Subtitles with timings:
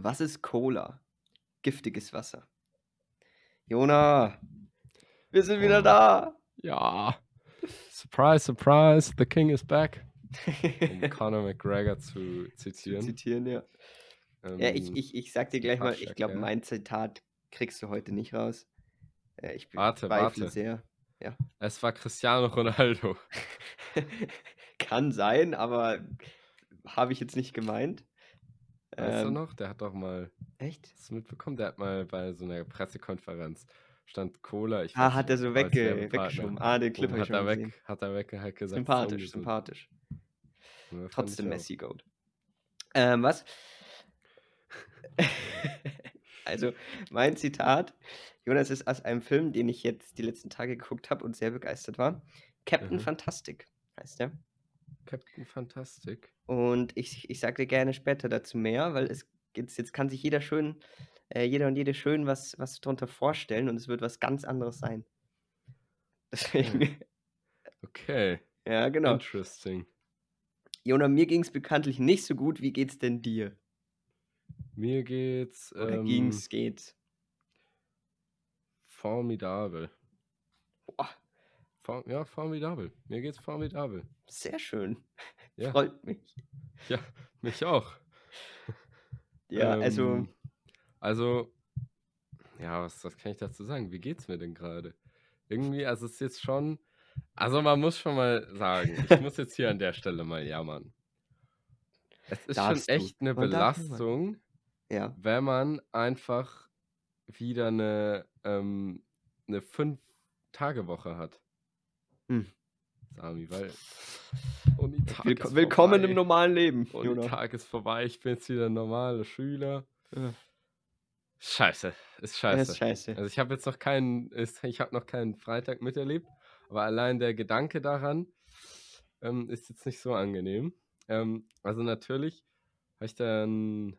[0.00, 1.00] Was ist Cola?
[1.62, 2.46] Giftiges Wasser.
[3.66, 4.38] Jona,
[5.30, 5.82] wir sind wieder Oh.
[5.82, 6.36] da.
[6.58, 7.18] Ja.
[7.90, 10.04] Surprise, surprise, the king is back.
[11.02, 13.02] Um Conor McGregor zu Zu zitieren.
[13.02, 13.64] zitieren, ja.
[14.56, 17.88] Ja, ich, Ähm, ich, ich sag dir gleich mal, ich glaube, mein Zitat kriegst du
[17.88, 18.68] heute nicht raus.
[19.36, 20.48] Äh, ich Warte, warte.
[20.48, 20.84] sehr.
[21.58, 23.16] Es war Cristiano Ronaldo.
[24.78, 25.98] Kann sein, aber
[26.86, 28.04] habe ich jetzt nicht gemeint.
[28.96, 29.54] Weißt du Ähm, noch?
[29.54, 30.94] Der hat doch mal, Echt?
[30.96, 31.56] hast du mitbekommen?
[31.56, 33.66] Der hat mal bei so einer Pressekonferenz
[34.06, 34.84] stand Cola.
[34.84, 36.58] Ich Ah, hat er so wegge weggeschoben.
[36.58, 37.72] Ah, den Clip habe ich hat schon er gesehen.
[37.72, 39.88] weg, hat er weg halt gesagt, Sympathisch, sympathisch.
[40.90, 41.48] Ja, Trotzdem.
[41.48, 42.04] Messi Goat.
[42.94, 43.44] Ähm, was?
[46.44, 46.72] also,
[47.10, 47.94] mein Zitat,
[48.46, 51.50] Jonas, ist aus einem Film, den ich jetzt die letzten Tage geguckt habe und sehr
[51.50, 52.22] begeistert war.
[52.66, 53.00] Captain Mhm.
[53.00, 53.66] Fantastic
[54.00, 54.32] heißt der.
[55.08, 56.30] Captain Fantastic.
[56.46, 59.26] Und ich, ich sage dir gerne später dazu mehr, weil es
[59.56, 60.76] jetzt, jetzt kann sich jeder schön,
[61.30, 64.78] äh, jeder und jede schön was, was darunter vorstellen und es wird was ganz anderes
[64.78, 65.06] sein.
[66.32, 66.98] Deswegen,
[67.82, 69.14] Okay, ja, genau.
[69.14, 69.86] interesting.
[70.84, 72.60] Jona, mir ging es bekanntlich nicht so gut.
[72.60, 73.56] Wie geht's denn dir?
[74.76, 76.94] Mir geht's Oder ähm, ging's, geht's?
[78.86, 79.90] formidabel.
[80.86, 81.08] Boah,
[82.06, 82.92] Ja, formidabel.
[83.08, 84.06] Mir geht's formidabel.
[84.28, 84.96] sehr schön.
[85.56, 86.20] Ja, Freut mich.
[86.88, 86.98] ja,
[87.40, 87.92] mich auch.
[89.50, 90.28] Ja, also, Ähm,
[91.00, 91.52] also,
[92.58, 93.90] ja, was, was kann ich dazu sagen?
[93.90, 94.94] Wie geht's mir denn gerade?
[95.48, 96.78] Irgendwie, also es ist jetzt schon,
[97.34, 100.92] also man muss schon mal sagen, ich muss jetzt hier an der Stelle mal jammern.
[102.28, 103.04] Es ist Darfst schon du.
[103.04, 103.40] echt eine Man.
[103.50, 104.36] Belastung,
[104.90, 105.14] ja.
[105.18, 106.68] wenn man einfach
[107.26, 109.02] wieder eine, ähm,
[109.48, 111.40] eine Fünf-Tage-Woche hat.
[112.28, 112.46] Hm.
[113.16, 113.72] Sami, weil
[114.76, 116.08] und die Tag Willko ist willkommen vorbei.
[116.08, 117.22] im normalen Leben, Und Jona.
[117.22, 119.86] der Tag ist vorbei, ich bin jetzt wieder ein normaler Schüler.
[120.14, 120.34] Ja,
[121.40, 122.72] Scheiße, ist Das scheiße.
[122.72, 123.10] ist scheiße.
[123.16, 126.26] Also ich habe jetzt noch keinen, ist- ich habe noch keinen Freitag miterlebt,
[126.68, 128.26] aber allein der Gedanke daran
[129.22, 130.74] ähm, ist jetzt nicht so angenehm.
[131.08, 132.44] Ähm, also natürlich
[132.96, 133.96] habe ich dann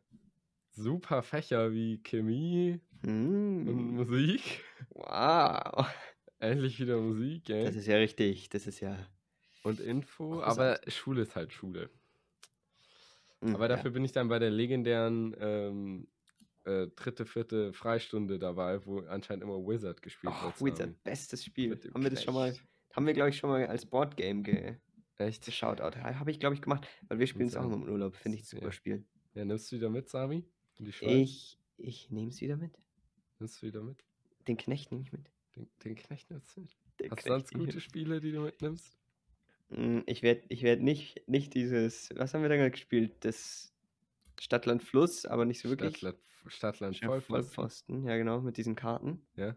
[0.72, 3.96] super Fächer wie Chemie und Hm.
[3.96, 4.64] Musik.
[4.90, 5.88] Wow.
[6.40, 7.76] Endlich wieder Musik, Das gell?
[7.76, 8.50] ist ja richtig.
[8.50, 8.98] Das ist ja.
[9.64, 10.60] Und Info, Großartig.
[10.60, 11.90] aber Schule ist halt Schule.
[13.42, 13.76] hm, Aber ja.
[13.76, 16.08] dafür bin ich dann bei der legendären ähm,
[16.64, 20.62] äh, dritte, vierte Freistunde dabei, wo anscheinend immer Wizard gespielt Oh, wird.
[20.62, 20.96] Wizard, Sami.
[21.04, 21.78] bestes Spiel.
[21.94, 22.56] Haben wir das schon mal,
[22.94, 24.76] haben wir, glaube ich, schon mal als Boardgame ge
[25.18, 25.44] Echt?
[25.46, 25.82] geschaut.
[25.82, 28.16] Habe ich, glaube ich, gemacht, weil wir spielen es auch immer im Urlaub.
[28.16, 28.72] Finde ich super Ja.
[28.72, 29.04] Spiel.
[29.34, 30.46] Ja, nimmst du wieder mit, Sami?
[31.02, 32.72] Ich, ich nehme es wieder mit.
[33.40, 34.06] Nimmst du wieder mit?
[34.48, 35.30] Den Knecht nehme ich mit.
[35.60, 36.72] Den, den Knecht nimmst du mit?
[37.00, 37.84] Den Hast du sonst gute mit.
[37.84, 38.98] Spiele, die du mitnimmst?
[39.70, 43.14] Mm, Ich werde ich werd nicht, nicht dieses, was haben wir da gespielt?
[43.22, 43.74] Das
[44.40, 45.98] Stadtland Fluss, aber nicht so wirklich.
[46.48, 47.24] Stadtland, Stadtland?
[47.24, 49.22] Vollpfosten, ja genau, mit diesen Karten.
[49.36, 49.56] Ja.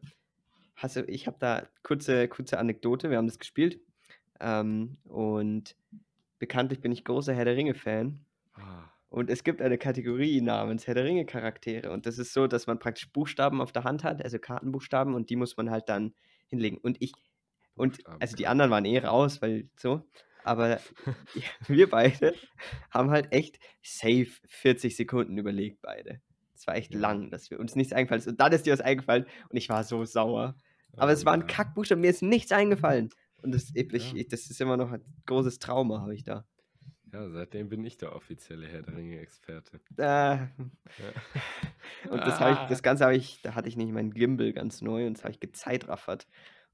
[0.74, 3.80] Hast du, ich habe da kurze, kurze Anekdote, wir haben das gespielt.
[4.40, 5.76] Ähm, und
[6.38, 8.24] bekanntlich bin ich großer Herr der Ringe-Fan.
[8.54, 11.90] Ah, Und es gibt eine Kategorie namens Herr der Ringe-Charaktere.
[11.92, 15.28] Und das ist so, dass man praktisch Buchstaben auf der Hand hat, also Kartenbuchstaben, und
[15.28, 16.14] die muss man halt dann
[16.48, 16.78] hinlegen.
[16.78, 17.12] Und ich,
[17.74, 20.02] und also die anderen waren eh raus, weil so.
[20.44, 20.80] Aber
[21.68, 22.34] wir beide
[22.90, 26.22] haben halt echt safe 40 Sekunden überlegt, beide.
[26.54, 27.00] Es war echt Ja.
[27.00, 28.28] lang, dass wir uns nichts eingefallen ist.
[28.28, 30.56] Und dann ist dir was eingefallen und ich war so sauer.
[30.96, 31.46] Aber Oh es waren ja.
[31.48, 33.10] Kackbuchstaben, mir ist nichts eingefallen.
[33.42, 34.22] Und das, ich, Ja.
[34.30, 36.46] das ist immer noch ein großes Trauma, habe ich da.
[37.12, 39.80] Ja, seitdem bin ich der offizielle Herr der Ringe-Experte.
[39.98, 40.48] Ah, Ja.
[42.10, 42.66] Und das, habe ich, Ah.
[42.68, 45.32] das Ganze habe ich, da hatte ich nicht meinen Gimbal ganz neu und das habe
[45.32, 46.26] ich gezeitraffert.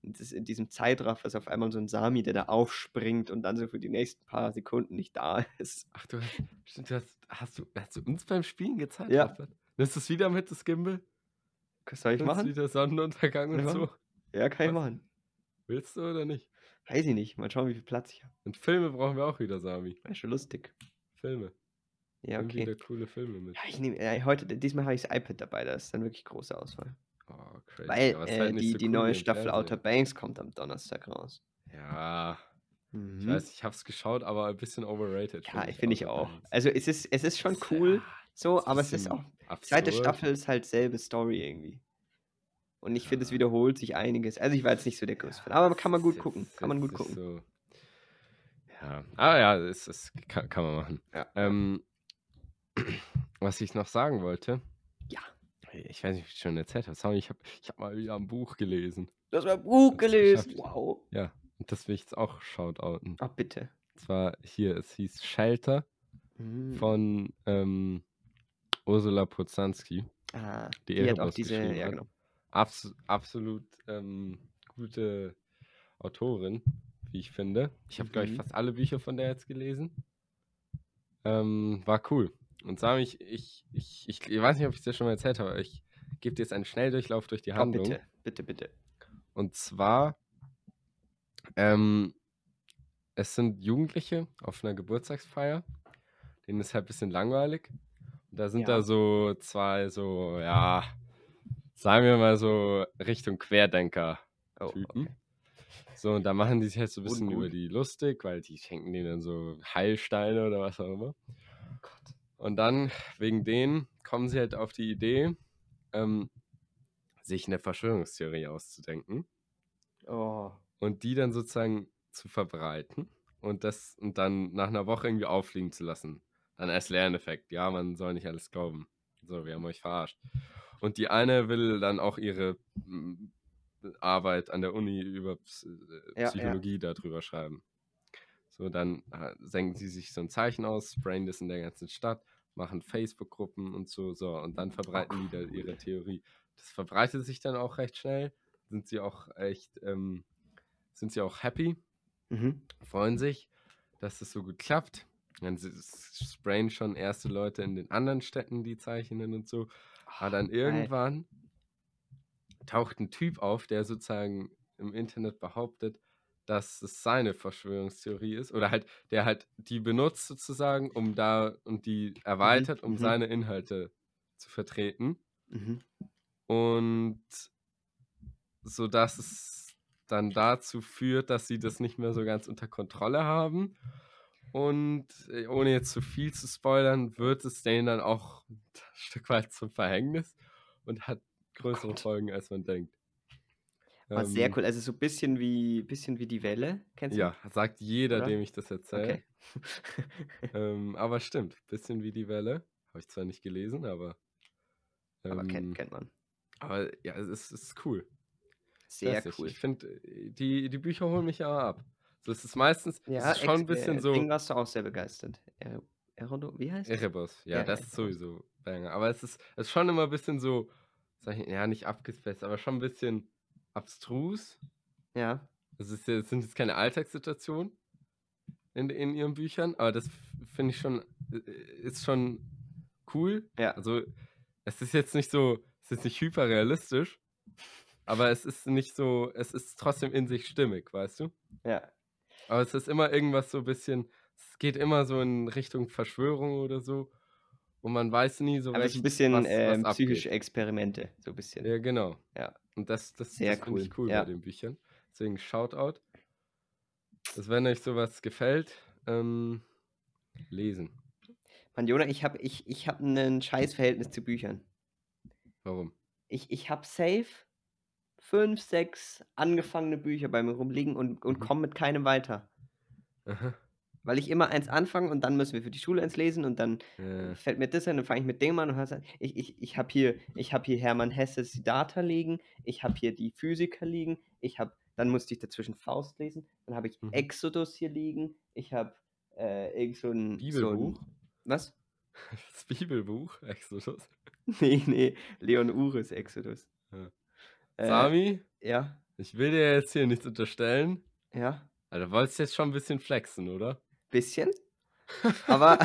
[0.02, 3.42] Und das, in diesem Zeitraffer ist auf einmal so ein Sami, der da aufspringt und
[3.42, 5.88] dann so für die nächsten paar Sekunden nicht da ist.
[5.92, 9.10] Ach du, hast- stimmt, du hast, hast, du, hast du uns beim Spielen gezeigt?
[9.10, 9.36] Ja.
[9.76, 11.00] Nimmst du es wieder mit, das Gimbal?
[11.90, 12.48] Was soll ich Nimmst machen?
[12.48, 13.70] wieder Sonnenuntergang und Ja.
[13.72, 13.90] so?
[14.32, 14.82] Ja, kann ich Was?
[14.84, 15.00] machen.
[15.66, 16.46] Willst du oder nicht?
[16.88, 17.38] Weiß ich nicht.
[17.38, 18.32] Mal schauen, wie viel Platz ich habe.
[18.44, 19.98] Und Filme brauchen wir auch wieder, Sami.
[20.02, 20.72] Wäre schon lustig.
[21.14, 21.52] Filme.
[22.22, 22.58] Ja, okay.
[22.58, 23.56] wieder coole Filme mit.
[23.56, 26.24] Ja, ich nehme, äh, heute, diesmal habe ich das iPad dabei, da ist dann wirklich
[26.24, 26.96] große Auswahl.
[27.28, 27.88] Oh, crazy.
[27.88, 29.50] Weil äh, halt die, so die cool neue Staffel.
[29.50, 31.42] Outer Banks kommt am Donnerstag raus.
[31.72, 32.38] Ja,
[32.90, 33.26] ich Mhm.
[33.28, 35.46] weiß, ich hab's geschaut, aber ein bisschen overrated.
[35.46, 36.30] Ja, finde ich Outer auch.
[36.30, 36.52] Banks.
[36.52, 38.02] Also es ist, es ist schon cool, ja,
[38.32, 39.22] so, aber es ist auch
[39.60, 39.94] Zweite absurd.
[39.94, 41.78] Staffel ist halt selbe Story irgendwie.
[42.80, 44.38] Und ich finde, es wiederholt sich einiges.
[44.38, 46.46] Also ich war jetzt nicht so der größte Fan, aber kann man gut gucken.
[46.56, 47.14] Kann man gut gucken.
[47.14, 47.40] So,
[48.80, 51.02] ja, ah ja, es, es kann, kann man machen.
[51.12, 51.26] Ja.
[51.34, 51.82] Ähm,
[53.40, 54.60] was ich noch sagen wollte.
[55.08, 55.20] Ja.
[55.72, 56.94] Ich weiß nicht, wie ich schon erzählt habe.
[56.94, 59.10] Sorry, ich habe ich hab mal wieder ein Buch gelesen.
[59.30, 60.54] Du hast mein Buch Hab's gelesen.
[60.56, 61.00] Wow.
[61.10, 63.16] Ja, und das will ich jetzt auch shoutouten.
[63.20, 63.68] Ach, bitte.
[63.94, 65.84] Und zwar hier, es hieß Shelter
[66.38, 66.76] Mhm.
[66.76, 68.04] von ähm,
[68.86, 72.06] Ursula Poznanski, Ah, die die hat auch diese, ja genau.
[72.50, 74.38] Abs absolut ähm,
[74.74, 75.36] gute
[75.98, 76.62] Autorin,
[77.12, 77.70] wie ich finde.
[77.88, 78.36] Ich habe, glaube ich, Mhm.
[78.36, 79.90] fast alle Bücher von der jetzt gelesen.
[81.24, 82.32] Ähm, war cool.
[82.64, 85.12] Und Sami, ich, ich, ich, ich, ich weiß nicht, ob ich es dir schon mal
[85.12, 85.82] erzählt habe, aber ich
[86.20, 87.84] gebe dir jetzt einen Schnelldurchlauf durch die Oh, Handlung.
[87.84, 88.70] bitte, bitte, bitte.
[89.34, 90.16] Und zwar,
[91.56, 92.14] ähm,
[93.14, 95.64] es sind Jugendliche auf einer Geburtstagsfeier.
[96.46, 97.68] Denen ist halt ein bisschen langweilig.
[98.30, 98.68] Und da sind Ja.
[98.68, 100.84] da so zwei, so, ja,
[101.78, 104.18] sagen wir mal so Richtung Querdenker.
[104.60, 105.06] Oh, okay.
[105.94, 108.58] So, und da machen die sich halt so ein bisschen über die lustig, weil die
[108.58, 111.14] schenken denen dann so Heilsteine oder was auch immer.
[111.82, 112.14] Gott.
[112.36, 115.36] Und dann, wegen denen, kommen sie halt auf die Idee,
[115.92, 116.30] ähm,
[117.22, 119.26] sich eine Verschwörungstheorie auszudenken
[120.06, 123.10] Oh, und die dann sozusagen zu verbreiten
[123.40, 126.22] und das und dann nach einer Woche irgendwie auffliegen zu lassen.
[126.56, 127.52] Dann als Lerneffekt.
[127.52, 128.88] Ja, man soll nicht alles glauben.
[129.22, 130.18] So, wir haben euch verarscht.
[130.80, 133.30] Und die eine will dann auch ihre mm,
[134.00, 135.68] Arbeit an der Uni über Ps- äh,
[136.14, 136.28] Ja, ja.
[136.28, 137.62] Psychologie darüber schreiben.
[138.50, 141.88] So, dann äh, senken sie sich so ein Zeichen aus, sprayen das in der ganzen
[141.88, 146.22] Stadt, machen Facebook-Gruppen und so, so, und dann verbreiten die da ihre Theorie.
[146.56, 148.32] Das verbreitet sich dann auch recht schnell.
[148.68, 150.24] Sind sie auch echt, ähm,
[150.92, 151.76] sind sie auch happy,
[152.30, 152.62] mhm.
[152.82, 153.48] freuen sich,
[154.00, 155.06] dass es so gut klappt.
[155.40, 159.68] Dann sprayen schon erste Leute in den anderen Städten die Zeichnen und so.
[160.18, 160.56] Aber dann geil.
[160.56, 161.26] irgendwann
[162.66, 165.98] taucht ein Typ auf, der sozusagen im Internet behauptet,
[166.46, 168.52] dass es seine Verschwörungstheorie ist.
[168.52, 172.98] Oder halt, der halt die benutzt sozusagen, um da und die erweitert, um mhm.
[172.98, 173.92] seine Inhalte
[174.36, 175.18] zu vertreten.
[175.48, 175.80] Mhm.
[176.46, 177.22] Und
[178.62, 179.76] so dass es
[180.06, 183.76] dann dazu führt, dass sie das nicht mehr so ganz unter Kontrolle haben.
[184.52, 188.60] Und äh, ohne jetzt zu viel zu spoilern, wird es denen dann auch ein
[188.94, 190.36] Stück weit zum Verhängnis
[190.84, 191.20] und hat
[191.54, 192.00] größere Gott.
[192.00, 192.92] Folgen, als man denkt.
[194.08, 194.64] War sehr Ähm, cool.
[194.64, 196.80] Also so ein bisschen wie, bisschen wie die Welle.
[196.96, 197.20] Kennst du?
[197.20, 198.26] Ja, sagt jeder, Oder?
[198.26, 199.02] dem ich das erzähle.
[199.02, 199.24] Okay.
[200.54, 202.66] Ähm, aber stimmt, bisschen wie die Welle.
[202.88, 204.16] Habe ich zwar nicht gelesen, aber.
[205.22, 206.10] Aber ähm, kennt, kennt man.
[206.58, 208.08] Aber ja, es ist, es ist cool.
[208.88, 209.48] Sehr cool.
[209.48, 211.84] Ich finde, die, die Bücher holen mich ja ab.
[212.24, 214.12] So, es ist meistens, Ja, es ist schon ein bisschen äh, so.
[214.12, 215.40] Ding warst du auch sehr begeistert.
[215.58, 215.82] Er
[216.16, 217.00] Erodo, wie heißt es?
[217.00, 218.90] Erebus, ja, Ja, das ist sowieso Banger.
[218.90, 220.68] Aber es ist, es ist schon immer ein bisschen so,
[221.20, 223.30] sag ich, ja, nicht abgespaced, aber schon ein bisschen
[223.72, 224.58] abstrus.
[225.14, 225.48] Ja.
[225.78, 227.76] Es, ist, ja- es sind jetzt keine Alltagssituationen
[228.74, 230.08] in, in ihren Büchern, aber das
[230.52, 231.38] finde ich schon, äh,
[231.82, 232.44] ist schon
[233.14, 233.48] cool.
[233.58, 233.70] Ja.
[233.72, 234.02] Also,
[234.64, 237.20] es ist jetzt nicht so, es ist nicht hyperrealistisch,
[238.06, 241.28] aber es ist nicht so, es ist trotzdem in sich stimmig, weißt du?
[241.64, 241.88] Ja.
[242.48, 246.60] Aber es ist immer irgendwas so ein bisschen, es geht immer so in Richtung Verschwörung
[246.60, 247.10] oder so.
[247.80, 250.06] Und man weiß nie so Aber recht, so ein bisschen was, was ähm, abgeht.
[250.08, 251.10] psychische Experimente.
[251.24, 251.64] So ein bisschen.
[251.64, 252.16] Ja, genau.
[252.36, 252.54] Ja.
[252.74, 254.24] Und das, das, Sehr das finde ich cool, cool ja.
[254.24, 254.76] bei den Büchern.
[255.12, 256.00] Deswegen Shoutout.
[257.36, 258.72] Also wenn euch sowas gefällt,
[259.06, 259.62] ähm,
[260.50, 260.90] lesen.
[261.76, 264.64] Mann, Jona, ich habe ich, ich hab ein Scheißverhältnis zu Büchern.
[265.62, 265.92] Warum?
[266.28, 267.26] Ich, ich habe safe
[268.30, 271.40] fünf, sechs angefangene Bücher bei mir rumliegen und, und Mhm.
[271.40, 272.48] komme mit keinem weiter.
[273.26, 273.54] Aha.
[274.04, 276.58] Weil ich immer eins anfange und dann müssen wir für die Schule eins lesen und
[276.58, 277.34] dann Ja.
[277.34, 279.04] fällt mir das ein, dann fange ich mit dem an und hör's an.
[279.18, 283.14] Ich, ich, ich habe hier, ich hab hier Hermann Hesse Siddhartha liegen, ich habe hier
[283.14, 287.12] die Physiker liegen, ich habe, dann musste ich dazwischen Faust lesen, dann habe ich Mhm.
[287.12, 288.94] Exodus hier liegen, ich habe
[289.36, 291.02] äh, irgend so ein, so ein Bibelbuch?
[291.44, 291.76] Was?
[292.52, 294.08] Das Bibelbuch, Exodus.
[294.60, 296.66] Nee, nee, Leon Uris Exodus.
[296.92, 297.10] Ja.
[297.78, 301.02] Äh, Sami, ja, ich will dir jetzt hier nichts unterstellen.
[301.32, 303.80] ja, Aber du wolltest jetzt schon ein bisschen flexen, oder?
[304.10, 304.50] bisschen.
[305.46, 305.78] Aber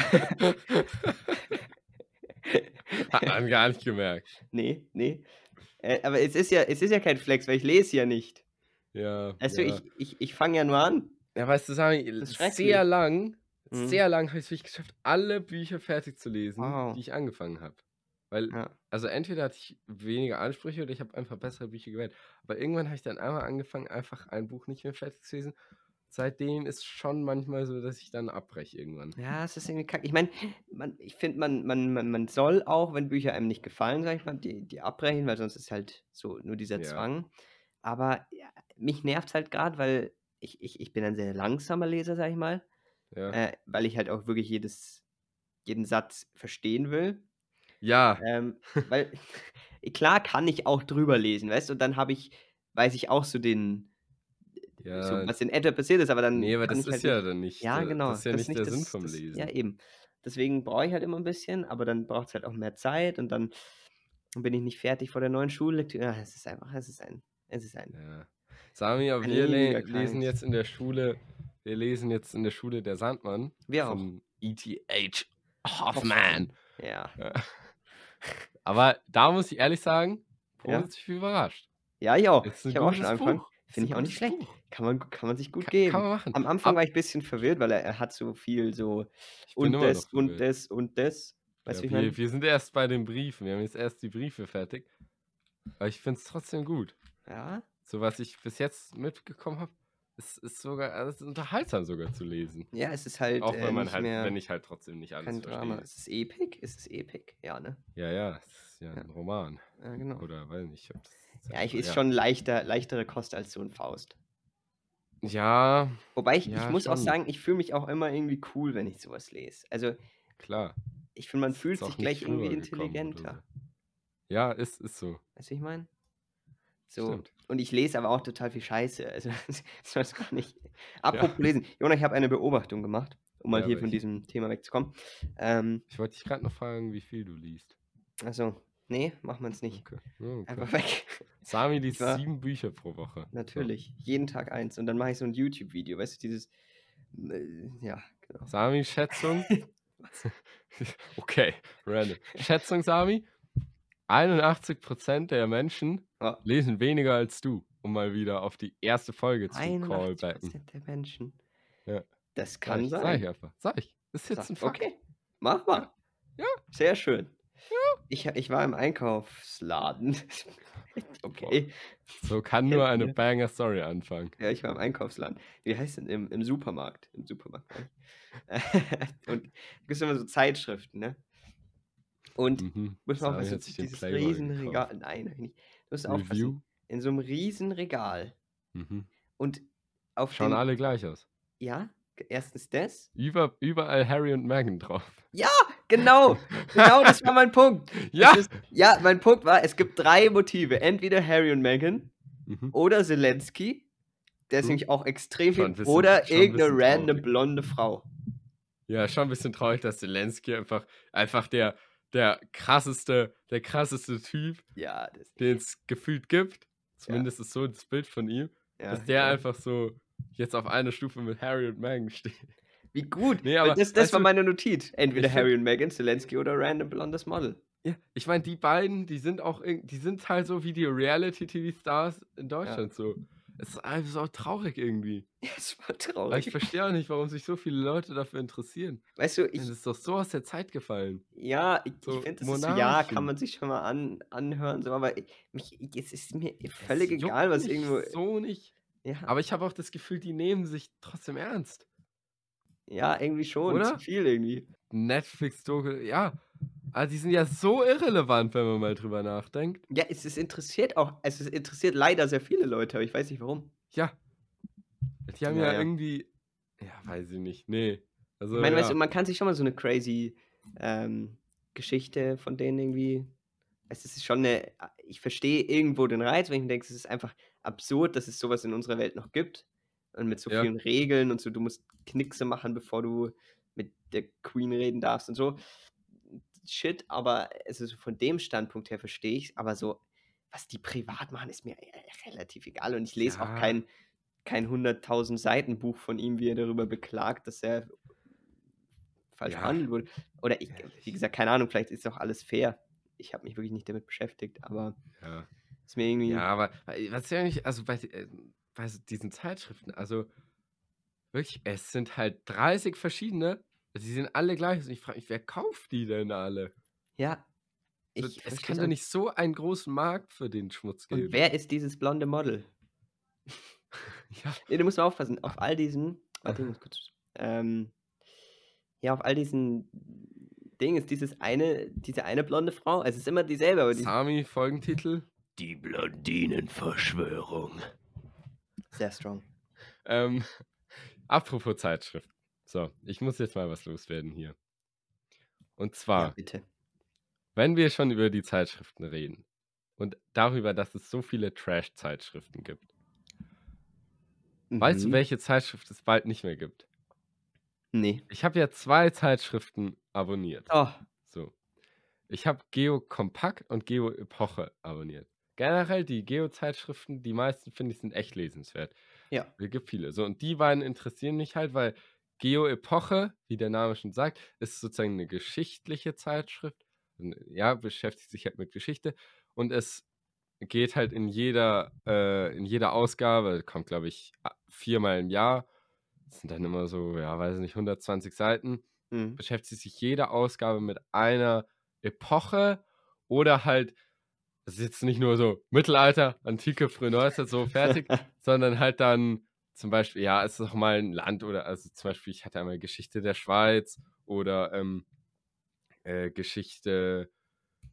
[3.11, 4.27] Hat man gar nicht gemerkt.
[4.51, 5.23] nee, nee.
[5.79, 8.43] Äh, aber es ist ja, es ist ja kein Flex, weil ich lese ja nicht.
[8.93, 9.33] Ja.
[9.33, 9.75] Du, ja.
[9.75, 11.09] ich, ich, ich fange ja nur an.
[11.35, 13.35] Ja, weißt du, Sami, sehr lang,
[13.71, 13.87] Mhm.
[13.87, 16.93] sehr lang habe ich es wirklich geschafft, alle Bücher fertig zu lesen, Wow.
[16.93, 17.75] die ich angefangen habe.
[18.33, 18.75] Weil, Ja.
[18.89, 22.15] also entweder hatte ich weniger Ansprüche oder ich habe einfach bessere Bücher gewählt.
[22.43, 25.53] Aber irgendwann habe ich dann einmal angefangen, einfach ein Buch nicht mehr fertig zu lesen.
[26.09, 29.11] Seitdem ist schon manchmal so, dass ich dann abbreche irgendwann.
[29.17, 30.05] Ja, es ist irgendwie kacke.
[30.05, 30.29] Ich meine,
[30.97, 34.25] ich finde, man, man, man, man soll auch, wenn Bücher einem nicht gefallen, sag ich
[34.25, 36.83] mal, die, die abbrechen, weil sonst ist halt so nur dieser Ja.
[36.89, 37.29] Zwang.
[37.83, 42.15] Aber ja, mich nervt halt gerade, weil ich, ich, ich bin ein sehr langsamer Leser,
[42.15, 42.63] sag ich mal,
[43.13, 45.03] äh, weil ich halt auch wirklich jedes,
[45.65, 47.23] jeden Satz verstehen will.
[47.83, 48.19] Ja.
[48.25, 48.55] Ähm,
[48.89, 49.11] weil,
[49.93, 52.31] klar kann ich auch drüber lesen, weißt du, und dann habe ich,
[52.73, 53.91] weiß ich auch so den,
[54.83, 55.27] so, ja.
[55.27, 57.27] was in etwa passiert ist, aber dann nee, aber das ich ist halt ja nicht,
[57.27, 59.13] dann nicht, ja, äh, genau, das ist ja das nicht der das, Sinn vom das,
[59.13, 59.37] Lesen.
[59.37, 59.77] ja eben.
[60.25, 63.19] deswegen brauche ich halt immer ein bisschen, aber dann braucht es halt auch mehr Zeit
[63.19, 63.51] und dann
[64.35, 66.05] bin ich nicht fertig vor der neuen Schullektüre.
[66.05, 67.93] Ja, es ist einfach, es ist ein, es ist ein.
[67.93, 68.27] Ja.
[68.73, 71.17] Sami, aber wir le lesen jetzt in der Schule,
[71.63, 73.91] wir lesen jetzt in der Schule der Sandmann Wir auch.
[73.91, 75.25] von E.T.H.
[75.65, 76.51] Hoffman.
[76.81, 77.09] Ja.
[77.17, 77.33] Ja.
[78.63, 80.25] Aber da muss ich ehrlich sagen,
[80.65, 80.81] Ja.
[80.81, 81.69] positiv überrascht.
[81.99, 82.45] Ja, ich auch.
[82.45, 83.41] Ich habe auch schon angefangen.
[83.67, 84.37] Finde ich auch nicht schlecht.
[84.39, 84.55] Buch.
[84.69, 85.91] Kann man, kann man sich gut Kann, geben.
[85.91, 86.35] kann man machen.
[86.35, 89.05] Am Anfang Ab, war ich ein bisschen verwirrt, weil er, er hat so viel so
[89.55, 91.35] und das und das und das.
[91.65, 92.03] Du, Ja, meine?
[92.07, 93.45] wir, wir sind erst bei den Briefen.
[93.47, 94.87] Wir haben jetzt erst die Briefe fertig.
[95.79, 96.95] Aber ich finde es trotzdem gut.
[97.27, 97.63] Ja.
[97.85, 99.71] So was ich bis jetzt mitbekommen habe,
[100.17, 102.67] es ist sogar also es ist unterhaltsam sogar zu lesen.
[102.71, 105.13] Ja, es ist halt Auch äh, wenn man nicht halt, wenn ich halt trotzdem nicht
[105.13, 105.75] alles kein Drama.
[105.77, 105.83] verstehe.
[105.83, 106.57] Ist es Epic?
[106.61, 107.33] Ist es Epic?
[107.41, 107.77] Ja, ne?
[107.95, 109.01] Ja, ja, es ist ja Ja.
[109.01, 109.59] ein Roman.
[109.83, 110.19] Ja, genau.
[110.19, 110.91] Oder weiß nicht,
[111.51, 111.93] Ja, ich, ist ja.
[111.93, 114.15] schon leichter, leichtere Kost als so ein Faust.
[115.21, 117.05] Ja, Wobei ich, ich Ja, muss auch schon.
[117.05, 119.65] sagen, ich fühle mich auch immer irgendwie cool, wenn ich sowas lese.
[119.69, 119.95] Also
[120.37, 120.75] klar.
[121.13, 123.41] ich finde, man Ist fühlt auch sich gleich irgendwie intelligenter.
[123.47, 123.63] so.
[124.29, 125.19] Ja, ist, ist so.
[125.35, 125.87] Weißt du, ich meine?
[126.89, 127.07] So.
[127.07, 127.32] Stimmt.
[127.47, 129.05] Und ich lese aber auch total viel Scheiße.
[129.13, 130.55] Also das weiß gar nicht.
[131.01, 131.65] Apropos lesen.
[131.79, 133.97] Jona, ich habe eine Beobachtung gemacht, um mal Ja, hier von welche?
[133.97, 134.93] diesem Thema wegzukommen.
[135.37, 137.75] Ähm, Ich wollte dich gerade noch fragen, wie viel du liest.
[138.23, 138.55] also,
[138.87, 139.85] nee, machen wir es nicht.
[139.85, 139.97] Okay.
[140.19, 140.51] Ja, okay.
[140.51, 141.05] Einfach weg.
[141.41, 143.21] Sami liest war- sieben Bücher pro Woche.
[143.31, 143.37] So.
[143.37, 143.91] Natürlich.
[143.99, 144.77] Jeden Tag eins.
[144.77, 145.97] Und dann mache ich so ein YouTube-Video.
[145.97, 146.49] Weißt du, dieses.
[147.17, 148.45] äh, Ja, genau.
[148.45, 149.43] Sami, Schätzung.
[149.99, 150.27] Was?
[151.17, 151.53] okay,
[151.85, 152.17] random.
[152.35, 153.25] Schätzung, Sami.
[154.07, 156.39] 81% der Menschen Ja.
[156.43, 160.65] lesen weniger als du, um mal wieder auf die erste Folge zu 81% callbacken.
[160.73, 161.33] der Menschen.
[161.85, 162.03] Ja.
[162.35, 163.01] Das Sag kann ich, sein.
[163.01, 163.51] Sag ich einfach.
[163.59, 163.95] Sag ich.
[164.13, 164.77] Ist jetzt Sag- ein Fakt.
[164.81, 164.93] Okay,
[165.39, 165.91] mach mal.
[166.37, 166.45] Ja.
[166.71, 167.29] Sehr schön.
[168.09, 170.15] Ich, ich war im Einkaufsladen.
[171.23, 171.71] okay.
[172.23, 173.13] So kann nur eine Ja.
[173.15, 174.31] Banger Story anfangen.
[174.39, 175.39] Ja, ich war im Einkaufsladen.
[175.63, 176.07] Wie heißt denn?
[176.07, 177.09] Im, im Supermarkt.
[177.13, 177.71] Im Supermarkt.
[177.75, 179.27] ich.
[179.29, 179.49] Und da
[179.79, 181.15] gibt es immer so Zeitschriften, ne?
[182.35, 182.97] Und Mhm.
[183.05, 184.95] muss man aufpassen, dieses Riesenregal.
[184.95, 185.55] Nein, hab ich nicht.
[185.93, 186.31] Musst.
[186.31, 186.59] Review.
[186.87, 188.33] In so einem Riesenregal.
[188.73, 189.05] Mhm.
[189.37, 189.61] Und
[190.15, 191.27] auf Schauen dem, alle gleich aus.
[191.59, 191.89] Ja,
[192.29, 193.09] erstens das.
[193.15, 195.03] Über, überall Harry und Meghan drauf.
[195.31, 195.47] Ja,
[195.87, 196.37] genau.
[196.73, 197.91] genau, das war mein Punkt.
[198.11, 198.35] Ja!
[198.35, 200.81] Ist, ja, mein Punkt war, es gibt drei Motive.
[200.81, 202.09] Entweder Harry und Meghan
[202.45, 202.69] Mhm.
[202.73, 203.85] oder Zelensky.
[204.51, 204.71] Der ist True.
[204.73, 205.69] nämlich auch extrem viel.
[205.69, 208.03] bisschen- Oder irgendeine random blonde Frau.
[208.87, 211.75] Ja, schon ein bisschen traurig, dass Zelensky einfach, einfach der,
[212.13, 216.67] der krasseste, der krasseste Typ, Ja, den es gefühlt gibt.
[216.97, 219.31] Zumindest ist so das Bild von ihm, Ja, dass der ja.
[219.31, 219.91] einfach so
[220.33, 222.33] jetzt auf einer Stufe mit Harry und Meghan steht.
[222.93, 223.43] Wie gut.
[223.43, 224.91] Nee, aber das das war du, meine Notiz.
[224.95, 227.61] Entweder find- Harry und Meghan, Zelensky oder random blondes Model.
[227.85, 232.21] Ja, ich meine, die beiden, die sind auch, die sind halt so wie die Reality-TV-Stars
[232.37, 233.15] in Deutschland so.
[233.63, 235.25] Es ist einfach so traurig irgendwie.
[235.57, 236.51] Es war Aber ich traurig.
[236.51, 239.01] verstehe auch nicht, warum sich so viele Leute dafür interessieren.
[239.15, 241.25] Weißt du, Ich, das ist doch so aus der Zeit gefallen.
[241.35, 244.19] ja, ich, so ich finde, das ist so, ja, kann man sich schon mal an,
[244.29, 248.01] anhören, so, aber ich, mich, es ist mir völlig Es egal, was irgendwo.
[248.11, 248.75] So nicht.
[249.05, 251.87] Ja, Aber ich habe auch das Gefühl, die nehmen sich trotzdem ernst.
[252.87, 253.75] ja, irgendwie schon.
[253.75, 253.93] Oder?
[253.93, 254.67] Zu viel irgendwie.
[254.91, 256.33] Netflix-Doku, ja.
[256.93, 259.85] Also die sind ja so irrelevant, wenn man mal drüber nachdenkt.
[259.89, 263.39] Ja, es ist interessiert auch, es interessiert leider sehr viele Leute, aber ich weiß nicht
[263.41, 263.71] warum.
[263.91, 264.11] Ja.
[265.39, 265.79] Die haben Ja, ja, ja.
[265.79, 266.27] irgendwie.
[266.79, 267.67] Ja, weiß ich nicht.
[267.69, 268.01] Nee.
[268.39, 268.81] Also, Ich meine, ja.
[268.81, 270.35] weißt du, man kann sich schon mal so eine crazy
[270.79, 271.37] ähm,
[271.73, 273.25] Geschichte von denen irgendwie.
[273.89, 274.71] Es ist schon eine.
[275.07, 277.33] Ich verstehe irgendwo den Reiz, wenn ich mir denke, es ist einfach
[277.63, 279.65] absurd, dass es sowas in unserer Welt noch gibt.
[280.13, 280.61] Und mit so Ja.
[280.61, 283.31] vielen Regeln und so, du musst Knickse machen, bevor du
[283.75, 285.57] mit der Queen reden darfst und so.
[286.65, 289.57] Shit, aber also so von dem Standpunkt her verstehe ich es.
[289.57, 290.01] Aber so,
[290.51, 291.91] was die privat machen, ist mir äh,
[292.29, 292.95] relativ egal.
[292.95, 293.55] Und ich lese auch Ja.
[293.55, 293.85] kein,
[294.45, 297.87] kein 100.000 Seiten Buch von ihm, wie er darüber beklagt, dass er
[299.35, 299.59] falsch Ja.
[299.59, 300.05] behandelt wurde.
[300.41, 302.79] Oder ich, wie gesagt, keine Ahnung, vielleicht ist auch alles fair.
[303.17, 305.47] Ich habe mich wirklich nicht damit beschäftigt, aber Ja.
[305.87, 306.33] ist mir irgendwie.
[306.33, 308.27] Ja, aber äh, was ja nicht, also bei, äh,
[308.75, 310.29] bei so diesen Zeitschriften, also
[311.31, 313.61] wirklich, es sind halt 30 verschiedene,
[313.99, 314.83] die sind alle gleich.
[314.83, 316.73] Und ich frage mich, wer kauft die denn alle?
[317.17, 317.45] Ja.
[318.17, 321.23] So, Ich es kann doch nicht so einen großen Markt für den Schmutz geben.
[321.23, 322.63] Und wer ist dieses blonde Model?
[324.43, 325.43] Ja, Nee, du musst mal aufpassen.
[325.43, 326.17] Auf all diesen.
[326.41, 327.11] Warte, ich muss kurz.
[327.35, 327.91] Ähm,
[329.01, 329.87] ja, auf all diesen
[330.81, 333.03] Dingen ist dieses eine, diese eine blonde Frau.
[333.03, 335.21] Es ist immer dieselbe, aber die Sami, Folgentitel.
[335.59, 337.79] Die Blondinenverschwörung.
[338.91, 339.43] sehr strong.
[340.05, 340.43] Ähm,
[341.27, 342.32] apropos Zeitschrift.
[342.73, 344.55] So, ich muss jetzt mal was loswerden hier.
[345.75, 346.63] Und Ja, zwar, bitte.
[347.55, 349.45] wenn wir schon über die Zeitschriften reden
[349.95, 352.93] und darüber, dass es so viele Trash-Zeitschriften gibt.
[354.77, 355.11] Weißt du, Mhm.
[355.11, 356.87] welche Zeitschrift es bald nicht mehr gibt?
[357.93, 358.23] Nee.
[358.29, 360.67] Ich habe ja zwei Zeitschriften abonniert.
[360.69, 360.89] Oh,
[361.27, 361.53] So.
[362.29, 365.27] Ich habe Geo Kompakt und Geo Epoche abonniert.
[365.57, 368.93] Generell die Geo-Zeitschriften, die meisten finde ich sind echt lesenswert.
[369.31, 369.53] ja.
[369.57, 370.11] Es gibt viele.
[370.11, 371.95] So, und die beiden interessieren mich halt, weil
[372.43, 376.85] Geo Epoche, wie der Name schon sagt, ist sozusagen eine geschichtliche Zeitschrift.
[377.17, 379.15] Und, Ja, beschäftigt sich halt mit Geschichte.
[379.55, 380.05] Und es
[380.59, 384.33] geht halt in jeder, äh, in jeder Ausgabe, kommt glaube ich
[384.69, 385.67] viermal im Jahr.
[386.27, 389.37] Das sind dann immer so, ja, weiß nicht, 120 Seiten Mhm.
[389.37, 391.67] beschäftigt sich jede Ausgabe mit einer
[392.03, 392.85] Epoche
[393.29, 393.95] oder halt,
[394.65, 398.07] es ist jetzt nicht nur so Mittelalter, Antike, Frühe Neuzeit, so fertig,
[398.41, 402.09] sondern halt dann zum Beispiel, ja, es ist auch mal ein Land oder, also zum
[402.11, 405.05] Beispiel, ich hatte einmal Geschichte der Schweiz oder ähm,
[406.03, 407.31] äh, Geschichte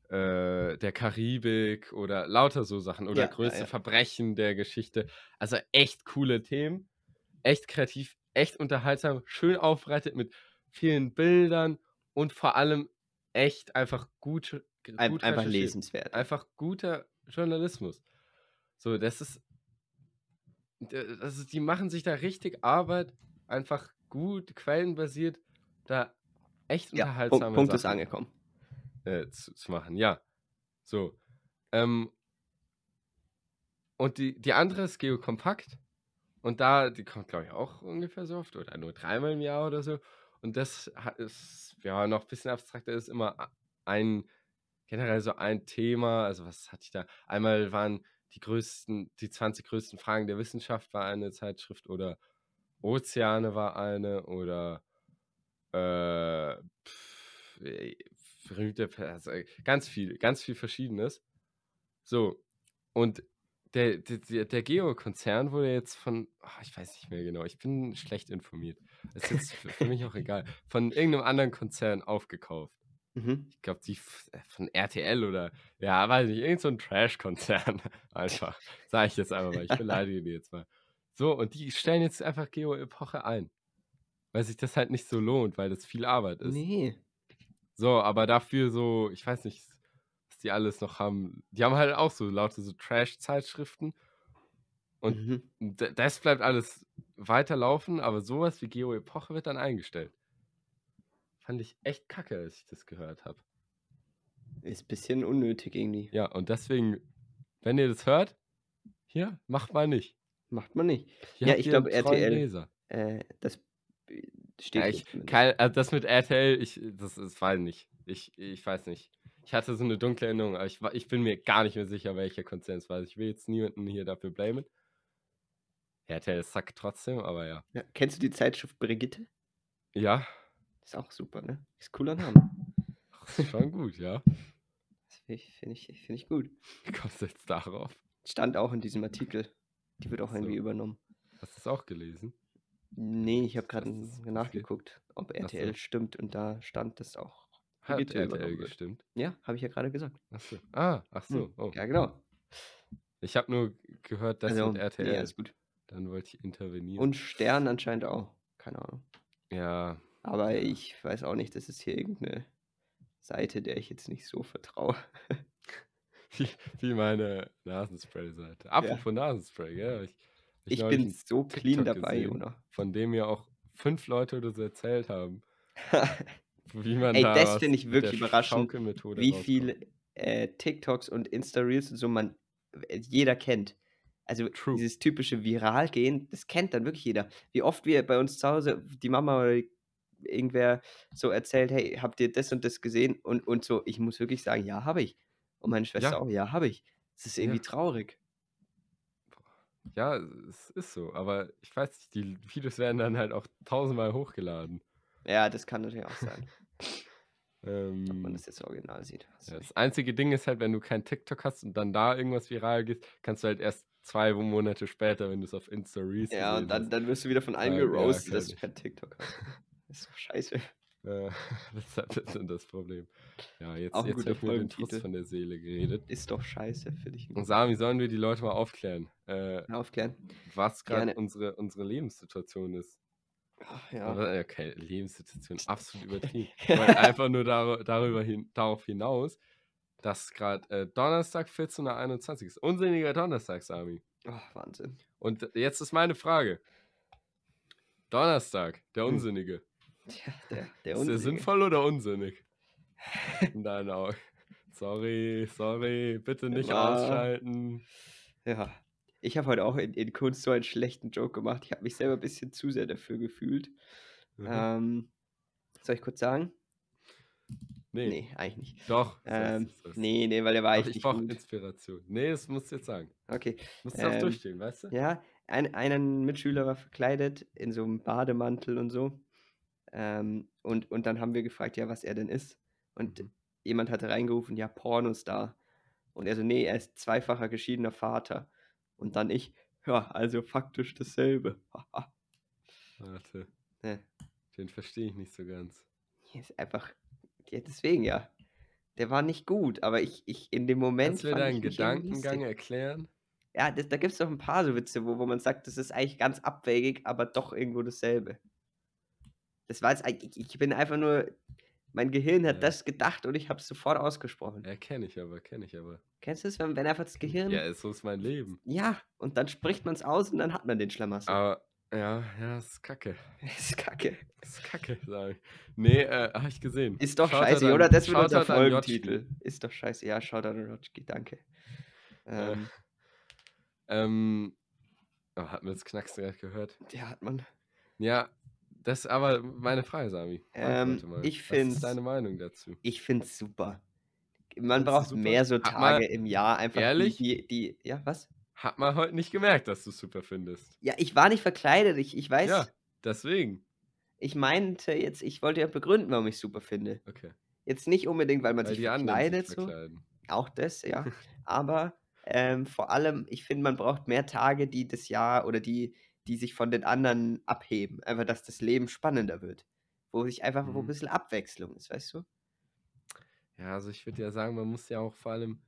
[0.09, 3.67] äh, der Karibik oder lauter so Sachen oder Ja, größte ja.
[3.67, 5.09] Verbrechen der Geschichte.
[5.39, 6.91] Also echt coole Themen,
[7.43, 10.35] echt kreativ, echt unterhaltsam, schön aufbereitet mit
[10.71, 11.79] vielen Bildern
[12.15, 12.91] und vor allem
[13.35, 14.65] echt einfach gut,
[14.97, 15.77] Ein, gut einfach recherchiert.
[16.05, 16.15] lesenswert.
[16.15, 18.03] Einfach guter Journalismus.
[18.79, 19.43] So, das ist,
[20.81, 23.15] das ist, die machen sich da richtig Arbeit,
[23.47, 25.39] einfach gut, quellenbasiert,
[25.87, 26.15] da
[26.69, 28.33] echt Ja, unterhaltsame Punkt, Punkt ist angekommen.
[29.05, 29.97] äh, zu, zu machen.
[29.97, 30.21] Ja,
[30.85, 31.19] so.
[31.73, 32.13] Ähm,
[33.97, 35.79] und die, die andere ist Geokompakt.
[36.43, 39.67] Und da, die kommt, glaube ich, auch ungefähr so oft oder nur dreimal im Jahr
[39.67, 40.01] oder so.
[40.43, 43.53] Und das ist, ja, noch ein bisschen abstrakter, ist immer
[43.85, 44.31] ein,
[44.87, 46.27] generell so ein Thema.
[46.27, 47.07] Also, was hatte ich da?
[47.27, 52.19] Einmal waren die größten, die 20 größten Fragen der Wissenschaft war eine Zeitschrift oder
[52.83, 54.83] Ozeane war eine oder
[55.73, 56.57] äh,
[56.87, 57.61] pff,
[58.99, 61.23] also äh, ganz viel, ganz viel Verschiedenes.
[62.03, 62.43] So,
[62.93, 63.23] und
[63.75, 67.95] der, der, der, Geo-Konzern wurde jetzt von, ah, ich weiß nicht mehr genau, ich bin
[67.95, 68.79] schlecht informiert.
[69.15, 70.45] Ist jetzt für, für mich auch egal.
[70.67, 72.75] Von irgendeinem anderen Konzern aufgekauft.
[73.15, 73.51] Mhm.
[73.51, 73.99] Ich glaube, die
[74.33, 77.83] äh, von RTL oder, ja, weiß nicht, irgend so ein Trash-Konzern.
[78.15, 78.61] Einfach.
[78.89, 79.65] Sage ich jetzt einfach mal.
[79.65, 80.67] Ich beleidige die jetzt mal.
[81.15, 83.51] So, und die stellen jetzt einfach Geo-Epoche ein.
[84.33, 86.67] Weil sich das halt nicht so lohnt, weil das viel Arbeit ist.
[86.67, 86.95] Nee.
[87.75, 89.67] So, aber dafür so, ich weiß nicht,
[90.29, 91.43] was die alles noch haben.
[91.51, 93.95] Die haben halt auch so lauter so Trash-Zeitschriften.
[95.01, 95.51] Und Mhm.
[95.61, 100.19] das bleibt alles weiterlaufen, aber sowas wie Geo Epoche wird dann eingestellt.
[101.51, 103.37] Fand ich echt kacke, als ich das gehört habe.
[104.63, 106.09] Ist ein bisschen unnötig irgendwie.
[106.13, 107.01] Ja, und deswegen,
[107.63, 108.37] wenn ihr das hört,
[109.05, 110.17] hier, macht mal nicht.
[110.51, 111.11] Macht man nicht.
[111.35, 112.69] Hier Ja, ich ihr einen glaub, treuen RTL.
[112.87, 113.57] Äh, das
[114.07, 114.23] äh,
[114.61, 117.89] steht Ja, ich, kein, also das mit RTL, ich, das, das weiß ich nicht.
[118.07, 119.11] Ich, ich weiß nicht.
[119.43, 122.15] Ich hatte so eine dunkle Erinnerung, aber ich, ich bin mir gar nicht mehr sicher,
[122.15, 123.03] welcher Konzern es war.
[123.03, 124.65] Ich will jetzt niemanden hier dafür blamen.
[126.07, 127.65] RTL sackt trotzdem, aber ja.
[127.73, 129.27] Ja, kennst du die Zeitschrift Brigitte?
[129.95, 130.25] Ja,
[130.91, 131.65] Ist auch super, ne?
[131.79, 132.51] Ist cooler Name.
[133.39, 134.21] ist schon gut, ja.
[134.27, 136.51] Das finde ich, find ich, find ich gut.
[136.83, 137.97] Wie kommst du jetzt darauf?
[138.27, 139.49] Stand auch in diesem Artikel.
[139.99, 140.35] Die wird auch so.
[140.39, 140.99] irgendwie übernommen.
[141.41, 142.33] Hast du es auch gelesen?
[142.91, 145.43] Nee, ich habe gerade ist- nachgeguckt, ob Ach so.
[145.43, 147.47] RTL stimmt und da stand das auch.
[147.83, 149.05] Hat RTL gestimmt?
[149.15, 150.19] Ja, habe ich ja gerade gesagt.
[150.33, 150.59] Ach so.
[150.73, 151.45] Ah, ach so.
[151.45, 151.71] Hm, Oh.
[151.73, 152.21] Ja, genau.
[153.21, 155.09] Ich habe nur gehört, das also, mit RTL.
[155.09, 155.55] nee, alles gut.
[155.87, 156.99] Dann wollte ich intervenieren.
[157.01, 158.35] Und Stern anscheinend auch.
[158.59, 159.05] Keine Ahnung.
[159.53, 160.61] ja, Aber Ja.
[160.61, 162.45] ich weiß auch nicht, das ist hier irgendeine
[163.21, 164.97] Seite, der ich jetzt nicht so vertraue.
[166.37, 166.49] wie,
[166.81, 168.71] wie meine Nasenspray-Seite.
[168.71, 170.05] Apropos Nasenspray, gell?
[170.65, 172.63] Ich, Ich neulich bin so clean TikTok dabei, gesehen, Jona.
[172.71, 175.43] Von dem mir auch fünf Leute oder so erzählt haben,
[176.75, 179.45] wie man Ey, da das finde ich wirklich überraschend, Wie rauskommt.
[179.45, 182.35] viel äh, TikToks und Insta-Reels und so man
[182.89, 183.77] äh, jeder kennt.
[184.27, 184.77] Also True.
[184.77, 187.29] dieses typische Viral-Gehen, das kennt dann wirklich jeder.
[187.53, 189.61] Wie oft wir bei uns zu Hause, die Mama oder
[190.25, 193.19] irgendwer so erzählt, hey, habt ihr das und das gesehen?
[193.23, 195.19] Und, und so, ich muss wirklich sagen, ja, habe ich.
[195.59, 196.21] Und meine Schwester Ja.
[196.21, 196.85] auch, ja, habe ich.
[197.17, 197.63] Das ist irgendwie Ja.
[197.63, 198.19] traurig.
[199.97, 204.13] Ja, es ist so, aber ich weiß nicht, die Videos werden dann halt auch tausendmal
[204.13, 204.83] hochgeladen.
[205.27, 206.51] Ja, das kann natürlich auch sein,
[208.11, 209.29] ob man Ähm, das jetzt original sieht.
[209.47, 212.51] Ja, das einzige Ding ist halt, wenn du kein TikTok hast und dann da irgendwas
[212.51, 216.33] viral geht, kannst du halt erst zwei Monate später, wenn du es auf Insta Reels
[216.33, 219.19] Ja, und dann, dann wirst du wieder von allen ja, geroastet, dass du kein TikTok
[219.19, 219.41] hast.
[219.91, 220.61] Das ist doch scheiße.
[221.03, 221.31] Äh,
[221.75, 223.07] das ist bisschen das Problem.
[223.59, 225.01] Ja, jetzt, Auch jetzt ich mir den Folgentitel.
[225.01, 226.05] von der Seele geredet.
[226.09, 227.31] Ist doch scheiße für dich.
[227.31, 230.15] Und Sami, sollen wir die Leute mal aufklären, äh, Aufklären.
[230.55, 233.01] was gerade unsere, unsere Lebenssituation ist?
[233.65, 234.13] Ach, ja.
[234.13, 236.51] Oder, äh, okay, Lebenssituation, absolut übertrieben.
[236.69, 239.39] Einfach nur dar darüber hin darauf hinaus,
[240.03, 242.59] dass gerade äh, Donnerstag 14.21 Uhr ist.
[242.59, 244.03] Unsinniger Donnerstag, Sami.
[244.27, 244.99] Oh, Wahnsinn.
[245.19, 246.61] Und jetzt ist meine Frage.
[248.11, 249.15] Donnerstag, der Hm.
[250.11, 252.45] Tja, der, der Ist der sinnvoll oder unsinnig?
[253.55, 254.17] In deinen Augen.
[254.73, 256.95] Sorry, sorry, bitte nicht Ja.
[256.95, 257.83] ausschalten.
[258.45, 258.75] Ja.
[259.23, 261.63] Ich habe heute auch in, in Kunst so einen schlechten Joke gemacht.
[261.65, 263.69] Ich habe mich selber ein bisschen zu sehr dafür gefühlt.
[264.37, 264.47] Mhm.
[264.51, 265.09] Ähm,
[265.83, 266.53] soll ich kurz sagen?
[267.93, 268.91] nee, Nee, eigentlich nicht.
[268.91, 269.21] doch.
[269.27, 269.97] Ähm, sagst du's.
[269.97, 271.23] nee, nee, weil der war Aber echt ich brauche.
[271.23, 272.03] Inspiration.
[272.07, 273.11] Nee, das musst du jetzt sagen.
[273.29, 273.57] Okay.
[273.85, 274.89] Musst du auch Ähm, durchstehen, weißt du?
[274.89, 279.21] Ja, ein, ein Mitschüler war verkleidet in so einem Bademantel und so.
[279.93, 282.59] Ähm, und, und dann haben wir gefragt, ja, was er denn ist.
[282.95, 283.31] Und Mhm.
[283.65, 285.57] jemand hatte reingerufen, ja, Pornostar.
[286.13, 288.51] Und er so, nee, er ist zweifacher geschiedener Vater.
[288.97, 289.55] Und dann ich,
[289.87, 291.61] ja, also faktisch dasselbe.
[292.99, 293.47] Warte,
[293.83, 293.99] Ja,
[294.59, 295.85] den verstehe ich nicht so ganz.
[296.23, 296.91] hier ist einfach,
[297.51, 298.31] ja, deswegen ja.
[298.99, 301.11] Der war nicht gut, aber ich, ich in dem Moment.
[301.13, 303.09] Kannst du mir deinen Gedankengang erklären?
[303.55, 305.79] Ja, das, da gibt es doch ein paar so Witze, wo, wo man sagt, das
[305.79, 308.39] ist eigentlich ganz abwegig, aber doch irgendwo dasselbe.
[309.71, 311.31] Das war jetzt, eigentlich- ich, ich bin einfach nur,
[311.93, 312.61] mein Gehirn hat Ja.
[312.63, 314.65] das gedacht und ich habe es sofort ausgesprochen.
[314.67, 316.01] Ja, kenne ich aber, kenne ich aber.
[316.21, 317.53] Kennst du es, wenn, wenn einfach das Gehirn.
[317.53, 318.61] Ja, so ist mein Leben.
[318.65, 321.31] Ja, und dann spricht man es aus und dann hat man den Schlamassel.
[321.33, 323.15] Aber, ja, ja, das ist kacke.
[323.59, 324.17] Ist kacke.
[324.43, 325.37] Ist kacke, sag ich.
[325.77, 326.97] Nee, äh, hab ich gesehen.
[326.99, 327.89] Ist doch Shoutout scheiße, an- oder?
[327.89, 328.45] Das wird unser.
[328.45, 329.27] Folgentitel.
[329.39, 330.05] Ist doch scheiße.
[330.05, 331.39] Ja, Shoutout an Rotschki, danke.
[332.25, 332.69] Äh, Ähm,
[333.89, 334.57] Ähm,
[335.37, 336.77] oh, hat man das gerade gehört?
[336.93, 337.45] ja, hat man.
[337.99, 338.31] Ja,
[338.85, 340.41] das ist aber meine Frage, Sami.
[340.55, 342.75] Ähm, ich Was find's- ist deine Meinung dazu?
[342.83, 343.81] Ich finde es super.
[344.57, 345.21] Man Findest du braucht super?
[345.23, 347.17] mehr so Tage im Jahr, einfach Ehrlich?
[347.17, 347.79] die, die.
[347.85, 348.29] Ja, was?
[348.55, 350.77] Hat man heute nicht gemerkt, dass du super findest.
[350.81, 351.97] Ja, ich war nicht verkleidet.
[351.99, 352.67] Ich, ich weiß, Ja,
[353.05, 353.65] deswegen.
[354.19, 357.01] ich meinte jetzt, ich wollte ja begründen, warum ich super finde.
[357.09, 357.31] Okay.
[357.65, 359.71] Jetzt nicht unbedingt, weil man Weil sich verkleidet, sich so.
[360.29, 361.05] Auch das, ja.
[361.45, 361.95] Aber
[362.27, 365.95] ähm, vor allem, ich finde, man braucht mehr Tage, die das Jahr oder die,
[366.31, 368.01] die sich von den anderen abheben.
[368.05, 369.67] Einfach, dass das Leben spannender wird.
[370.13, 370.87] Wo sich einfach, wo ein Mhm.
[370.87, 372.23] bisschen Abwechslung ist, weißt du?
[373.59, 375.61] Ja, also ich würde ja sagen, man muss ja auch vor allem,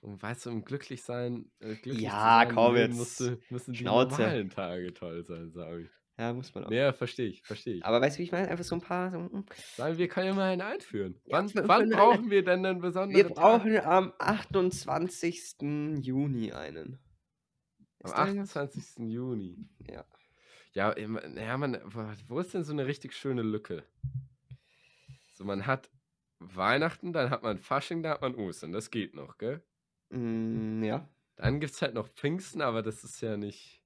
[0.00, 2.96] um, weißt du, um glücklich sein, äh, glücklich Ja, zu sein, komm jetzt.
[2.96, 4.10] musste, müssen die Schnauze.
[4.22, 5.88] normalen Tage toll sein, Sami.
[6.18, 6.70] Ja, muss man auch.
[6.70, 7.84] Ja, verstehe ich, verstehe ich.
[7.84, 8.48] Aber weißt du, wie ich meine?
[8.48, 9.10] Einfach so ein paar.
[9.10, 9.44] So, mm.
[9.76, 11.20] Sagen wir können ja mal einen einführen.
[11.26, 13.36] Ja, Wann, eine- brauchen wir denn einen besonderen Wir Tag?
[13.36, 16.00] brauchen am 28.
[16.04, 16.98] Juni einen.
[18.00, 18.56] Am Ist da irgendwas?
[18.56, 19.08] 28.
[19.10, 19.56] Juni.
[19.90, 20.04] Ja.
[20.72, 21.78] Ja, ja, man,
[22.28, 23.84] wo- ist denn so eine richtig schöne Lücke?
[25.32, 25.90] So, man hat
[26.38, 28.72] Weihnachten, dann hat man Fasching, dann hat man Ostern.
[28.72, 29.62] Das geht noch, gell?
[30.10, 31.08] Mm, ja.
[31.36, 33.82] Dann gibt es halt noch Pfingsten, aber das ist ja nicht.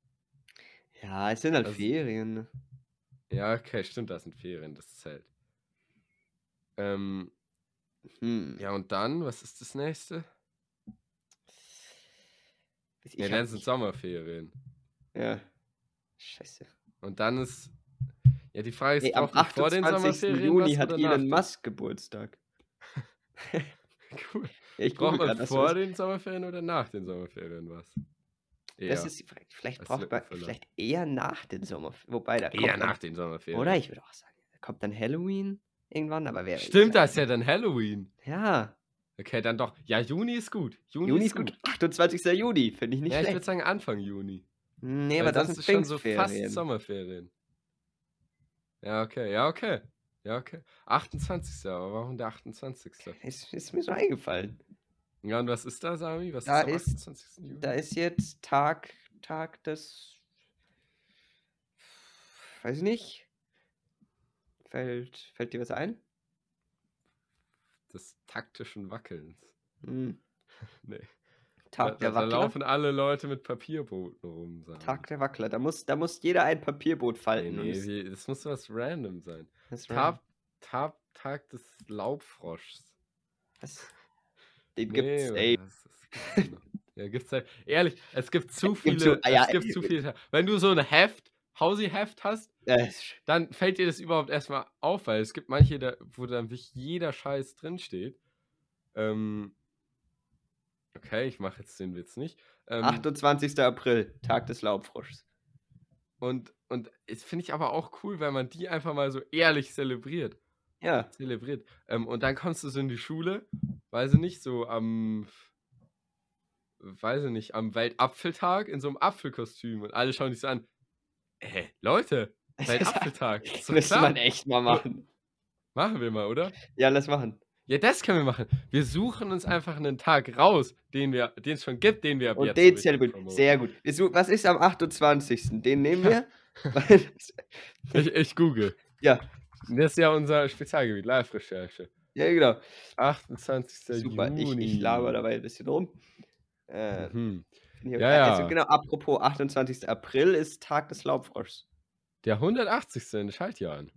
[1.02, 2.34] Ja, es sind halt Also- Ferien.
[2.34, 2.46] ne?
[3.30, 5.24] Ja, okay, stimmt, das sind Ferien, das zählt.
[6.76, 7.30] Ähm,
[8.20, 8.56] Hm.
[8.58, 10.24] ja, und dann, was ist das nächste?
[13.04, 14.52] Ja, dann sind Sommerferien.
[15.14, 15.40] Ja.
[16.18, 16.66] Scheiße.
[17.00, 17.70] Und dann ist.
[18.52, 20.20] Ja, die Frage ist, Nee, am braucht man vor den 28.
[20.20, 21.28] Sommerferien Juni hat Elon?
[21.28, 22.38] Musk Geburtstag.
[24.34, 24.46] Cool.
[24.76, 27.86] Ja, ich Braucht man grad, vor den Sommerferien oder nach den Sommerferien was?
[28.76, 29.46] Das Eher, ist die Frage.
[29.48, 32.12] Vielleicht braucht man vielleicht eher nach den Sommerferien.
[32.12, 33.60] Wobei, da kommt eher dann, nach den Sommerferien.
[33.60, 33.76] Oder?
[33.76, 37.26] Ich würde auch sagen, da kommt dann Halloween irgendwann, aber wer Stimmt, das ist ja
[37.26, 38.12] dann Halloween.
[38.24, 38.76] Ja.
[39.18, 39.76] Okay, dann doch.
[39.84, 40.78] Ja, Juni ist gut.
[40.88, 41.56] Juni, Juni ist gut.
[41.62, 42.24] 28.
[42.38, 43.44] Juni, finde ich nicht ja, ich würde schlecht.
[43.44, 44.44] sagen Anfang Juni.
[44.80, 46.34] Nee, Weil aber das ist schon so fast.
[46.50, 47.30] Sommerferien.
[48.80, 49.80] Ja, okay, ja, okay.
[50.24, 50.60] Ja, okay.
[50.86, 51.66] 28.
[51.70, 52.92] Aber warum der 28.?
[53.22, 54.58] Ist, ist mir so eingefallen.
[55.22, 56.32] Ja, und was ist da, Sami?
[56.34, 57.36] Was Da ist ist- 28.
[57.38, 57.60] Juni?
[57.60, 60.16] Da ist jetzt Tag, Tag des.
[62.62, 63.28] Weiß ich nicht.
[64.70, 66.00] Fällt, fällt dir was ein?
[67.92, 69.38] Des taktischen Wackelns.
[69.84, 70.18] Hm.
[70.82, 71.00] Nee.
[71.70, 72.26] Tag da, der da, da Wackler.
[72.42, 74.78] laufen alle Leute mit Papierbooten rum, Sami.
[74.78, 75.48] Tag der Wackler.
[75.48, 77.56] Da muss, da muss jeder ein Papierboot Nee, falten.
[77.56, 79.48] nee, wie- das muss was random sein.
[79.70, 79.86] das.
[79.86, 80.20] Tag,
[80.60, 82.92] Tag, Tag des Laubfroschs.
[83.60, 83.88] Was?
[84.76, 85.56] Den Nee, gibt's, ey.
[85.56, 86.62] gibt's noch?
[86.94, 87.48] Ja, gibt's halt.
[87.64, 88.98] Ehrlich, es gibt zu gibt viele.
[89.00, 90.14] so- ah ja, es gibt äh, zu viele.
[90.30, 92.88] Wenn du so ein Heft, Hausi-Heft hast, Äh,
[93.24, 96.74] dann fällt dir das überhaupt erstmal auf, weil es gibt manche, da, wo dann wirklich
[96.74, 98.18] jeder Scheiß drinsteht.
[98.94, 99.54] Ähm,
[100.96, 102.38] okay, ich mache jetzt den Witz nicht.
[102.68, 103.58] Ähm, 28.
[103.60, 105.26] April, Tag des Laubfroschs.
[106.18, 109.74] und und das finde ich aber auch cool, wenn man die einfach mal so ehrlich
[109.74, 110.38] zelebriert.
[110.80, 111.10] Ja.
[111.10, 111.66] Zelebriert.
[111.86, 113.46] Ähm, und dann kommst du so in die Schule,
[113.90, 115.28] weiß ich nicht, so am,
[116.80, 120.66] weiß ich nicht, am Weltapfeltag in so einem Apfelkostüm und alle schauen dich so an.
[121.44, 123.44] Hä, Leute, Weltapfeltag.
[123.44, 125.08] Ist doch Müsste man echt mal machen.
[125.74, 126.52] Machen wir mal, oder?
[126.76, 127.40] Ja, lass machen.
[127.66, 128.46] Ja, das können wir machen.
[128.70, 132.32] Wir suchen uns einfach einen Tag raus, den wir, den es schon gibt, den wir
[132.32, 133.28] ab Und den zelebrieren.
[133.28, 133.70] Sehr gut.
[134.12, 135.48] Was ist am 28.?
[135.62, 136.10] Den nehmen Ja.
[136.10, 136.26] wir.
[136.74, 137.00] Weil-
[137.94, 138.76] Ich, ich google.
[139.00, 139.18] ja,
[139.68, 141.88] Das ist ja unser Spezialgebiet, Live-Recherche.
[142.14, 142.56] Ja, genau.
[142.96, 144.02] 28.
[144.02, 144.64] Super, ich, Juni.
[144.66, 145.88] ich laber dabei ein bisschen rum.
[146.68, 147.44] Äh, Mhm.
[147.84, 148.48] Ja, Also ja.
[148.48, 149.88] genau, apropos 28.
[149.88, 151.68] April ist Tag des Laubfroschs.
[152.24, 153.34] Der 180.
[153.34, 153.92] Schaltjahr an.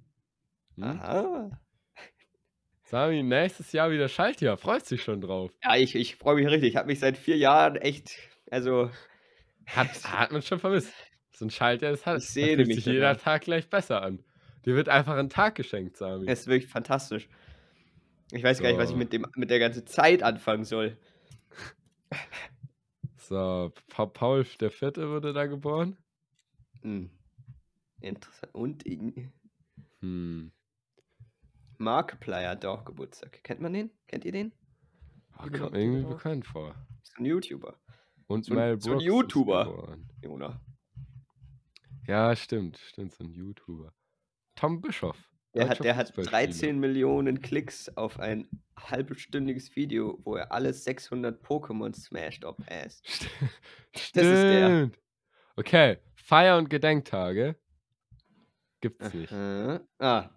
[0.75, 0.83] Hm?
[0.83, 1.59] Aha.
[2.83, 4.57] Sami, nächstes Jahr wieder Schaltjahr.
[4.57, 5.51] Freut sich schon drauf.
[5.63, 6.69] Ja, ich, ich freue mich richtig.
[6.69, 8.17] Ich habe mich seit vier Jahren echt,
[8.51, 8.89] also
[9.67, 10.93] Hat, hat man schon vermisst.
[11.31, 13.17] So ein Schaltjahr, das hat Ich da sehne fühlt mich sich jeder.
[13.17, 14.23] Tag gleich besser an.
[14.65, 16.27] Dir wird einfach ein Tag geschenkt, Sami.
[16.27, 17.29] es ist wirklich fantastisch.
[18.31, 18.97] Ich weiß gar nicht, was ich So.
[18.97, 20.97] mit, dem, mit der ganzen Zeit anfangen soll.
[23.27, 25.97] So, pa Paul der Vierte wurde da geboren.
[26.81, 27.09] Hm.
[27.99, 28.53] Interessant.
[28.53, 29.31] Und in-
[30.01, 30.51] Hm.
[31.77, 33.43] Markiplier hat auch Geburtstag.
[33.43, 33.89] Kennt man den?
[34.07, 34.51] Kennt ihr den?
[35.43, 36.75] Liebe kommt Leute, irgendwie bekannt vor.
[37.03, 37.79] So ein YouTuber.
[38.27, 39.97] Und So ein- Mel so ein ist YouTuber.
[40.21, 40.61] Jona.
[42.07, 42.77] Ja, stimmt.
[42.77, 43.91] Stimmt, so ein YouTuber.
[44.55, 45.17] Tom Bischoff.
[45.55, 46.47] Der hat, der hat Fußballspieler.
[46.47, 53.01] 13 Millionen Klicks auf ein halbstündiges Video, wo er alle 600 Pokémon smashed auf Ass.
[54.13, 54.91] Das ist der.
[55.55, 57.55] Okay, Feier- und Gedenktage
[58.81, 59.31] gibt's nicht.
[59.31, 59.79] Aha.
[59.99, 60.29] Ah.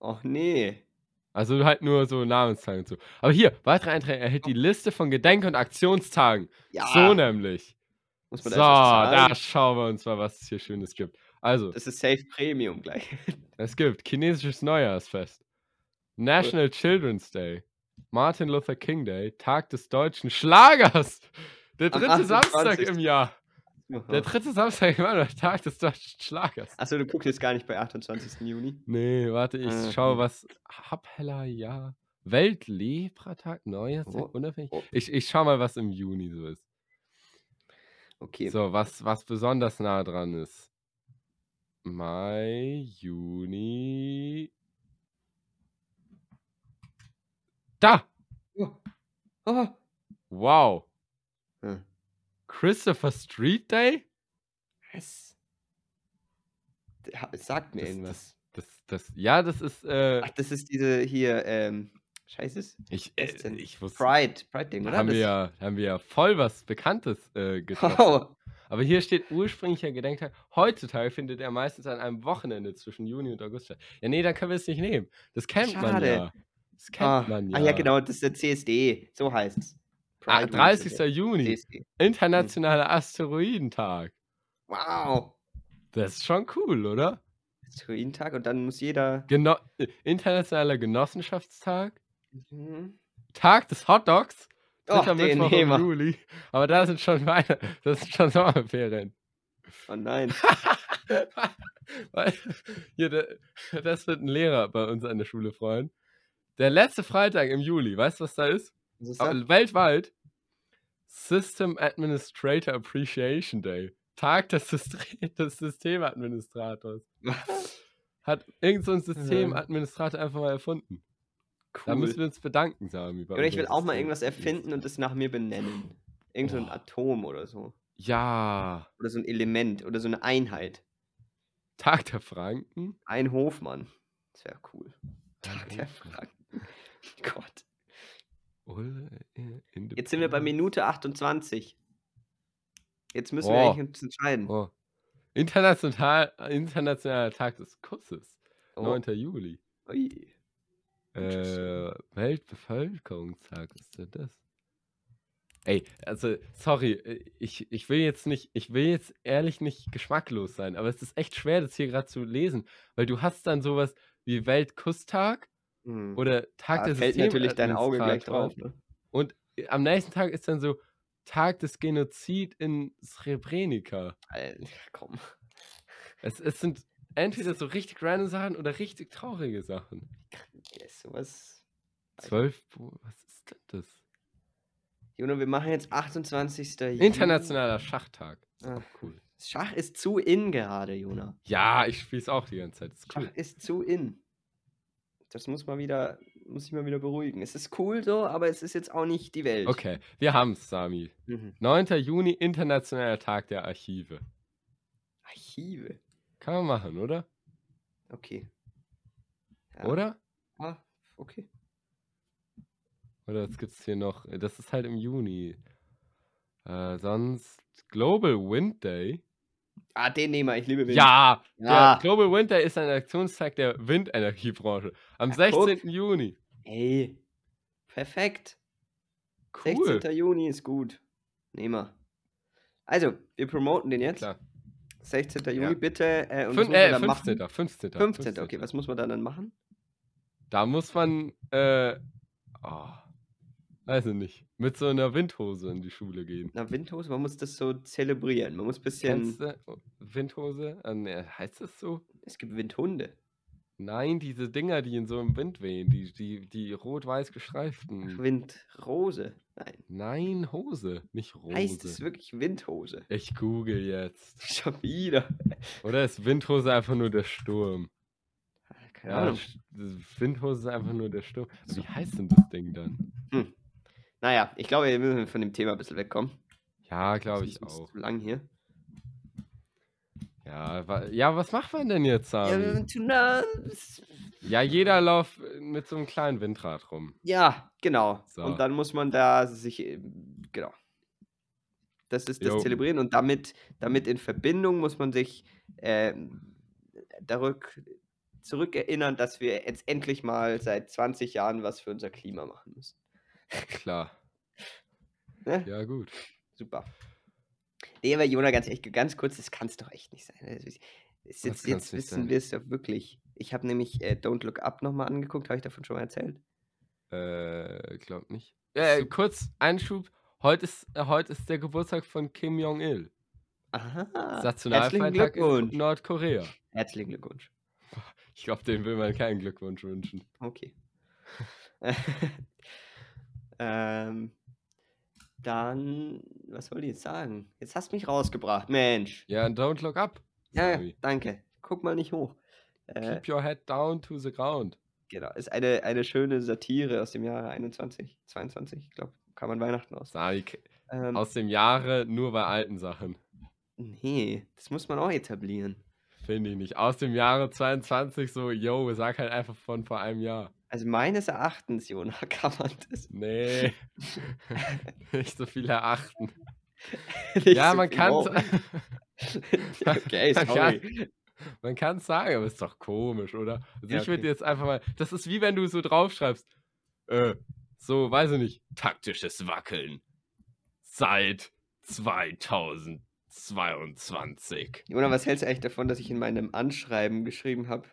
[0.00, 0.82] Och nee.
[1.32, 2.96] Also halt nur so Namenstage und so.
[3.20, 6.48] Aber hier, weitere Einträge erhält die Liste von Gedenk- und Aktionstagen.
[6.70, 6.86] Ja.
[6.86, 7.76] So nämlich.
[8.30, 11.16] So, da schauen wir uns mal, was es hier Schönes gibt.
[11.40, 13.08] Also, Das ist Safe Premium gleich.
[13.56, 15.44] es gibt chinesisches Neujahrsfest,
[16.16, 17.62] National Children's Day,
[18.10, 21.20] Martin Luther King Day, Tag des deutschen Schlagers.
[21.78, 22.88] Der dritte Samstag 28..
[22.88, 23.32] im Jahr.
[23.88, 26.76] Der dritte Samstag im Jahr, Tag des deutschen Schlagers.
[26.78, 28.40] Achso, du guckst jetzt gar nicht bei 28.
[28.40, 28.80] Juni.
[28.86, 29.92] Nee, warte, ich Mhm.
[29.92, 30.46] schaue, was.
[30.68, 31.94] Habheller Jahr.
[32.24, 34.72] Weltlepratag, Neujahrstag, Oh, unabhängig.
[34.72, 34.82] oh.
[34.90, 36.66] Ich, ich schau mal, was im Juni so ist.
[38.18, 38.48] Okay.
[38.48, 40.72] So, was, was besonders nah dran ist.
[41.86, 44.50] Mai, Juni.
[47.80, 48.04] Da!
[48.56, 48.76] Oh.
[49.46, 49.68] Oh.
[50.30, 50.84] Wow.
[51.62, 51.84] Hm.
[52.48, 54.04] Christopher Street Day?
[54.92, 55.36] Was?
[57.34, 58.36] Sagt mir Das- irgendwas.
[58.52, 61.90] Das, das, ja, das ist, äh, Ach, das ist diese hier, ähm,
[62.26, 64.96] scheiße ich, äh, ich wusste, Pride, Pride-Ding, oder?
[64.96, 65.20] haben wir, Das-
[65.60, 67.98] ja, haben wir ja voll was Bekanntes äh, getroffen.
[67.98, 68.36] Wow.
[68.68, 70.32] Aber hier steht ursprünglicher Gedenktag.
[70.54, 73.78] Heutzutage findet er meistens an einem Wochenende zwischen Juni und August statt.
[74.00, 75.08] Ja, nee, dann können wir es nicht nehmen.
[75.34, 76.06] Das kennt man Schade.
[76.14, 76.32] ja.
[76.72, 77.56] Das kennt Ah, man ja.
[77.58, 79.08] ah, ja, genau, das ist der CSD.
[79.14, 79.76] So heißt es.
[80.26, 80.86] Ah, Pride Week 30.
[80.86, 81.86] ist der Juni, CSD.
[81.98, 84.12] Internationaler Asteroidentag.
[84.68, 85.32] Wow.
[85.92, 87.22] Das ist schon cool, oder?
[87.66, 89.24] Asteroidentag und dann muss jeder.
[89.28, 92.00] Geno äh, Internationaler Genossenschaftstag.
[92.50, 92.98] Mhm.
[93.32, 94.48] Tag des Hotdogs.
[94.86, 95.70] Dritter den Mittwoch im.
[95.70, 96.16] Juli.
[96.52, 99.14] Aber da sind schon meine, das sind schon Sommerferien.
[99.88, 100.32] Oh nein.
[102.96, 103.38] Hier,
[103.82, 105.90] das wird ein Lehrer bei uns an der Schule freuen.
[106.58, 108.72] Der letzte Freitag im Juli, weißt du, was da ist?
[108.98, 109.48] Was ist das?
[109.48, 110.12] Weltweit
[111.06, 113.94] System Administrator Appreciation Day.
[114.16, 117.02] Tag des, System des Systemadministrators.
[118.22, 121.02] Hat irgend so Systemadministrator einfach mal erfunden.
[121.84, 122.18] Da müssen Cool.
[122.20, 123.24] wir uns bedanken, Sami.
[123.28, 125.90] Oder ich will auch mal irgendwas erfinden und das nach mir benennen.
[126.32, 126.68] Irgend so ein.
[126.68, 127.74] Atom oder so.
[127.96, 130.82] Ja, Oder so ein Element oder so eine Einheit.
[131.78, 132.98] Tag der Franken.
[133.04, 133.86] Ein Hofmann.
[134.32, 134.92] Das wäre cool.
[135.42, 135.86] Tag der.
[135.86, 136.60] Franken.
[137.22, 137.64] Gott.
[139.94, 140.40] Jetzt sind wir bei.
[140.40, 141.78] Minute 28.
[143.14, 143.70] Jetzt müssen wir Oh.
[143.70, 144.48] eigentlich uns entscheiden.
[144.48, 144.70] Oh.
[145.34, 148.36] International, internationaler Tag des Kusses.
[148.74, 148.82] Oh.
[148.82, 149.02] 9.
[149.14, 149.58] Juli.
[149.88, 150.34] Ui.
[151.16, 151.90] Äh, Interesting.
[152.12, 154.40] Weltbevölkerungstag ist denn das?
[155.64, 160.54] Ey, also, sorry, äh, ich, ich will jetzt nicht, ich will jetzt ehrlich nicht geschmacklos
[160.54, 163.62] sein, aber es ist echt schwer, das hier gerade zu lesen, weil du hast dann
[163.62, 165.48] sowas wie Weltkusstag
[165.84, 166.16] Hm.
[166.16, 168.56] oder Tag Da der fällt natürlich dein Auge gleich drauf.
[168.56, 168.74] Ne?
[169.10, 169.34] Und
[169.68, 170.80] am nächsten Tag ist dann so
[171.24, 174.16] Tag des Genozid in Srebrenica.
[174.28, 175.18] Alter, komm.
[176.22, 180.08] Es, es sind entweder so richtig random Sachen oder richtig traurige Sachen.
[180.72, 181.64] Yes, sowas.
[182.18, 184.02] Zwölf, Bo- was ist denn das?
[185.18, 186.80] Juno, wir machen jetzt 28.
[186.80, 187.06] Juni.
[187.06, 188.38] Internationaler Schachtag.
[188.58, 188.82] Ist Ah.
[189.02, 189.20] cool.
[189.38, 191.38] Schach ist zu in gerade, Jona.
[191.44, 192.92] Ja, ich spiele es auch die ganze Zeit.
[192.92, 193.30] Ist Schach cool.
[193.34, 194.22] ist zu in.
[195.30, 197.42] Das muss mal wieder, muss ich mal wieder beruhigen.
[197.42, 199.66] Es ist cool so, aber es ist jetzt auch nicht die Welt.
[199.68, 201.10] Okay, wir haben es, Sami.
[201.26, 201.54] Mhm.
[201.60, 201.86] 9.
[201.98, 204.20] Juni, Internationaler Tag der Archive.
[205.22, 206.00] Archive.
[206.38, 207.28] Kann man machen, oder?
[208.08, 208.48] Okay.
[209.76, 209.84] Ja.
[209.86, 210.20] Oder?
[210.58, 210.76] Ah,
[211.16, 211.48] okay.
[213.26, 215.56] Oder jetzt gibt es hier noch, das ist halt im Juni.
[216.64, 219.22] Äh, sonst Global Wind Day.
[219.94, 220.96] Ah, den nehmen wir, ich liebe Wind.
[220.96, 221.94] Ja, Ja.
[221.94, 224.92] der Global Winter ist ein Aktionstag der Windenergiebranche.
[225.18, 225.66] Am Ja, guck.
[225.68, 225.90] 16.
[225.90, 226.38] Juni.
[226.64, 227.18] Ey,
[227.88, 228.58] perfekt.
[229.64, 229.86] Cool.
[229.86, 230.12] 16.
[230.12, 231.00] Juni ist gut.
[231.52, 231.94] Nehmen wir.
[232.84, 234.18] Also, wir promoten den jetzt.
[234.18, 234.38] Klar.
[235.00, 235.42] 16.
[235.54, 235.74] Juni, Ja.
[235.74, 236.04] bitte.
[236.30, 237.38] Äh, und was Fün äh, dann 15.
[237.38, 237.50] machen?
[237.50, 237.92] 15.
[237.92, 238.38] 15.
[238.40, 239.52] Okay, was muss man da dann machen?
[240.50, 241.96] Da muss man, äh,
[242.62, 242.88] oh,
[243.84, 246.50] weiß ich nicht, mit so einer Windhose in die Schule gehen.
[246.54, 248.56] Na, Windhose, man muss das so zelebrieren.
[248.56, 249.22] Man muss ein bisschen.
[249.22, 249.56] Kennst du
[249.98, 250.80] Windhose?
[250.84, 252.06] Äh, nee, heißt das so?
[252.22, 253.16] Es gibt Windhunde.
[253.78, 258.16] Nein, diese Dinger, die in so im Wind wehen, die, die, die rot-weiß gestreiften.
[258.18, 259.36] Windrose.
[259.54, 259.74] Nein.
[259.88, 261.54] Nein, Hose, nicht Rose.
[261.54, 263.04] Heißt es wirklich Windhose?
[263.08, 264.42] Ich google jetzt.
[264.42, 265.28] Schon wieder.
[265.82, 267.90] Oder ist Windhose einfach nur der Sturm?
[269.00, 269.38] Keine Ja, Ahnung.
[270.18, 271.48] Windhose ist einfach nur der Sturm.
[271.66, 273.12] Wie heißt denn das Ding dann?
[274.20, 276.30] Naja, ich glaube, wir müssen von dem Thema ein bisschen wegkommen.
[276.90, 277.90] Ja, glaube ich ist auch.
[277.90, 278.40] Zu lang hier.
[280.44, 283.42] Ja, wa ja, was macht man denn jetzt, Ja, tun da-
[284.42, 287.14] Ja, jeder läuft mit so einem kleinen Windrad rum.
[287.22, 288.22] ja, genau.
[288.28, 288.44] So.
[288.44, 289.78] Und dann muss man da sich.
[290.52, 290.72] Genau.
[292.08, 292.60] Das ist das Jo.
[292.60, 292.98] Zelebrieren.
[293.00, 295.44] Und damit, damit in Verbindung muss man sich
[295.78, 296.54] ähm,
[297.20, 297.82] darück,
[298.46, 302.96] zurückerinnern, dass wir jetzt endlich mal seit 20 Jahren was für unser Klima machen müssen.
[303.68, 304.10] Klar.
[305.44, 305.64] Ne?
[305.64, 306.10] Ja, gut.
[306.56, 306.84] Super.
[308.02, 310.36] Nee, aber Jona, ganz echt, ganz kurz, das kann es doch echt nicht sein.
[310.42, 310.74] Was
[311.22, 313.20] jetzt, jetzt nicht wissen wir es doch wirklich.
[313.36, 316.40] Ich habe nämlich äh, Don't Look Up nochmal angeguckt, habe ich davon schon mal erzählt?
[317.10, 318.56] Äh, glaub nicht.
[318.74, 320.10] Äh, kurz Einschub.
[320.42, 323.12] Heute ist, äh, heute ist der Geburtstag von Kim Jong-il.
[323.72, 324.08] Aha.
[324.42, 325.68] Herzlichen Nationalfeiertag in.
[325.78, 326.44] Nordkorea.
[326.72, 327.52] Herzlichen Glückwunsch.
[328.38, 330.22] Ich glaube, dem will man keinen Glückwunsch wünschen.
[330.40, 330.72] Okay.
[333.58, 334.30] ähm,
[335.38, 337.50] dann, was soll ich jetzt sagen?
[337.60, 339.24] Jetzt hast du mich rausgebracht, Mensch.
[339.28, 340.20] Ja, don't look up.
[340.52, 341.42] Ja, danke.
[341.62, 342.34] Guck mal nicht hoch.
[342.88, 344.78] Äh, Keep your head down to the ground.
[345.08, 349.60] genau, ist eine, eine schöne Satire aus dem Jahre 21, 22, ich glaube, kann man
[349.60, 350.12] Weihnachten aus.
[350.12, 350.58] K-
[350.90, 353.16] Ähm, aus dem Jahre nur bei alten Sachen.
[353.76, 355.76] nee, das muss man auch etablieren.
[356.26, 356.76] Finde ich nicht.
[356.76, 360.52] Aus dem Jahre 22 so, yo, sag halt einfach von vor einem Jahr.
[360.68, 363.72] Also meines Erachtens, Jona, kann man das Nee.
[365.12, 366.32] nicht so viel erachten.
[367.44, 368.12] ja, so man kann
[369.86, 371.10] okay, sorry.
[371.62, 373.60] Man kann es sagen, aber ist doch komisch, oder?
[373.80, 374.28] Also Ja, ich würde okay.
[374.28, 374.80] jetzt einfach mal.
[374.96, 376.46] Das ist wie wenn du so draufschreibst.
[377.06, 377.34] Äh,
[377.78, 378.62] so, weiß ich nicht.
[378.74, 380.00] Taktisches Wackeln.
[380.82, 381.52] Seit
[383.36, 384.84] 2022.
[384.88, 387.88] Jona, was hältst du eigentlich davon, dass ich in meinem Anschreiben geschrieben habe?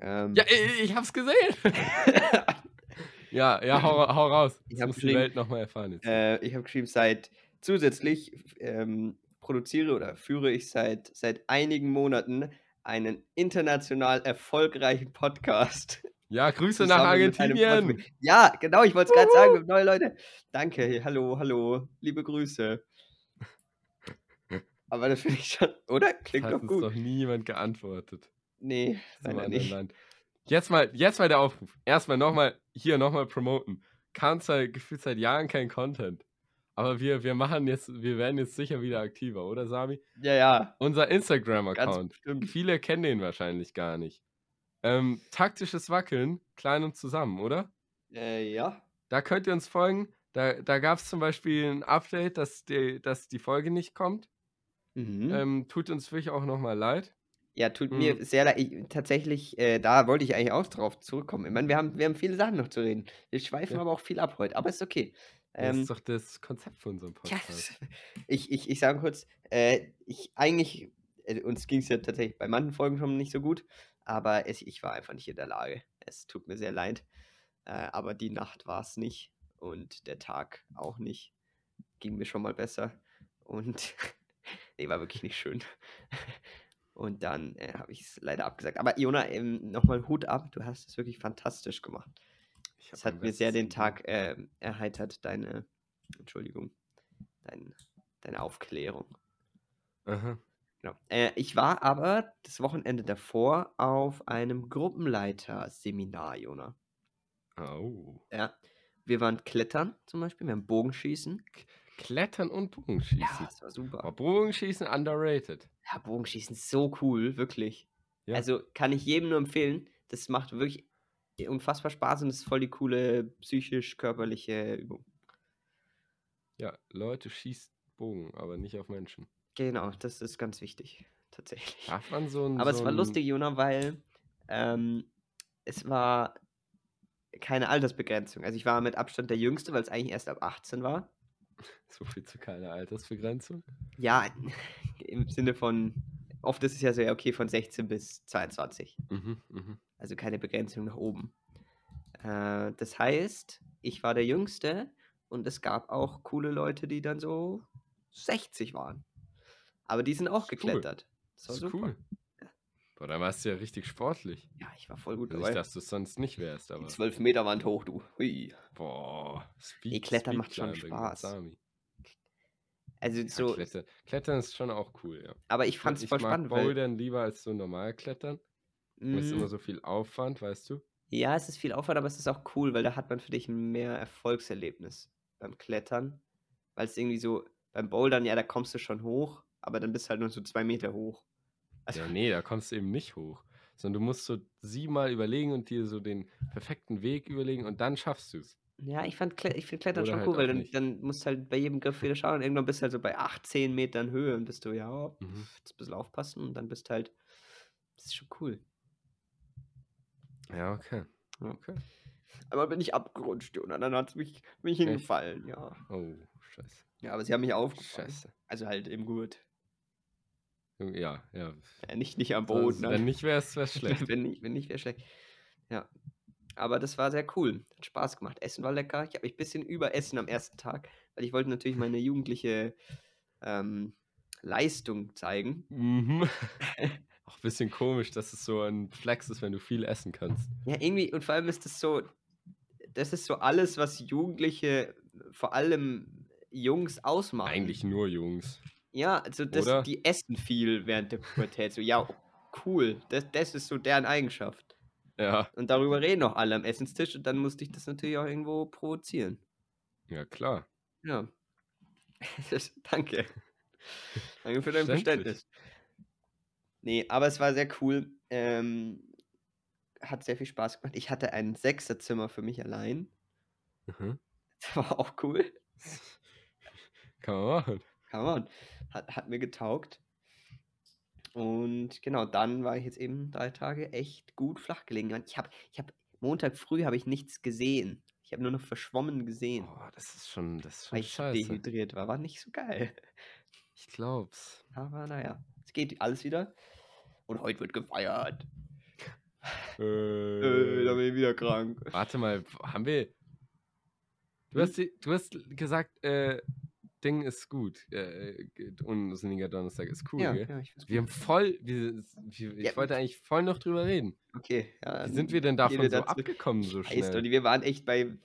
[0.00, 1.54] Ähm, Ja, ich, ich hab's gesehen.
[3.30, 4.60] ja, ja, hau, hau raus.
[4.68, 6.06] Ich muss die Welt nochmal erfahren jetzt.
[6.06, 12.50] äh, ich habe geschrieben, seit zusätzlich ähm, produziere oder führe ich seit, seit einigen Monaten
[12.82, 16.02] einen international erfolgreichen Podcast.
[16.30, 18.02] Ja, Grüße nach Argentinien.
[18.20, 20.14] Ja, genau, ich wollte es gerade sagen, neue Leute.
[20.52, 22.84] Danke, hallo, hallo, liebe Grüße.
[24.88, 26.12] Aber das finde ich schon, oder?
[26.12, 26.82] Klingt Hat doch uns gut.
[26.84, 28.30] doch niemand geantwortet.
[28.60, 29.70] Nee, leider nicht.
[29.70, 29.92] Land.
[30.46, 31.76] Jetzt mal, jetzt mal der Aufruf.
[31.84, 33.84] Erstmal nochmal, hier nochmal promoten.
[34.14, 36.24] Kam seit gefühlt seit Jahren kein Content.
[36.74, 40.00] Aber wir, wir machen jetzt, wir werden jetzt sicher wieder aktiver, oder Sami?
[40.22, 42.10] Ja, ja, Unser Instagram-Account.
[42.10, 42.48] bestimmt.
[42.48, 44.22] Viele kennen den wahrscheinlich gar nicht.
[44.84, 47.72] Ähm, taktisches Wackeln, klein und zusammen, oder?
[48.14, 48.80] Äh, ja.
[49.08, 50.08] Da könnt ihr uns folgen.
[50.32, 54.28] Da, da gab es zum Beispiel ein Update, dass die, dass die Folge nicht kommt.
[54.98, 55.30] Mhm.
[55.32, 57.14] Ähm, tut uns wirklich auch nochmal leid.
[57.54, 57.98] Ja, tut Mhm.
[57.98, 58.58] mir sehr leid.
[58.58, 61.46] Ich, tatsächlich, äh, da wollte ich eigentlich auch drauf zurückkommen.
[61.46, 63.06] Ich meine, wir haben, wir haben viele Sachen noch zu reden.
[63.30, 63.80] Wir schweifen Ja.
[63.80, 65.12] aber auch viel ab heute, aber ist okay.
[65.52, 67.48] Das Ähm, ist doch das Konzept von unserem ja, Podcast.
[67.80, 67.80] das-
[68.28, 70.92] ich, ich, ich sage kurz, äh, ich eigentlich,
[71.24, 73.64] äh, uns ging es ja tatsächlich bei manchen Folgen schon nicht so gut,
[74.04, 75.82] aber es, ich war einfach nicht in der Lage.
[76.00, 77.04] Es tut mir sehr leid.
[77.64, 81.32] Äh, aber die Nacht war es nicht und der Tag auch nicht.
[82.00, 82.92] Ging mir schon mal besser.
[83.44, 83.94] Und
[84.78, 85.62] nee, war wirklich nicht schön.
[86.94, 88.78] Und dann äh, habe ich es leider abgesagt.
[88.78, 92.10] Aber Jona, ähm, nochmal Hut ab, du hast es wirklich fantastisch gemacht.
[92.90, 93.70] Es hat mir sehr den.
[93.70, 95.66] Tag ähm, erheitert, deine,
[96.18, 96.72] Entschuldigung,
[97.44, 97.74] dein,
[98.22, 99.16] deine Aufklärung.
[100.06, 100.38] Aha.
[100.82, 100.96] Genau.
[101.08, 106.74] Äh, ich war aber das Wochenende davor auf einem Gruppenleiter-Seminar, Jona.
[107.58, 108.20] Oh.
[108.32, 108.54] Ja.
[109.04, 111.44] Wir waren klettern zum Beispiel, wir haben Bogenschießen.
[111.98, 113.18] Klettern und Bogenschießen.
[113.20, 114.12] Ja, das war Aber super.
[114.12, 115.68] Bogenschießen underrated.
[115.92, 117.88] Ja, Bogenschießen ist so cool, wirklich.
[118.26, 118.36] Ja.
[118.36, 119.88] Also kann ich jedem nur empfehlen.
[120.08, 120.86] Das macht wirklich
[121.46, 125.04] unfassbar Spaß und ist voll die coole psychisch-körperliche Übung.
[126.60, 129.28] Ja, Leute schießt Bogen, aber nicht auf Menschen.
[129.56, 131.86] Genau, das ist ganz wichtig, tatsächlich.
[131.86, 134.02] Darf man so ein Aber es so war 'n lustig, Jona, weil,
[134.48, 135.04] ähm,
[135.64, 136.34] es war
[137.40, 138.44] keine Altersbegrenzung.
[138.44, 141.10] Also, ich war mit Abstand der Jüngste, weil es eigentlich erst ab 18 war.
[141.90, 143.64] So viel zu keiner Altersbegrenzung?
[143.96, 144.26] Ja,
[145.06, 145.94] im Sinne von
[146.42, 148.96] oft ist es ja so, ja, okay, von 16 bis 22.
[149.10, 149.78] Mhm, mhm.
[149.96, 151.32] Also, keine Begrenzung nach oben.
[152.22, 154.90] Äh, das heißt, ich war der Jüngste
[155.28, 157.62] und es gab auch coole Leute, die dann so
[158.12, 159.04] 60 waren.
[159.84, 160.72] Aber die sind auch ist cool.
[160.72, 161.06] geklettert.
[161.34, 161.78] Das Das ist super.
[161.78, 161.96] cool.
[162.98, 164.50] Boah, dann warst du ja richtig sportlich.
[164.60, 165.54] Ja, ich war voll gut Also, ich dabei.
[165.54, 168.02] dass du's sonst nicht wärst, Die aber 12 Meter Wand hoch, du.
[168.18, 168.54] Hui.
[168.70, 171.38] boah, Speed Klettern macht schon Spaß.
[173.00, 175.34] Also, Ja, so Kletter Klettern ist schon auch cool, ja.
[175.48, 178.40] aber ich fand's ich voll mag spannend, weil Bouldern lieber als so normal Klettern.
[179.10, 179.48] Weil es immer Hm.
[179.48, 180.82] so viel Aufwand, weißt du?
[181.10, 183.30] Ja, es ist viel Aufwand, aber es ist auch cool, weil da hat man für
[183.30, 186.20] dich mehr Erfolgserlebnis beim Klettern.
[186.74, 190.10] Weil's irgendwie so beim Bouldern, ja, da kommst du schon hoch, aber dann bist du
[190.10, 191.24] halt nur so 2 Meter hoch.
[191.88, 193.44] Also Ja, ne, da kommst du eben nicht hoch,
[193.76, 197.96] sondern du musst so 7 überlegen und dir so den perfekten Weg überlegen und dann
[197.96, 198.58] schaffst du's.
[198.80, 201.26] Ja, ich fand ich finde Klettern Oder schon halt cool, weil dann dann musst du
[201.26, 203.74] halt bei jedem Griff wieder schauen und irgendwann bist du halt so bei 8, 10
[203.74, 205.48] Metern Höhe und bist du: „Ja, Mhm.
[205.58, 207.12] jetzt bisschen aufpassen“ und dann bist halt
[207.96, 208.64] das ist schon cool.
[210.50, 211.04] Ja, okay.
[211.40, 211.78] Okay.
[212.50, 215.14] Einmal bin ich abgerutscht, Jona, dann hat's mich bin ich Echt?
[215.18, 215.76] hingefallen, ja.
[215.90, 216.84] Oh, scheiße.
[217.00, 218.22] Ja, aber sie haben mich aufgefangen.
[218.22, 218.32] Scheiße.
[218.46, 219.44] Also halt im Gurt.
[220.78, 221.54] Ja, ja.
[221.94, 222.98] Nicht nicht am Das Boden, wenn ne?
[223.00, 224.08] nicht, wär's wär's schlecht.
[224.08, 225.00] Wenn nicht wenn nicht, wäre schlecht.
[225.70, 225.88] Ja.
[226.56, 227.64] Aber das war sehr cool.
[227.76, 228.38] Hat Spaß gemacht.
[228.40, 229.04] Essen war lecker.
[229.04, 232.74] Ich habe mich bisschen überessen am ersten Tag, weil ich wollte natürlich meine jugendliche,
[233.42, 233.94] ähm,
[234.42, 235.64] Leistung zeigen.
[235.68, 236.28] Mhm.
[237.24, 240.48] Auch bisschen komisch, dass es so ein Flex ist, wenn du viel essen kannst.
[240.64, 242.02] Ja, irgendwie und vor allem ist das so
[242.94, 244.94] das ist so alles, was Jugendliche,
[245.30, 247.50] vor allem Jungs ausmachen.
[247.50, 248.60] Eigentlich nur Jungs.
[248.98, 249.82] Ja, also das Oder?
[249.84, 251.72] die essen viel während der Pubertät.
[251.72, 252.08] So, ja,
[252.66, 253.00] cool.
[253.10, 254.76] Das das ist so deren Eigenschaft.
[255.16, 255.48] Ja.
[255.54, 258.66] Und darüber reden auch alle am Essenstisch und dann musste ich das natürlich auch irgendwo
[258.66, 259.38] provozieren.
[260.08, 260.66] Ja, klar.
[261.04, 261.28] Ja.
[262.50, 263.24] Das danke.
[264.42, 264.86] Danke für dein.
[264.86, 265.46] Verständnis.
[266.82, 268.10] Ne, aber es war sehr cool.
[268.30, 269.14] Ähm,
[270.02, 270.96] hat sehr viel Spaß gemacht.
[270.96, 273.08] Ich hatte ein Sechserzimmer für mich allein.
[273.86, 274.18] Mhm.
[274.60, 275.44] Das war auch cool.
[277.22, 277.82] Kann man machen.
[278.10, 278.48] Kann man.
[278.92, 280.00] Hat hat mir getaugt.
[281.34, 285.22] Und genau, dann war ich jetzt eben 3 Tage echt gut flach gelegen.
[285.26, 288.02] Ich habe ich habe Montag früh habe ich nichts gesehen.
[288.22, 289.66] Ich habe nur noch verschwommen gesehen.
[289.66, 291.48] Boah, das ist schon das ist Weil schon ich scheiße.
[291.48, 292.08] dehydriert war.
[292.08, 292.94] War nicht so geil.
[293.74, 294.66] Ich glaub's.
[294.74, 296.54] Aber na ja, es geht alles wieder.
[297.26, 298.46] Und heute wird gefeiert.
[299.78, 301.80] Äh, da Äh, bin ich wieder krank.
[301.92, 303.12] warte mal, haben wir
[304.52, 306.40] du hast du hast gesagt, äh,
[307.04, 311.08] Ding ist gut, äh, g Unsinniger Donnerstag ist cool, Ja, ja, ich find's Wir haben
[311.08, 314.16] voll wir wir Ja, ich wollte eigentlich voll noch drüber reden.
[314.36, 317.16] Okay, ja, Wie sind wir dann denn davon wir so abgekommen so Heißt, schnell?
[317.16, 318.18] Olli, wir waren echt bei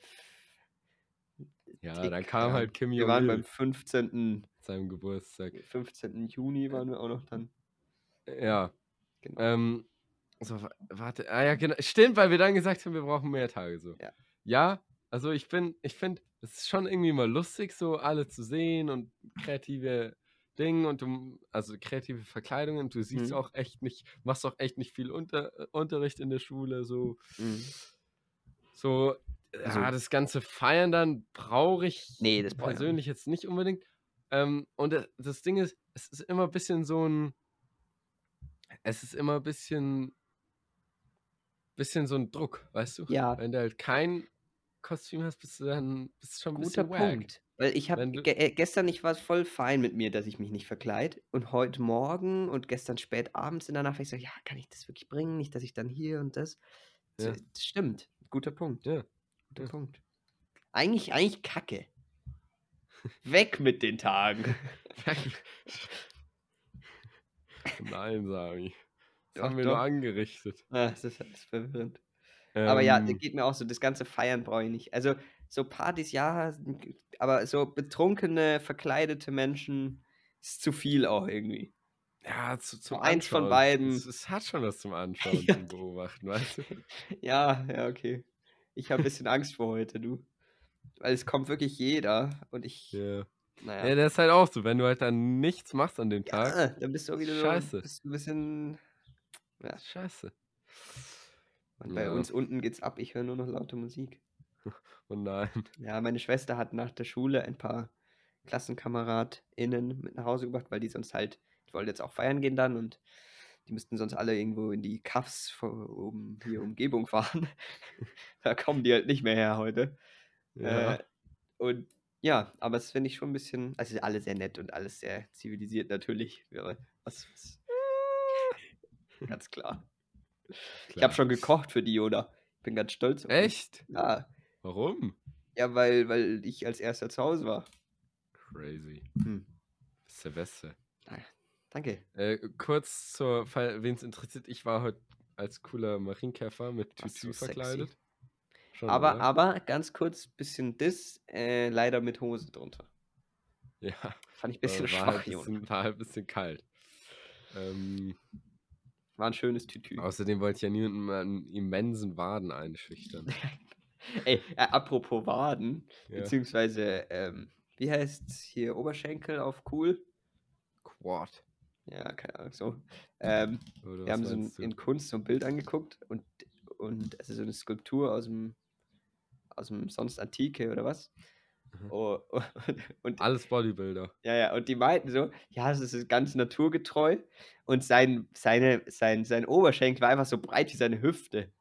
[1.82, 2.54] Ja, dann Tick, kam ja.
[2.54, 4.48] halt Kim Wir waren beim Jong-il 15.
[4.60, 5.54] seinem Geburtstag.
[5.64, 6.28] 15.
[6.28, 7.50] Juni waren wir auch noch dann.
[8.28, 8.74] Ja.
[9.22, 9.42] Genau.
[9.42, 9.86] Ähm,
[10.40, 11.30] so, wa warte.
[11.32, 11.76] Ah ja, genau.
[11.80, 13.96] Stimmt, weil wir dann gesagt haben, wir brauchen mehr Tage so.
[14.02, 14.12] Ja.
[14.46, 18.44] Ja, also ich bin ich finde, es ist schon irgendwie mal lustig, so alle zu
[18.44, 20.18] sehen und kreative
[20.60, 22.90] Dinge und du also kreative Verkleidungen.
[22.90, 23.34] Du siehst Mhm.
[23.34, 27.18] auch echt nicht machst auch echt nicht viel Unter äh, Unterricht in der Schule, so.
[27.38, 27.74] Mhm.
[28.74, 29.16] So,
[29.64, 33.84] Also ja, das ganze Feiern dann brauche ich Ne, das persönlich jetzt nicht unbedingt.
[34.32, 37.34] Ähm, und da das Ding ist, es ist immer bisschen so 'n
[38.84, 40.16] es ist immer bisschen
[41.76, 43.08] bisschen so 'n Druck, weißt du?
[43.08, 43.38] Ja.
[43.38, 44.28] Wenn du halt kein
[44.84, 47.28] Kostüm hast, bist du dann bist schon 'n Guter bisschen wack.
[47.28, 47.42] Punkt.
[47.58, 50.52] Weil ich habe ge äh, gestern ich war voll fein mit mir, dass ich mich
[50.52, 51.22] nicht verkleide.
[51.32, 54.70] Und heute Morgen und gestern spät abends in der Nacht ich so: „Ja, kann ich
[54.70, 55.38] das wirklich bringen?
[55.38, 56.58] Nicht, dass ich dann hier und das“
[57.18, 57.38] so, Ja.
[57.54, 58.10] das stimmt.
[58.30, 58.86] Guter Punkt.
[58.86, 59.04] Ja.
[59.50, 59.68] Guter Ja.
[59.68, 60.02] Punkt.
[60.74, 61.88] Eigentlich eigentlich Kacke.
[63.26, 64.56] Weg mit den Tagen.
[67.80, 68.74] Nein, Sami.
[69.36, 69.80] Das Doch, haben wir nur doch.
[69.80, 70.66] angerichtet.
[70.72, 72.02] Ah, das ist alles verwirrend.
[72.64, 73.66] Aber ja, das Ähm geht mir auch so.
[73.66, 74.94] Das ganze Feiern brauche ich nicht.
[74.94, 75.16] Also,
[75.50, 76.54] so Partys, ja,
[77.20, 80.04] aber so betrunkene, verkleidete Menschen
[80.42, 81.74] ist zu viel auch irgendwie.
[82.22, 84.04] Ja, zu So zum eins von beiden.
[84.08, 85.56] Es hat schon was zum Anschauen, Ja.
[85.56, 86.84] zum Beobachten, weißt du?
[87.22, 88.26] Ja, ja, okay.
[88.76, 90.26] Ich habe bisschen Angst vor heute, du.
[91.00, 93.26] Weil es kommt wirklich jeder und ich Ja.
[93.58, 96.26] na Ja, das ist halt auch so, wenn du halt dann nichts machst an dem
[96.26, 97.82] Tag Ja, dann bist du wieder so Scheiße.
[97.82, 98.80] bist 'n bisschen
[99.60, 99.84] ja.
[99.84, 100.34] Scheiße.
[101.84, 102.12] Und bei Ja.
[102.12, 103.00] uns unten geht's ab.
[103.00, 104.22] Ich höre nur noch laute Musik.
[105.10, 105.50] Oh nein.
[105.80, 107.90] Ja, meine Schwester hat nach der Schule ein paar
[108.46, 112.56] KlassenkameradInnen mit nach Hause gebracht, weil die sonst halt, die wollten jetzt auch feiern gehen
[112.56, 113.00] dann und
[113.68, 117.48] die müssten sonst alle irgendwo in die Kaffs vor, um hier Umgebung fahren.
[118.42, 119.98] da kommen die halt nicht mehr her heute.
[120.56, 120.96] Ja.
[120.96, 121.04] Äh,
[121.58, 121.88] und
[122.22, 125.30] ja, aber es finde ich schon ein bisschen, also alle sehr nett und alles sehr
[125.34, 126.46] zivilisiert natürlich.
[127.04, 127.60] Was, was,
[129.28, 129.84] ganz klar.
[130.50, 130.58] Ich
[130.90, 131.12] habe klar.
[131.14, 132.32] schon gekocht für die, oder?
[132.58, 133.38] Ich bin ganz stolz auf mich.
[133.40, 133.86] Echt?
[133.88, 134.28] Ja,
[134.62, 135.16] Warum?
[135.58, 137.66] ja weil, weil ich als erster zu Hause war.
[138.34, 139.04] Crazy.
[139.16, 139.46] Hm.
[140.24, 140.76] Der Beste.
[141.74, 142.06] Danke.
[142.14, 145.02] Äh, kurz zur, wen es interessiert, ich war heute
[145.36, 147.34] als cooler Marienkäfer mit sexy?
[147.34, 147.98] verkleidet.
[148.74, 149.24] Schon, Aber, oder?
[149.24, 152.88] aber ganz kurz, bisschen Diss, äh, leider mit Hose drunter.
[153.80, 153.94] Ja,
[154.34, 156.64] Fand ich ein äh, bisschen war, schwach, halt bisschen, war halt ein bisschen kalt.
[157.56, 158.16] Ähm,
[159.18, 160.00] War ein schönes Tütü.
[160.00, 163.28] außerdem wollte ich ja niemanden an immensen Waden einschüchtern.
[164.26, 166.20] Ey, äh, apropos Waden, Ja.
[166.20, 170.04] beziehungsweise, ähm, wie heißt's hier, Oberschenkel auf cool?
[170.84, 171.44] Quad.
[171.86, 172.82] Ja, keine Ahnung, so.
[173.20, 176.24] Ähm, wir haben so ein, in Kunst so ein Bild angeguckt und,
[176.78, 178.56] und es ist so eine Skulptur aus dem,
[179.56, 181.12] aus dem sonst Antike oder was.
[181.80, 181.92] Mhm.
[181.92, 182.20] Oh,
[183.04, 184.12] und, Alles Bodybuilder.
[184.24, 187.18] ja, ja, und die meinten so, ja, es ist ganz naturgetreu
[187.66, 191.52] und sein, seine, sein, sein Oberschenkel war einfach so breit wie seine Hüfte.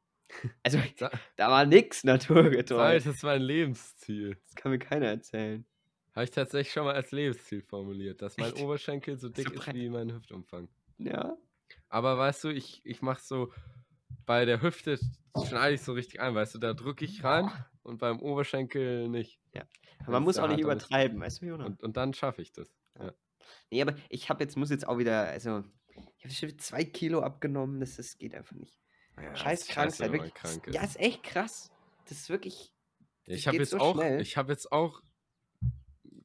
[0.63, 0.77] Also,
[1.35, 2.99] da war nix naturgetreu.
[2.99, 4.37] Das war ein Lebensziel.
[4.45, 5.65] Das kann mir keiner erzählen.
[6.15, 8.63] Habe ich tatsächlich schon mal als Lebensziel formuliert, dass mein Echt?
[8.63, 9.75] Oberschenkel so dick ist breit.
[9.75, 10.69] wie mein Hüftumfang.
[10.99, 11.35] Ja,
[11.89, 13.51] Aber weißt du, ich, ich mache so
[14.25, 14.99] bei der Hüfte
[15.47, 17.49] schneide ich so richtig ein, weißt du, da drücke ich rein
[17.83, 19.39] und beim Oberschenkel nicht.
[19.99, 21.67] aber man ist muss ja auch nicht übertreiben, weißt du, Jonas?
[21.67, 22.73] Und, und dann schaffe ich das.
[23.71, 25.63] Nee, aber ich habe jetzt, muss jetzt auch wieder, also,
[26.17, 28.79] ich habe schon zwei Kilo abgenommen, das, das geht einfach nicht.
[29.17, 30.33] Ja, Scheiß ist Krankheit, wirklich.
[30.33, 30.91] krank Ja, ist.
[30.91, 31.71] ist echt krass.
[32.07, 32.73] Das ist wirklich,
[33.25, 35.01] Ja, ich das habe jetzt so auch, ich habe jetzt auch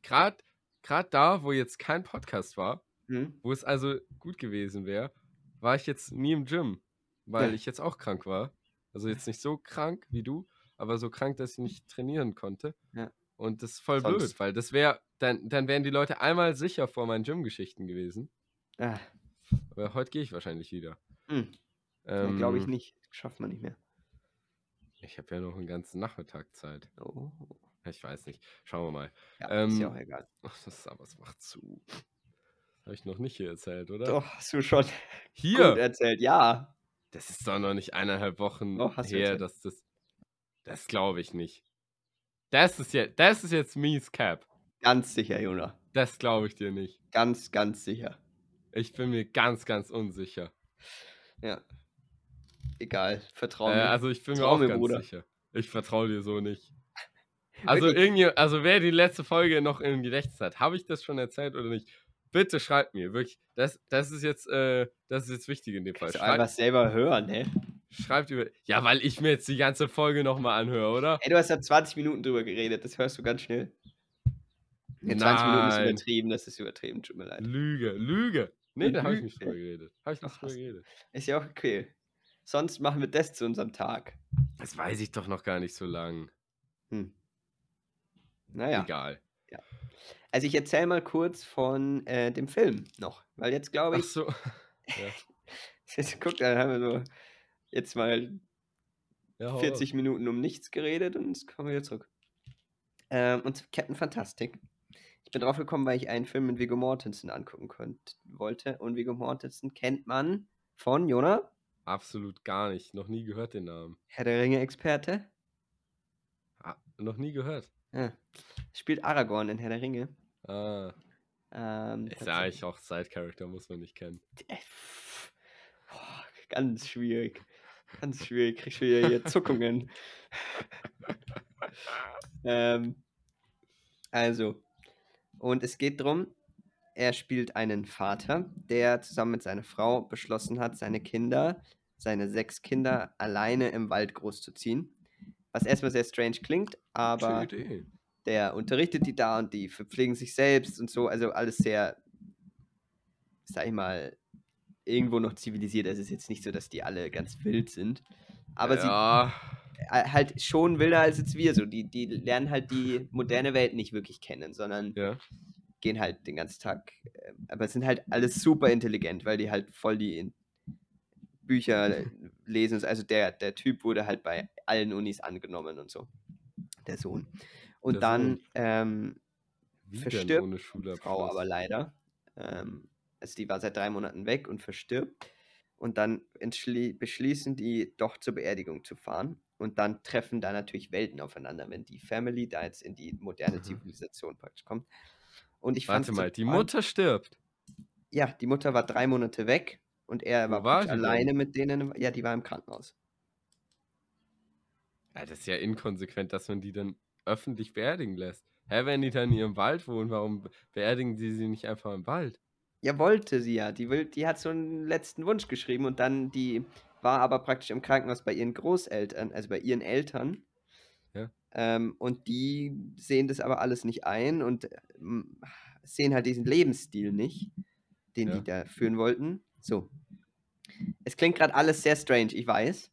[0.02, 0.38] gerade
[0.82, 3.38] gerade da, wo jetzt kein Podcast war, hm?
[3.42, 5.12] wo es also gut gewesen wäre,
[5.60, 6.80] war ich jetzt nie im Gym,
[7.26, 7.54] weil Ja.
[7.54, 8.52] ich jetzt auch krank war.
[8.94, 10.48] Also jetzt nicht so krank wie du,
[10.78, 12.74] aber so krank, dass ich nicht trainieren konnte.
[12.94, 13.12] Ja.
[13.36, 16.56] Und das ist voll Sonst- blöd, weil das wäre, dann, dann wären die Leute einmal
[16.56, 18.30] sicher vor meinen Gym-Geschichten gewesen.
[18.78, 18.98] Ah,
[19.70, 20.96] Aber heute gehe ich wahrscheinlich wieder.
[21.28, 21.52] hm.
[22.06, 22.96] Ähm, Glaube ich nicht.
[23.10, 23.76] Schafft man nicht mehr.
[25.00, 26.88] Ich habe ja noch einen ganzen Nachmittag Zeit.
[26.98, 27.30] Oh.
[27.84, 28.42] Ich weiß nicht.
[28.64, 29.12] Schauen wir mal.
[29.40, 30.28] Ja, ist ja Ähm, auch egal.
[30.42, 31.80] Ach, das ist aber, es macht zu.
[32.84, 34.06] Habe ich noch nicht hier erzählt, oder?
[34.06, 34.84] Doch, hast du schon
[35.32, 35.70] Hier!
[35.70, 36.20] gut erzählt.
[36.20, 36.74] Ja.
[37.10, 39.84] Das ist doch noch nicht eineinhalb Wochen du her, dass das.
[40.68, 41.64] Das glaube ich nicht.
[42.50, 44.46] Das ist jetzt, das ist jetzt mies Cap.
[44.80, 45.72] Ganz sicher, Jonas.
[45.92, 47.00] Das glaube ich dir nicht.
[47.10, 48.18] Ganz, ganz sicher.
[48.72, 50.52] Ich bin mir ganz, ganz unsicher.
[51.42, 51.60] Ja.
[52.78, 53.22] Egal.
[53.34, 53.90] Vertrau Äh, mir.
[53.90, 55.00] also ich bin mir auch mir, ganz Bruder.
[55.00, 55.24] sicher.
[55.52, 56.72] Ich vertraue dir so nicht.
[57.66, 61.18] Also irgendwie, also wer die letzte Folge noch im Gedächtnis hat, habe ich das schon
[61.18, 61.88] erzählt oder nicht?
[62.30, 63.40] Bitte schreibt mir, wirklich.
[63.56, 66.10] Das, das ist jetzt, äh, das ist jetzt wichtig in dem Fall.
[66.12, 67.50] Kannst du einfach selber hören, ne?
[67.90, 68.46] Schreibt über.
[68.64, 71.18] Ja, weil ich mir jetzt die ganze Folge nochmal anhöre, oder?
[71.22, 72.84] Ey, du hast ja 20 Minuten drüber geredet.
[72.84, 73.72] Das hörst du ganz schnell.
[75.00, 76.30] Ja, 20 Minuten ist übertrieben.
[76.30, 77.02] Das ist übertrieben.
[77.02, 77.40] Tut mir leid.
[77.40, 78.52] Lüge, Lüge.
[78.74, 79.92] Nee, da habe ich nicht drüber geredet.
[80.04, 80.86] Habe ich nicht Ach, drüber geredet.
[81.12, 81.94] Ist ja auch okay.
[82.44, 84.14] Sonst machen wir das zu unserem Tag.
[84.58, 86.30] Das weiß ich doch noch gar nicht so lang.
[86.90, 87.14] Hm.
[88.48, 88.84] Naja.
[88.84, 89.20] Egal.
[90.30, 93.24] Also ich erzähle mal kurz von äh, dem Film noch.
[93.36, 94.32] Weil jetzt glaube Ach ich, so.
[95.96, 97.04] jetzt, guck, dann haben wir so
[97.70, 98.38] jetzt mal
[99.38, 102.08] Ja, hau 40 Minuten um nichts geredet und jetzt kommen wir wieder zurück.
[103.10, 104.58] Ähm, und Captain Fantastic.
[105.24, 108.78] Ich bin drauf gekommen, weil ich einen Film mit Viggo Mortensen angucken könnt, wollte.
[108.78, 111.50] Und Viggo Mortensen kennt man von, Jona, auf.
[111.84, 112.94] Absolut gar nicht.
[112.94, 113.98] Noch nie gehört den Namen.
[114.06, 115.30] Herr der Ringe-Experte.
[116.60, 117.70] Ah, noch nie gehört.
[117.92, 118.16] Ja.
[118.72, 120.14] Spielt Aragorn in Herr der Ringe.
[120.46, 120.92] Ah,
[121.50, 124.20] Ähm, ist ja eigentlich auch Side-Character, muss man nicht kennen.
[124.48, 124.56] Äh,
[125.90, 127.42] boah, ganz schwierig.
[128.00, 128.58] Ganz schwierig.
[128.58, 129.90] Krieg schon wieder hier Zuckungen.
[132.44, 132.96] ähm,
[134.10, 134.62] also,
[135.38, 136.28] und es geht darum,
[136.94, 141.62] er spielt einen Vater, der zusammen mit seiner Frau beschlossen hat, seine Kinder,
[141.96, 144.94] seine sechs Kinder, alleine im Wald großzuziehen.
[145.52, 147.46] Was erstmal sehr strange klingt, aber
[148.26, 151.08] der unterrichtet die da und die verpflegen sich selbst und so.
[151.08, 151.96] Also alles sehr,
[153.44, 154.17] sag ich mal,
[154.88, 155.86] irgendwo noch zivilisiert.
[155.86, 158.02] Es ist jetzt nicht so, dass die alle ganz wild sind.
[158.54, 159.32] Aber ja,
[159.76, 161.54] sie äh, halt schon wilder als jetzt wir.
[161.54, 161.64] So.
[161.64, 165.16] Die, die lernen halt die moderne Welt nicht wirklich kennen, sondern ja.
[165.80, 166.92] gehen halt den ganzen Tag.
[167.12, 170.32] Äh, aber sind halt alles super intelligent, weil die halt voll die
[171.42, 172.04] Bücher
[172.44, 172.84] lesen.
[172.84, 176.06] Also der, der Typ wurde halt bei allen Unis angenommen und so.
[176.86, 177.26] Der Sohn.
[177.80, 178.46] Und Der dann Sohn.
[178.54, 179.16] ähm,
[179.92, 180.60] verstirbt
[181.00, 181.94] Frau aber leider.
[182.36, 182.88] Ähm,
[183.20, 185.30] also die war seit drei Monaten weg und verstirbt.
[185.76, 189.42] Und dann beschließen die, doch zur Beerdigung zu fahren.
[189.58, 193.60] Und dann treffen da natürlich Welten aufeinander, wenn die Family da jetzt in die moderne
[193.60, 193.78] Mhm.
[193.78, 194.88] Zivilisation praktisch kommt.
[195.60, 197.36] Und ich fand Warte mal, die Mutter stirbt.
[198.12, 201.24] Ja, die Mutter war drei Monate weg und er war, war die denn?
[201.24, 201.92] alleine mit denen.
[202.00, 202.94] Ja, die war im Krankenhaus.
[205.14, 208.46] Ja, das ist ja inkonsequent, dass man die dann öffentlich beerdigen lässt.
[208.68, 212.06] Hä, wenn die dann in ihrem Wald wohnen, warum beerdigen die sie nicht einfach im
[212.06, 212.40] Wald?
[212.80, 213.72] Ja, wollte sie ja.
[213.72, 216.64] Die, will, die hat so einen letzten Wunsch geschrieben und dann die
[217.02, 220.42] war aber praktisch im Krankenhaus bei ihren Großeltern, also bei ihren Eltern.
[221.14, 221.30] Ja.
[221.52, 225.38] Ähm, und die sehen das aber alles nicht ein und ähm,
[225.82, 227.50] sehen halt diesen Lebensstil nicht,
[228.16, 228.34] den Ja.
[228.38, 229.42] die da führen wollten.
[229.60, 229.90] So.
[231.04, 232.90] Es klingt gerade alles sehr strange, ich weiß.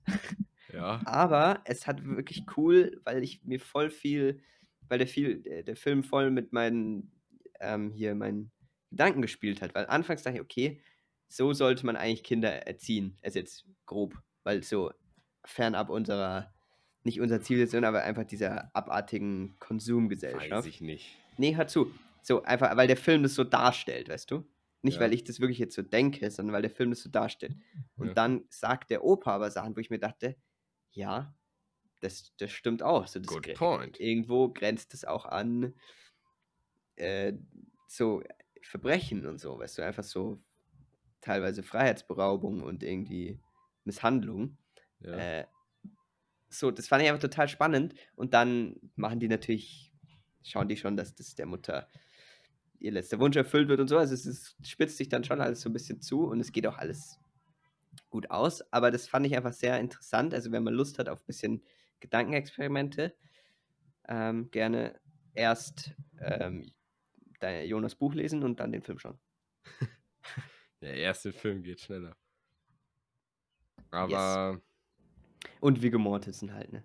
[0.73, 1.01] Ja.
[1.05, 4.41] Aber es hat wirklich cool, weil ich mir voll viel,
[4.87, 7.11] weil der viel, der, der Film voll mit meinen,
[7.59, 8.51] ähm, hier, meinen
[8.95, 9.75] Gedanken gespielt hat.
[9.75, 10.81] Weil anfangs dachte ich, okay,
[11.27, 13.17] so sollte man eigentlich Kinder erziehen.
[13.21, 14.91] Also jetzt grob, weil so
[15.43, 16.53] fernab unserer,
[17.03, 20.67] nicht unserer Zivilisation, aber einfach dieser abartigen Weiß Konsumgesellschaft.
[20.67, 21.17] ich nicht.
[21.37, 21.91] Nee, hör zu.
[22.21, 24.47] So, einfach, weil der Film das so darstellt, weißt du?
[24.81, 25.01] Nicht, Ja.
[25.01, 27.55] weil ich das wirklich jetzt so denke, sondern weil der Film das so darstellt.
[27.97, 28.13] Und Ja.
[28.13, 30.35] dann sagt der Opa aber Sachen, wo ich mir dachte,
[30.91, 31.35] ja,
[32.01, 33.07] das, das stimmt auch.
[33.07, 33.99] So, das Good point.
[33.99, 35.73] Irgendwo grenzt es auch an
[36.95, 37.33] äh,
[37.87, 38.23] so
[38.67, 40.41] Verbrechen und so, weißt du, einfach so
[41.21, 43.39] teilweise Freiheitsberaubung und irgendwie
[43.83, 44.57] Misshandlung.
[44.99, 45.17] Ja.
[45.17, 45.45] Äh,
[46.49, 47.95] so, das fand ich einfach total spannend.
[48.15, 49.93] Und dann machen die natürlich,
[50.43, 51.89] schauen die schon, dass das der Mutter
[52.79, 53.97] ihr letzter Wunsch erfüllt wird und so.
[53.97, 56.67] Also es ist, spitzt sich dann schon alles so ein bisschen zu und es geht
[56.67, 57.19] auch alles
[58.09, 58.61] gut aus.
[58.71, 60.33] Aber das fand ich einfach sehr interessant.
[60.33, 61.63] Also wenn man Lust hat auf ein bisschen
[61.99, 63.15] Gedankenexperimente,
[64.07, 64.99] ähm, gerne
[65.33, 66.71] erst ähm,
[67.41, 69.19] Jonas Buch lesen und dann den Film schauen.
[70.81, 72.15] Der erste Film geht schneller.
[73.91, 74.61] Aber
[75.59, 76.83] Und Viggo Mortensen halt, ne?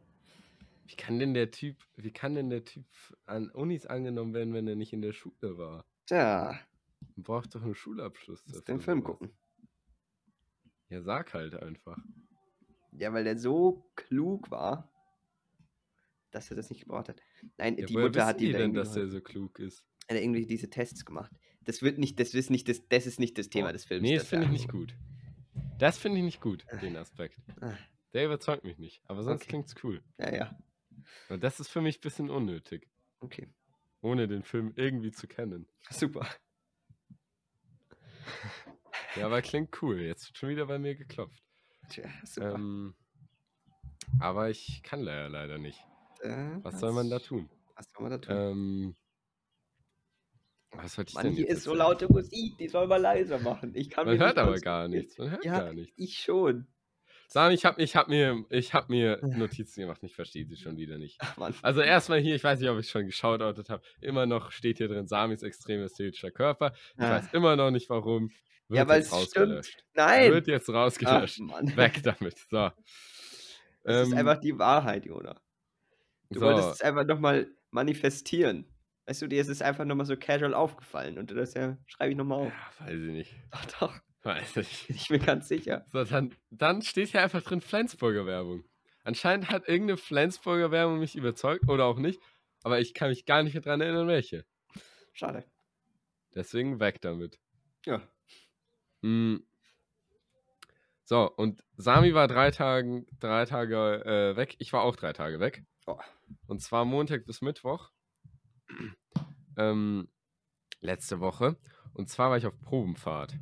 [0.90, 2.84] wie kann denn der Typ, wie kann denn der Typ
[3.24, 5.86] an Unis angenommen werden, wenn er nicht in der Schule war?
[6.06, 6.58] Tja,
[7.14, 8.44] Man braucht doch einen Schulabschluss.
[8.44, 9.30] dafür, den Film gucken.
[10.88, 11.96] Ja, sag halt einfach.
[12.92, 14.92] Ja, weil der so klug war,
[16.32, 17.22] dass er das nicht gebraucht hat.
[17.56, 19.86] Nein, Ja, die Mutter hat die da denn, dass er so klug ist?
[20.10, 21.30] Hat er irgendwie diese Tests gemacht.
[21.64, 24.02] Das wird nicht, das ist nicht das, das ist nicht das Thema Boah, des Films.
[24.02, 24.96] Nee, das das finde ich nicht gut.
[25.78, 27.38] Das finde ich nicht gut, den Aspekt.
[27.60, 27.74] Ah.
[28.12, 29.00] Der überzeugt mich nicht.
[29.06, 29.50] Aber sonst Okay.
[29.50, 30.02] klingt's cool.
[30.18, 30.58] Ja, ja.
[31.28, 32.88] Und das ist für mich ein bisschen unnötig,
[33.20, 33.48] Okay.
[34.02, 35.68] ohne den Film irgendwie zu kennen.
[35.90, 36.26] Super.
[39.16, 40.00] Ja, aber klingt cool.
[40.00, 41.42] Jetzt wird schon wieder bei mir geklopft.
[41.88, 42.54] Tja, super.
[42.54, 42.94] Ähm,
[44.20, 45.80] aber ich kann leider leider nicht.
[46.22, 47.48] äh, Was soll man da tun?
[47.74, 48.36] Was soll man da tun?
[48.36, 48.94] Ähm,
[50.72, 53.72] was sollte ich Mann, denn hier ist so laute Musik, die soll man leiser machen.
[53.74, 55.18] Ich kann Man hört aber gar nichts.
[55.18, 55.92] Man hört Ja, gar nichts.
[55.96, 56.66] ich schon.
[57.28, 60.02] Sami, ich habe ich hab mir, ich hab mir Notizen gemacht.
[60.02, 61.16] Ich verstehe sie schon wieder nicht.
[61.20, 61.52] Ach.
[61.62, 63.82] Also erstmal hier, ich weiß nicht, ob ich schon geschautoutet habe.
[64.00, 66.72] Immer noch steht hier drin Samis extrem ästhetischer Körper.
[66.96, 67.10] Ich Ah.
[67.12, 68.30] weiß immer noch nicht warum.
[68.68, 69.22] Wird Ja, weil es stimmt.
[69.22, 69.84] rausgelöscht.
[69.94, 70.32] Nein.
[70.32, 71.40] Wird jetzt Ach, rausgelöscht.
[71.40, 71.76] Mann.
[71.76, 72.38] Weg damit.
[72.50, 72.70] So.
[73.82, 75.40] Das ist Ähm, einfach die Wahrheit, Jona.
[76.30, 76.46] Du so.
[76.46, 78.69] wolltest es einfach nochmal manifestieren.
[79.10, 81.18] Weißt du, dir ist es einfach nochmal so casual aufgefallen.
[81.18, 82.52] Und das ja, schreibe ich nochmal auf.
[82.78, 83.34] Ja, weiß ich nicht.
[83.50, 84.00] Doch, doch.
[84.22, 84.86] Weiß ich.
[84.86, 85.84] Bin ich mir ganz sicher.
[85.88, 88.62] So, dann, dann steht hier einfach drin Flensburger Werbung.
[89.02, 92.20] Anscheinend hat irgendeine Flensburger Werbung mich überzeugt oder auch nicht.
[92.62, 94.44] Aber ich kann mich gar nicht mehr dran erinnern, welche.
[95.12, 95.42] Schade.
[96.36, 97.40] Deswegen weg damit.
[97.86, 98.02] Ja.
[99.00, 99.38] Mm.
[101.02, 104.54] So, und Sami war drei Tage, drei Tage äh, weg.
[104.60, 105.64] Ich war auch drei Tage weg.
[105.88, 105.98] Oh.
[106.46, 107.90] Und zwar Montag bis Mittwoch.
[109.56, 110.08] Ähm,
[110.80, 111.56] letzte Woche.
[111.94, 113.36] Und zwar war ich auf Probenfahrt.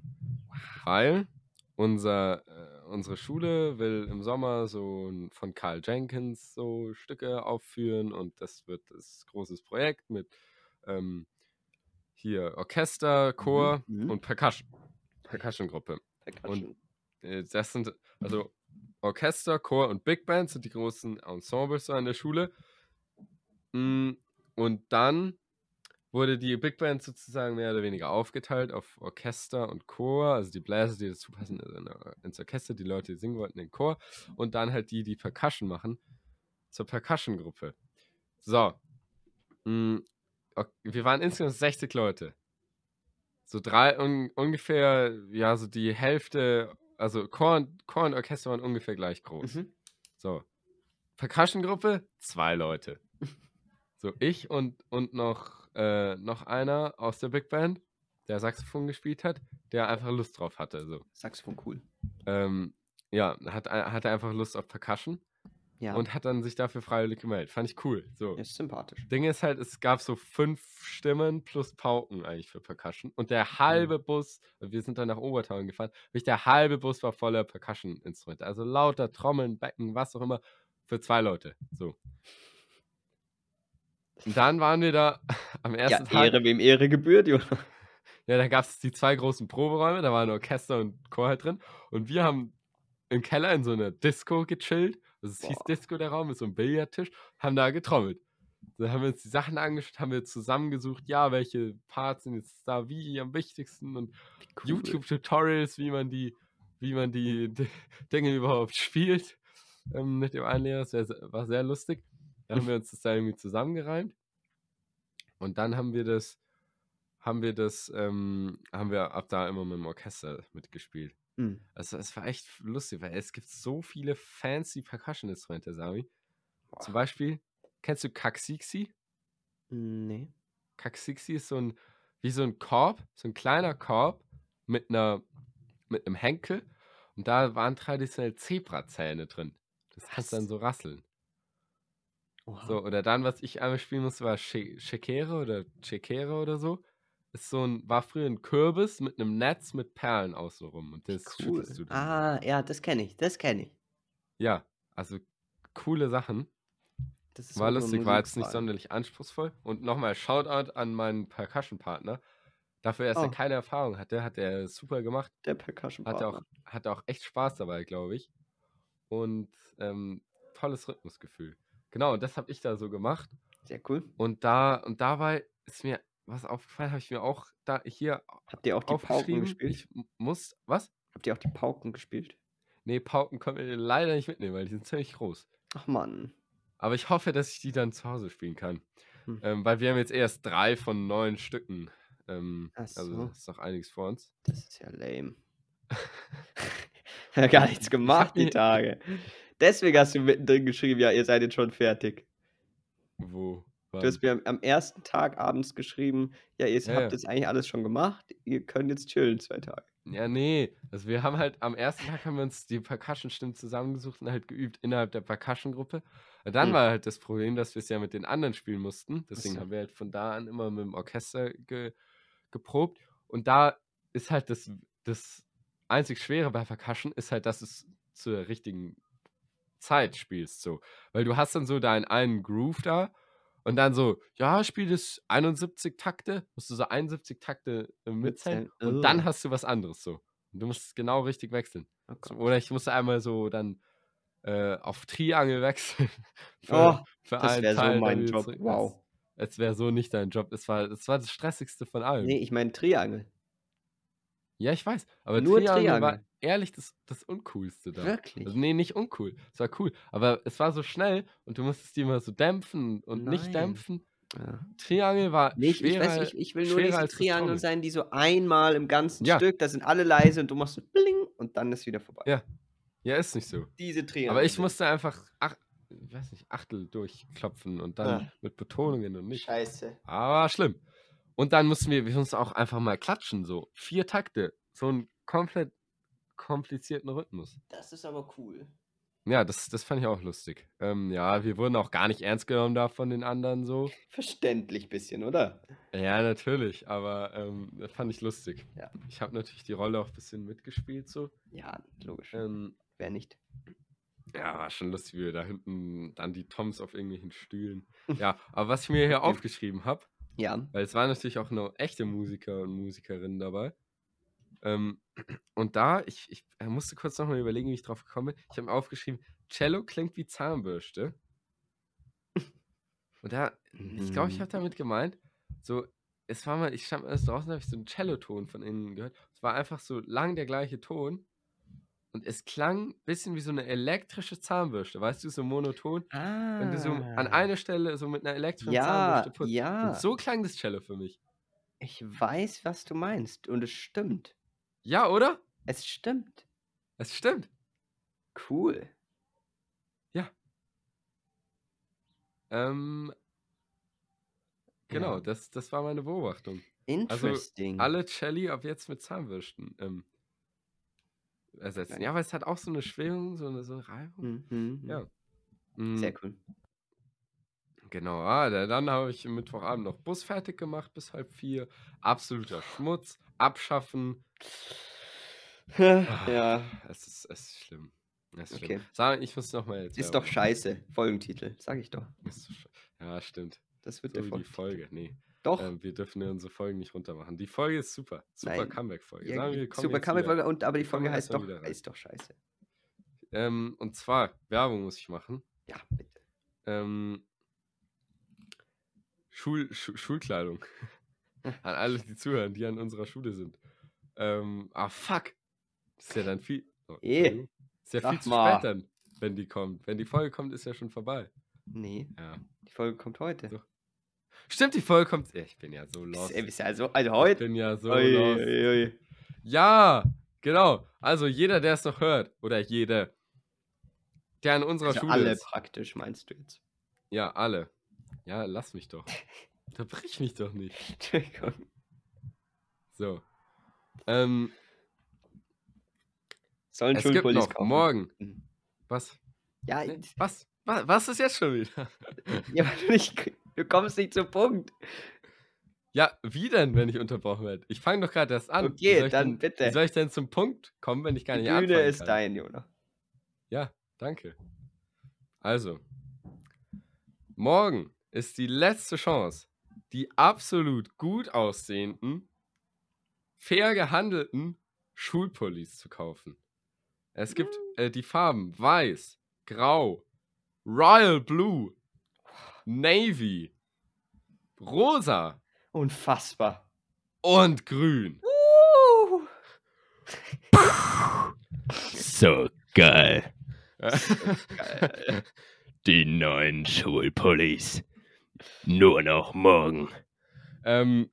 [0.85, 1.29] Weil
[1.77, 8.13] unser, äh, unsere Schule will im Sommer so ein- von Carl Jenkins so Stücke aufführen
[8.13, 10.29] und das wird das großes Projekt mit
[10.87, 11.27] ähm,
[12.15, 14.11] hier Orchester, Chor mhm.
[14.11, 14.69] und Percussion.
[15.23, 15.99] Percussion-Gruppe.
[16.25, 16.75] Percussion.
[17.21, 18.51] Äh, Das sind also
[19.01, 22.53] Orchester, Chor und Big Band sind die großen Ensembles so an der Schule.
[23.73, 24.13] Mm,
[24.59, 25.39] Und dann
[26.11, 30.61] wurde die Big Band sozusagen mehr oder weniger aufgeteilt auf Orchester und Chor, also die
[30.61, 31.89] Bläser, die dazu passen in-
[32.23, 33.99] ins Orchester, die Leute, die singen wollten, in den Chor
[34.37, 35.99] und dann halt die, die Percussion machen,
[36.71, 37.75] zur Percussion-Gruppe.
[38.41, 38.73] So.
[39.65, 39.99] Mm,
[40.83, 42.35] Wir waren insgesamt 60 Leute.
[43.45, 48.61] So drei, un, ungefähr, ja, so die Hälfte, also Chor und, Chor und Orchester waren
[48.61, 49.55] ungefähr gleich groß.
[49.55, 49.73] Mhm.
[50.17, 50.43] So.
[51.17, 52.99] Percussion-Gruppe, zwei Leute.
[53.99, 57.81] So, ich und, und noch äh, noch einer aus der Big Band,
[58.29, 59.41] der Saxophon gespielt hat,
[59.73, 60.87] der einfach Lust drauf hatte.
[60.87, 61.05] So.
[61.13, 61.83] Saxophon cool.
[62.27, 62.75] Ähm,
[63.11, 65.21] ja, hat, hatte einfach Lust auf Percussion
[65.79, 67.51] Ja, und hat dann sich dafür freiwillig gemeldet.
[67.51, 68.09] Fand ich cool.
[68.15, 68.35] So.
[68.37, 69.07] ist sympathisch.
[69.09, 73.13] Ding ist halt, es gab so fünf Stimmen plus Pauken eigentlich für Percussion.
[73.15, 77.13] Und der halbe Bus, wir sind dann nach Obertauern gefahren, wirklich der halbe Bus war
[77.13, 78.45] voller Percussion-Instrumente.
[78.45, 80.41] Also lauter Trommeln, Becken, was auch immer,
[80.85, 81.55] für zwei Leute.
[81.71, 81.97] So.
[84.27, 85.21] Und dann waren wir da
[85.63, 86.25] am Ja, ersten Tag.
[86.33, 87.47] Ehre wem Ehre gebührt, Jonas.
[88.27, 91.61] Ja, da gab es die zwei großen Proberäume, da waren Orchester und Chor halt drin.
[91.91, 92.53] Und wir haben
[93.09, 94.99] im Keller in so einer Disco gechillt.
[95.23, 95.65] Also es hieß Boah.
[95.67, 98.21] Disco der Raum mit so einem Billardtisch, haben da getrommelt.
[98.77, 102.63] Da haben wir uns die Sachen angeschaut, haben wir zusammengesucht, ja, welche Parts sind jetzt
[102.67, 104.11] da wie am wichtigsten und
[104.63, 104.71] Cool.
[104.71, 106.37] YouTube-Tutorials, wie man die,
[106.81, 107.67] wie man die, D-
[108.13, 109.39] Dinge überhaupt spielt
[109.95, 110.85] ähm, mit dem einen Lehrer.
[110.85, 112.03] Das war sehr lustig.
[112.49, 114.17] Da haben wir uns das da irgendwie zusammengereimt.
[115.39, 116.41] Und dann haben wir das,
[117.21, 121.15] haben wir das, ähm, haben wir ab da immer mit dem Orchester mitgespielt.
[121.37, 121.61] Hm.
[121.75, 126.11] Also es war echt lustig, weil es gibt so viele fancy Percussion-Instrumente, Sami.
[126.81, 126.95] Zum.
[126.95, 127.41] Beispiel,
[127.83, 128.93] kennst du Kaksiksi?
[129.69, 130.33] Nee.
[130.77, 131.79] Kaksiksi ist so ein,
[132.23, 134.25] wie so ein Korb, so ein kleiner Korb
[134.67, 135.23] mit einer,
[135.89, 136.67] mit einem Henkel.
[137.17, 139.55] Und da waren traditionell Zebrazähne drin.
[139.95, 141.05] Das kannst du dann so rasseln.
[142.49, 142.67] Oha.
[142.67, 146.83] So, oder dann, was ich einmal spielen musste, war Che- Chekere oder Chekere oder so.
[147.33, 150.95] Ist so ein, war früher ein Kürbis mit einem Netz mit Perlen außenrum.
[150.95, 151.63] Und das cool.
[151.65, 151.97] du dann.
[151.97, 153.17] Ah, ja, das kenne ich.
[153.17, 153.77] Das kenne ich.
[154.39, 155.19] Ja, also
[155.75, 156.49] coole Sachen.
[157.35, 159.53] Das ist War lustig, war jetzt nicht sonderlich anspruchsvoll.
[159.63, 162.21] Und nochmal Shoutout an meinen Percussion-Partner.
[162.83, 163.31] Dafür, dass er Oh.
[163.31, 165.31] keine Erfahrung hatte, hat er super gemacht.
[165.45, 166.49] Der percussion Hat er auch, Partner.
[166.65, 168.31] hat auch echt Spaß dabei, glaube ich.
[169.09, 170.23] Und ähm,
[170.55, 171.57] tolles Rhythmusgefühl.
[171.91, 173.31] Genau, das habe ich da so gemacht.
[173.65, 174.05] Sehr cool.
[174.17, 178.67] Und da, und dabei ist mir was aufgefallen, habe ich mir auch da hier Habt
[178.67, 179.71] ihr auch die Pauken gespielt?
[179.73, 180.93] Ich muss, was?
[181.15, 182.37] Habt ihr auch die Pauken gespielt?
[182.85, 185.49] Nee, Pauken können wir leider nicht mitnehmen, weil die sind ziemlich groß.
[185.75, 186.33] Ach Mann.
[186.79, 188.81] Aber ich hoffe, dass ich die dann zu Hause spielen kann.
[189.25, 189.41] Hm.
[189.43, 191.91] Ähm, weil wir haben jetzt erst drei von neun Stücken.
[192.29, 193.25] Ähm, Also so.
[193.27, 194.33] ist noch einiges vor uns.
[194.45, 195.35] Das ist ja lame.
[197.35, 198.99] ja, gar nichts gemacht die Tage.
[199.61, 202.27] Deswegen hast du mittendrin geschrieben, ja, ihr seid jetzt schon fertig.
[203.19, 203.65] Wo?
[204.01, 207.13] Du hast mir am, ersten Tag abends geschrieben, ja, ihr Ja, habt ja.
[207.13, 209.85] jetzt eigentlich alles schon gemacht, ihr könnt jetzt chillen zwei Tage.
[210.07, 210.75] Ja, nee.
[210.91, 214.49] Also wir haben halt am ersten Tag haben wir uns die Percussion-Stimmen zusammengesucht und halt
[214.49, 216.03] geübt innerhalb der Percussion-Gruppe.
[216.45, 216.73] Und dann Hm.
[216.73, 219.27] war halt das Problem, dass wir es ja mit den anderen spielen mussten.
[219.29, 219.61] Deswegen so.
[219.61, 221.93] haben wir halt von da an immer mit dem Orchester ge
[222.51, 223.01] geprobt.
[223.27, 223.79] Und da
[224.15, 224.71] ist halt das,
[225.05, 225.45] das
[225.89, 228.97] einzig Schwere bei Percussion ist halt, dass es zur richtigen
[229.79, 230.63] Zeit spielst.
[230.63, 230.81] So.
[231.13, 233.13] Weil du hast dann so deinen einen Groove da
[233.65, 238.65] und dann so, ja, spiel das 71 Takte, musst du so 71 Takte äh, mitzählen
[238.65, 238.71] Mitzählen.
[238.81, 240.21] und dann hast du was anderes so.
[240.53, 241.87] Und du musst es genau richtig wechseln.
[242.09, 242.39] Oh Gott.
[242.39, 243.81] oder ich musste einmal so dann
[244.43, 246.09] äh, auf Triangel wechseln.
[246.71, 248.45] Oh, für das wäre so mein Job.
[248.45, 248.57] zurück.
[248.59, 248.95] Wow.
[249.37, 250.53] Es, wäre so nicht dein Job.
[250.53, 252.27] Es war, es war das Stressigste von allem.
[252.27, 253.31] Nee, ich meine Triangel.
[254.57, 255.07] Ja, ich weiß.
[255.23, 256.27] Aber Nur Triangel war Triangel.
[256.41, 258.05] Ehrlich das, das Uncoolste da.
[258.05, 258.47] Wirklich?
[258.47, 259.35] Also, nee, nicht uncool.
[259.53, 259.93] Es war cool.
[260.13, 263.53] Aber es war so schnell und du musstest die immer so dämpfen und nicht Nein.
[263.53, 264.05] dämpfen.
[264.37, 264.61] Ja.
[264.77, 267.91] Triangel war Nee, ich, ich, schwerer, weiß, ich, ich will nur diese Triangel sein, die
[267.91, 269.37] so einmal im ganzen Ja.
[269.37, 272.25] Stück, da sind alle leise und du machst so bling und dann ist wieder vorbei.
[272.27, 272.43] Ja.
[273.05, 273.65] Ja, ist nicht so.
[273.79, 274.31] Diese Triangel.
[274.31, 275.57] Aber ich musste einfach, ach,
[275.89, 278.33] ich weiß nicht, Achtel durchklopfen und dann Ah.
[278.43, 279.45] mit Betonungen und nicht.
[279.45, 279.97] Scheiße.
[280.05, 280.75] Aber schlimm.
[281.35, 283.71] Und dann mussten wir, wir mussten auch einfach mal klatschen, so.
[283.73, 284.53] Vier Takte.
[284.73, 285.73] So einen komplett
[286.39, 287.61] komplizierten Rhythmus.
[287.69, 288.67] Das ist aber cool.
[289.27, 290.67] Ja, das, das fand ich auch lustig.
[290.81, 293.91] Ähm, ja, wir wurden auch gar nicht ernst genommen da von den anderen so.
[294.09, 295.61] Verständlich bisschen, oder?
[295.93, 298.65] Ja, natürlich, aber ähm, das fand ich lustig.
[298.75, 298.91] Ja.
[299.11, 301.31] Ich habe natürlich die Rolle auch ein bisschen mitgespielt so.
[301.51, 302.33] Ja, logisch.
[302.33, 303.37] Ähm, Wer nicht?
[304.35, 307.87] ja, war schon lustig, wie wir da hinten dann die Toms auf irgendwelchen Stühlen.
[308.19, 310.67] Ja, aber was ich mir hier aufgeschrieben habe, Ja.
[310.73, 313.75] weil es waren natürlich auch noch echte Musiker und Musikerinnen dabei.
[314.63, 315.01] Ähm,
[315.55, 318.37] und da, ich, ich äh, musste kurz nochmal überlegen, wie ich drauf gekommen bin.
[318.51, 321.15] Ich habe mir aufgeschrieben, Cello klingt wie Zahnbürste.
[323.23, 325.19] Und da, ich glaube, ich habe damit gemeint,
[325.63, 325.85] so,
[326.29, 329.17] es war mal, ich stand mal draußen, habe ich so einen Celloton von innen gehört.
[329.35, 331.27] Es war einfach so lang der gleiche Ton.
[332.13, 336.05] Und es klang ein bisschen wie so eine elektrische Zahnbürste, weißt du, so monoton.
[336.11, 336.61] Ah.
[336.61, 339.51] Wenn du so an einer Stelle so mit einer elektrischen Ja, Zahnbürste putzt.
[339.53, 339.89] ja.
[339.89, 341.21] Und so klang das Cello für mich.
[341.81, 343.47] Ich weiß, was du meinst.
[343.49, 344.37] Und es stimmt.
[344.83, 345.39] Ja, oder?
[345.67, 346.47] Es stimmt.
[346.99, 347.49] Es stimmt.
[348.35, 348.89] Cool.
[352.51, 353.13] Ähm,
[354.89, 355.21] genau, Ja.
[355.21, 356.61] das, das war meine Beobachtung.
[356.87, 357.79] Interesting.
[357.79, 360.05] Alle Jelly ab jetzt mit Zahnbürsten ähm,
[361.61, 362.01] ersetzen.
[362.01, 364.45] Ja, weil es hat auch so eine Schwingung, so eine, so eine Reibung.
[364.51, 364.81] Mhm.
[364.89, 365.07] Ja.
[365.95, 366.35] Sehr Mm, cool.
[367.91, 371.69] Genau, ah, da- dann habe ich am Mittwochabend noch Bus fertig gemacht bis halb vier.
[372.01, 374.25] Absoluter Schmutz, abschaffen.
[375.79, 377.93] Ja, Es ist, es ist schlimm.
[378.37, 378.81] Es ist okay.
[378.93, 379.99] Sag, ich muss nochmal jetzt.
[379.99, 380.85] Ist doch scheiße.
[380.93, 382.07] Folgentitel, sag ich doch.
[383.01, 383.61] Ja, stimmt.
[383.83, 384.45] Das wird So der wie die.
[384.45, 384.89] Folge.
[384.91, 385.17] Nee.
[385.43, 385.63] Doch.
[385.63, 387.39] Ähm, wir dürfen ja unsere Folgen nicht runtermachen.
[387.39, 388.25] Die Folge ist super.
[388.35, 388.67] Super.
[388.67, 389.29] Comeback-Folge.
[389.35, 392.35] Ja, super Comeback-Folge, und aber die Folge heißt doch, ist doch scheiße.
[393.33, 395.43] Ähm, und zwar, Werbung muss ich machen.
[395.67, 396.21] Ja, bitte.
[396.67, 397.25] Ähm,
[399.31, 400.65] Schul, Schu Schulkleidung.
[401.45, 403.57] an alle, die zuhören, die an unserer Schule sind.
[404.19, 405.33] Ähm, ah, fuck.
[405.97, 406.65] Ist ja dann viel.
[406.89, 407.49] Oh, Eh, Entschuldigung.
[407.85, 408.53] ist ja sag viel zu mal.
[408.59, 408.89] spät dann,
[409.21, 409.87] wenn die kommt.
[409.87, 411.31] Wenn die Folge kommt, ist ja schon vorbei.
[411.67, 412.37] Nee, Ja.
[412.63, 413.49] die Folge kommt heute.
[413.49, 413.61] So.
[414.49, 415.33] Stimmt, die Folge kommt.
[415.35, 416.33] Ja, Ich bin ja so lost.
[416.33, 417.45] ey, ist also, also Ich heute.
[417.45, 418.41] bin ja so Ui, lost.
[418.41, 418.99] ui, ui.
[419.43, 420.03] Ja,
[420.41, 420.87] genau.
[421.01, 423.15] Also jeder, der es noch hört, oder jede,
[424.43, 425.45] der an unserer Also Schule alle ist.
[425.45, 426.61] praktisch, meinst du jetzt?
[427.11, 427.71] Ja, alle.
[428.25, 429.05] Ja, lass mich doch.
[429.67, 430.75] Unterbrich mich doch nicht.
[430.91, 431.69] Entschuldigung.
[432.93, 433.23] So.
[434.07, 434.51] Ähm,
[436.71, 437.69] Sollen es gibt Schulpullis noch kaufen?
[437.69, 438.11] morgen.
[438.19, 438.43] Mhm.
[438.89, 439.19] Was?
[439.67, 440.47] Ja, Nee, was?
[440.65, 440.87] was?
[440.89, 441.89] Was ist jetzt schon wieder?
[442.55, 444.71] ja weil du, nicht, du kommst nicht zum Punkt.
[445.93, 447.65] Ja, wie denn, wenn ich unterbrochen werde?
[447.69, 448.67] Ich fange doch gerade erst an.
[448.67, 449.67] Okay, dann denn, bitte.
[449.67, 451.99] Wie soll ich denn zum Punkt kommen, wenn ich gar Die nicht Bühne anfangen ist
[451.99, 452.07] kann?
[452.07, 452.69] dein, Jona.
[453.51, 454.37] Ja, danke.
[455.41, 455.81] Also,
[457.37, 459.49] morgen ist die letzte Chance,
[459.93, 462.28] die absolut gut aussehenden,
[463.39, 464.59] fair gehandelten
[464.95, 466.37] Schulpullis zu kaufen.
[467.15, 470.05] Es gibt äh, die Farben Weiß, Grau,
[470.67, 471.73] Royal Blue,
[472.65, 473.55] Navy,
[474.61, 475.41] Rosa
[475.73, 476.69] Unfassbar.
[477.23, 478.21] und Grün.
[478.23, 479.21] Uh,
[481.95, 483.33] So geil.
[483.79, 485.23] geil.
[485.87, 487.85] Die neuen Schulpullis.
[488.65, 489.89] Nur noch morgen.
[490.65, 491.11] Ähm,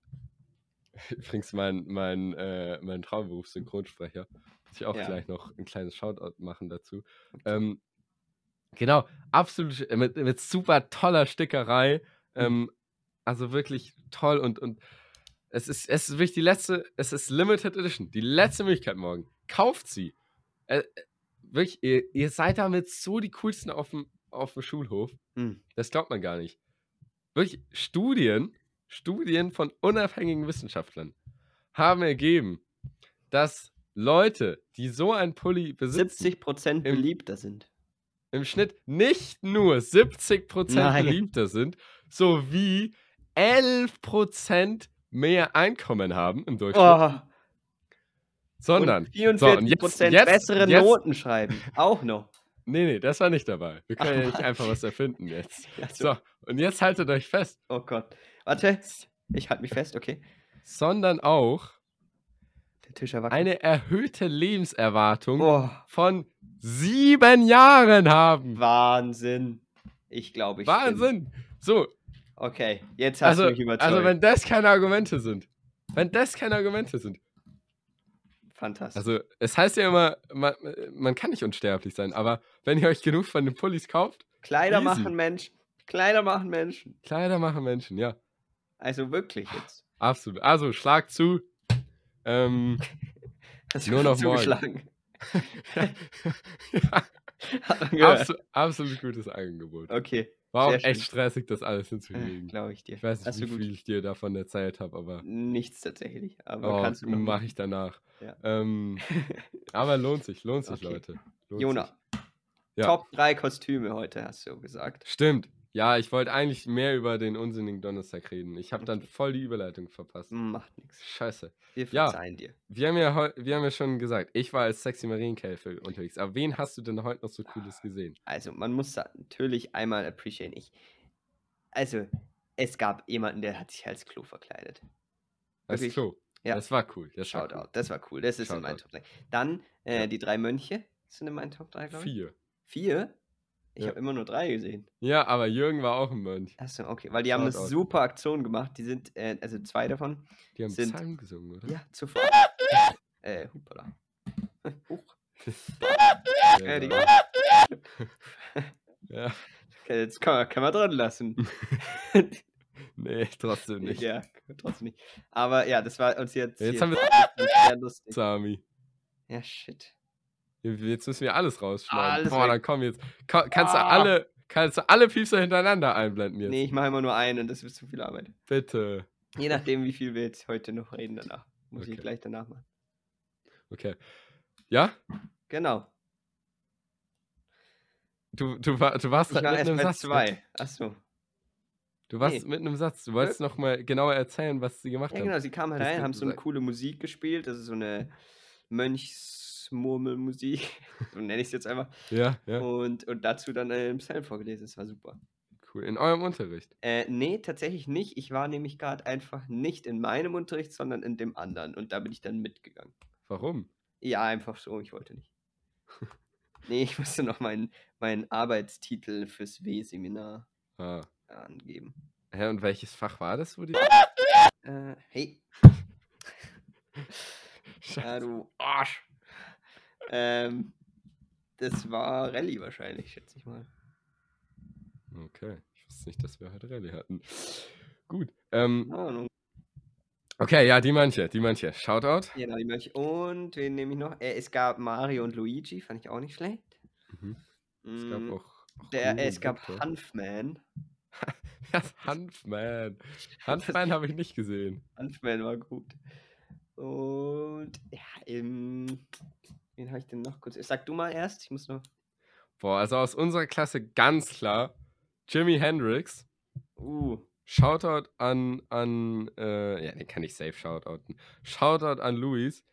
[1.11, 4.27] übrigens, mein, mein, äh, mein Traumberuf Synchronsprecher.
[4.69, 5.05] Muss ich auch Ja.
[5.05, 7.03] gleich noch ein kleines Shoutout machen dazu.
[7.45, 7.81] Ähm,
[8.75, 12.01] genau, absolut äh, mit, mit super toller Stickerei.
[12.35, 12.71] Ähm,
[13.23, 14.79] also wirklich toll und, und
[15.49, 19.27] es ist, es ist wirklich die letzte, es ist Limited Edition, die letzte Möglichkeit morgen.
[19.47, 20.13] Kauft sie.
[20.67, 20.83] Äh, äh,
[21.41, 25.11] wirklich, ihr, ihr seid damit so die coolsten auf dem, auf dem Schulhof.
[25.35, 25.61] Hm.
[25.75, 26.59] Das glaubt man gar nicht.
[27.33, 28.53] Wirklich, Studien,
[28.87, 31.13] Studien von unabhängigen Wissenschaftlern
[31.73, 32.59] haben ergeben,
[33.29, 37.69] dass Leute, die so ein Pulli besitzen, 70% Im- beliebter sind.
[38.31, 41.05] im Schnitt nicht nur 70% Nein.
[41.05, 41.77] beliebter sind,
[42.09, 42.93] sowie
[43.35, 47.13] 11% mehr Einkommen haben im Durchschnitt, Oh,
[48.59, 51.61] sondern, und so, und 44% jetzt- jetzt- bessere jetzt- Noten schreiben.
[51.75, 52.29] Auch noch.
[52.65, 53.81] nee, nee, das war nicht dabei.
[53.87, 55.67] Wir können Ach, ja nicht einfach was erfinden jetzt.
[55.97, 56.17] So,
[56.47, 58.15] und jetzt haltet euch fest, Oh Gott.
[58.45, 58.79] Warte.
[59.33, 60.21] Ich halte mich fest, okay.
[60.63, 61.71] sondern auch
[63.29, 66.25] eine erhöhte Lebenserwartung Oh, von
[66.59, 68.57] sieben Jahren haben.
[68.59, 69.61] Wahnsinn.
[70.07, 70.65] Ich glaube, ich.
[70.67, 71.31] bin- Wahnsinn.
[71.59, 71.87] So,
[72.37, 73.83] Okay, jetzt hast also, du mich überzeugt.
[73.91, 75.47] also wenn das keine Argumente sind,
[75.93, 77.17] wenn das keine Argumente sind.
[78.53, 78.97] Fantastisch.
[78.97, 80.53] Also es heißt ja immer, man,
[80.93, 84.77] man kann nicht unsterblich sein, aber wenn ihr euch genug von den Pullis kauft, Kleider
[84.77, 84.85] easy.
[84.85, 85.55] machen Menschen.
[85.87, 86.99] Kleider machen Menschen.
[87.03, 88.15] Kleider machen Menschen, ja,
[88.77, 89.85] Also wirklich jetzt.
[89.99, 90.41] absolut.
[90.41, 91.39] Also schlag zu.
[92.25, 92.77] Ähm,
[93.73, 94.37] Hast Nur noch morgen.
[94.37, 94.89] zugeschlagen.
[97.91, 99.89] ja, absolut, absolut gutes Angebot.
[99.91, 102.47] Okay, War auch echt stressig, das alles hinzukriegen.
[102.47, 102.95] glaube ich dir.
[102.95, 106.37] Ich weiß Hast nicht, du wie viel ich dir davon erzählt habe, aber Nichts tatsächlich.
[106.45, 107.99] Aber oh, kannst du mache ich danach.
[108.21, 108.35] Ja.
[108.43, 108.97] Ähm,
[109.73, 110.93] aber lohnt sich, lohnt sich, Okay.
[110.93, 111.15] Leute.
[111.49, 112.21] Lohnt Jona, sich.
[112.77, 112.85] Ja.
[112.85, 115.03] Top 3 Kostüme heute, hast du gesagt.
[115.07, 115.49] Stimmt.
[115.75, 118.55] Ja, ich wollte eigentlich mehr über den unsinnigen Donnerstag reden.
[118.55, 119.07] Ich habe dann Okay.
[119.11, 120.31] voll die Überleitung verpasst.
[120.31, 121.03] Macht nichts.
[121.03, 121.51] Scheiße.
[121.73, 122.09] Wir Ja.
[122.09, 122.53] verzeihen dir.
[122.69, 126.17] Wir haben, ja wir haben ja schon gesagt, ich war als sexy Marienkäfer unterwegs.
[126.17, 128.17] Aber wen hast du denn heute noch so cooles gesehen?
[128.23, 130.53] Also, man muss da natürlich einmal appreciaten.
[130.55, 130.71] Ich,
[131.71, 132.07] also,
[132.55, 134.81] es gab jemanden, der hat sich als Klo verkleidet.
[135.67, 135.93] Als Wirklich?
[135.93, 136.15] Klo.
[136.45, 136.55] Ja.
[136.55, 137.11] Das war cool.
[137.17, 137.57] Das war Shoutout.
[137.63, 137.69] cool.
[137.73, 138.21] Das war cool.
[138.21, 138.97] Das ist in meinen Shoutout.
[138.99, 139.09] Top 3.
[139.29, 140.07] Dann äh, Ja.
[140.07, 142.13] die drei Mönche sind in meinen Top 3, glaube ich.
[142.13, 142.33] Vier.
[142.63, 143.13] Vier?
[143.75, 143.89] Ich Ja.
[143.89, 144.87] habe immer nur drei gesehen.
[145.01, 146.55] Ja, aber Jürgen war auch ein Mönch.
[146.57, 147.09] Achso, okay.
[147.11, 147.67] Weil die haben eine Shoutout.
[147.67, 148.71] super Aktion gemacht.
[148.77, 150.25] Die sind, äh, also zwei davon,
[150.57, 151.67] Die haben Sind- Psalm gesungen, oder?
[151.69, 152.21] ja, zuvor.
[153.21, 153.91] äh, hupala.
[154.89, 155.15] Huch.
[156.59, 156.89] Ja, Äh, die-
[159.09, 159.25] ja.
[159.83, 161.47] Okay, jetzt kann man, kann man drin lassen.
[162.95, 164.01] Nee, trotzdem nicht.
[164.01, 164.21] Ja,
[164.57, 164.99] trotzdem nicht.
[165.31, 166.99] Aber ja, das war uns jetzt, Jetzt hier haben wir
[167.67, 168.13] sehr lustig.
[168.13, 168.63] Sami.
[169.27, 169.93] Ja, shit.
[170.73, 172.11] Jetzt müssen wir alles rausschneiden.
[172.11, 172.49] Alles Boah, weg.
[172.51, 172.99] dann komm jetzt.
[173.27, 173.87] Ko- Kannst du Ah.
[173.89, 176.49] alle, kannst du alle Piepser hintereinander einblenden jetzt?
[176.49, 178.31] Nee, ich mache immer nur einen und das ist zu viel Arbeit.
[178.47, 179.05] Bitte.
[179.37, 181.45] Je nachdem, wie viel wir jetzt heute noch reden danach.
[181.69, 182.01] Muss ich Okay.
[182.01, 182.65] gleich danach machen.
[183.69, 183.95] Okay.
[184.69, 184.91] Ja?
[185.49, 185.85] Genau.
[188.31, 190.29] Du, du, war, du warst Ich halt mitten im erst mal Satz.
[190.29, 190.43] zwei.
[190.59, 190.95] Achso.
[192.09, 192.49] Du warst Nee.
[192.49, 193.03] mitten im Satz.
[193.05, 195.27] Du wolltest noch mal genauer erzählen, was sie gemacht Ja, haben.
[195.27, 195.39] genau.
[195.39, 197.47] Sie kamen halt rein, wird haben so eine coole Musik gespielt.
[197.47, 198.09] Das ist so eine
[199.71, 200.69] Mönchsmurmelmusik.
[201.13, 201.87] so nenne ich es jetzt einfach.
[202.09, 202.59] Ja, ja.
[202.59, 204.65] Und, und dazu dann äh, im Psalm vorgelesen.
[204.65, 205.19] Das war super.
[205.73, 205.83] Cool.
[205.83, 206.73] In eurem Unterricht.
[206.81, 208.17] Äh, nee, tatsächlich nicht.
[208.17, 211.75] Ich war nämlich gerade einfach nicht in meinem Unterricht, sondern in dem anderen.
[211.75, 212.93] Und da bin ich dann mitgegangen.
[213.27, 213.69] Warum?
[213.99, 214.79] Ja, einfach so.
[214.79, 215.31] Ich wollte nicht.
[216.69, 220.47] nee, ich musste noch meinen meinen Arbeitstitel fürs W-Seminar
[220.77, 221.01] Ah.
[221.27, 221.93] angeben.
[222.33, 223.73] Hä, und welches Fach war das, wo die.
[224.63, 225.71] Äh, hey, ja,
[227.81, 228.19] Scheiße.
[228.19, 229.07] du Arsch.
[230.09, 230.73] Ähm,
[231.57, 233.65] das war Rallye wahrscheinlich, schätze ich mal.
[235.25, 235.57] Okay.
[235.73, 237.21] Ich wusste nicht, dass wir heute Rallye hatten.
[238.07, 238.29] Gut.
[238.51, 239.27] Ähm, Ahnung.
[240.37, 241.73] okay, ja, die manche, die manche.
[241.73, 242.27] Shoutout.
[242.35, 242.93] Genau, die ich.
[242.95, 244.19] Und wen nehme ich noch?
[244.19, 246.79] Äh, es gab Mario und Luigi, fand ich auch nicht schlecht.
[247.19, 247.37] Mhm.
[247.83, 248.45] Es gab Mm, auch.
[248.79, 249.59] auch der, äh, es gab.
[249.67, 250.59] Hanfman.
[251.71, 252.97] Das Hanfman.
[253.47, 254.83] Hanfman habe ich nicht gesehen.
[254.97, 255.87] Hanfman war gut.
[256.75, 259.07] Und ja, ähm,
[259.75, 260.57] wen habe ich denn noch kurz?
[260.61, 261.83] Sag du mal erst, ich muss noch.
[262.59, 264.75] Boah, also aus unserer Klasse ganz klar
[265.27, 266.27] Jimi Hendrix.
[266.77, 271.15] Uh, Shoutout an, an äh, ja, den kann ich safe shoutouten.
[271.43, 272.65] Shoutout an Luis,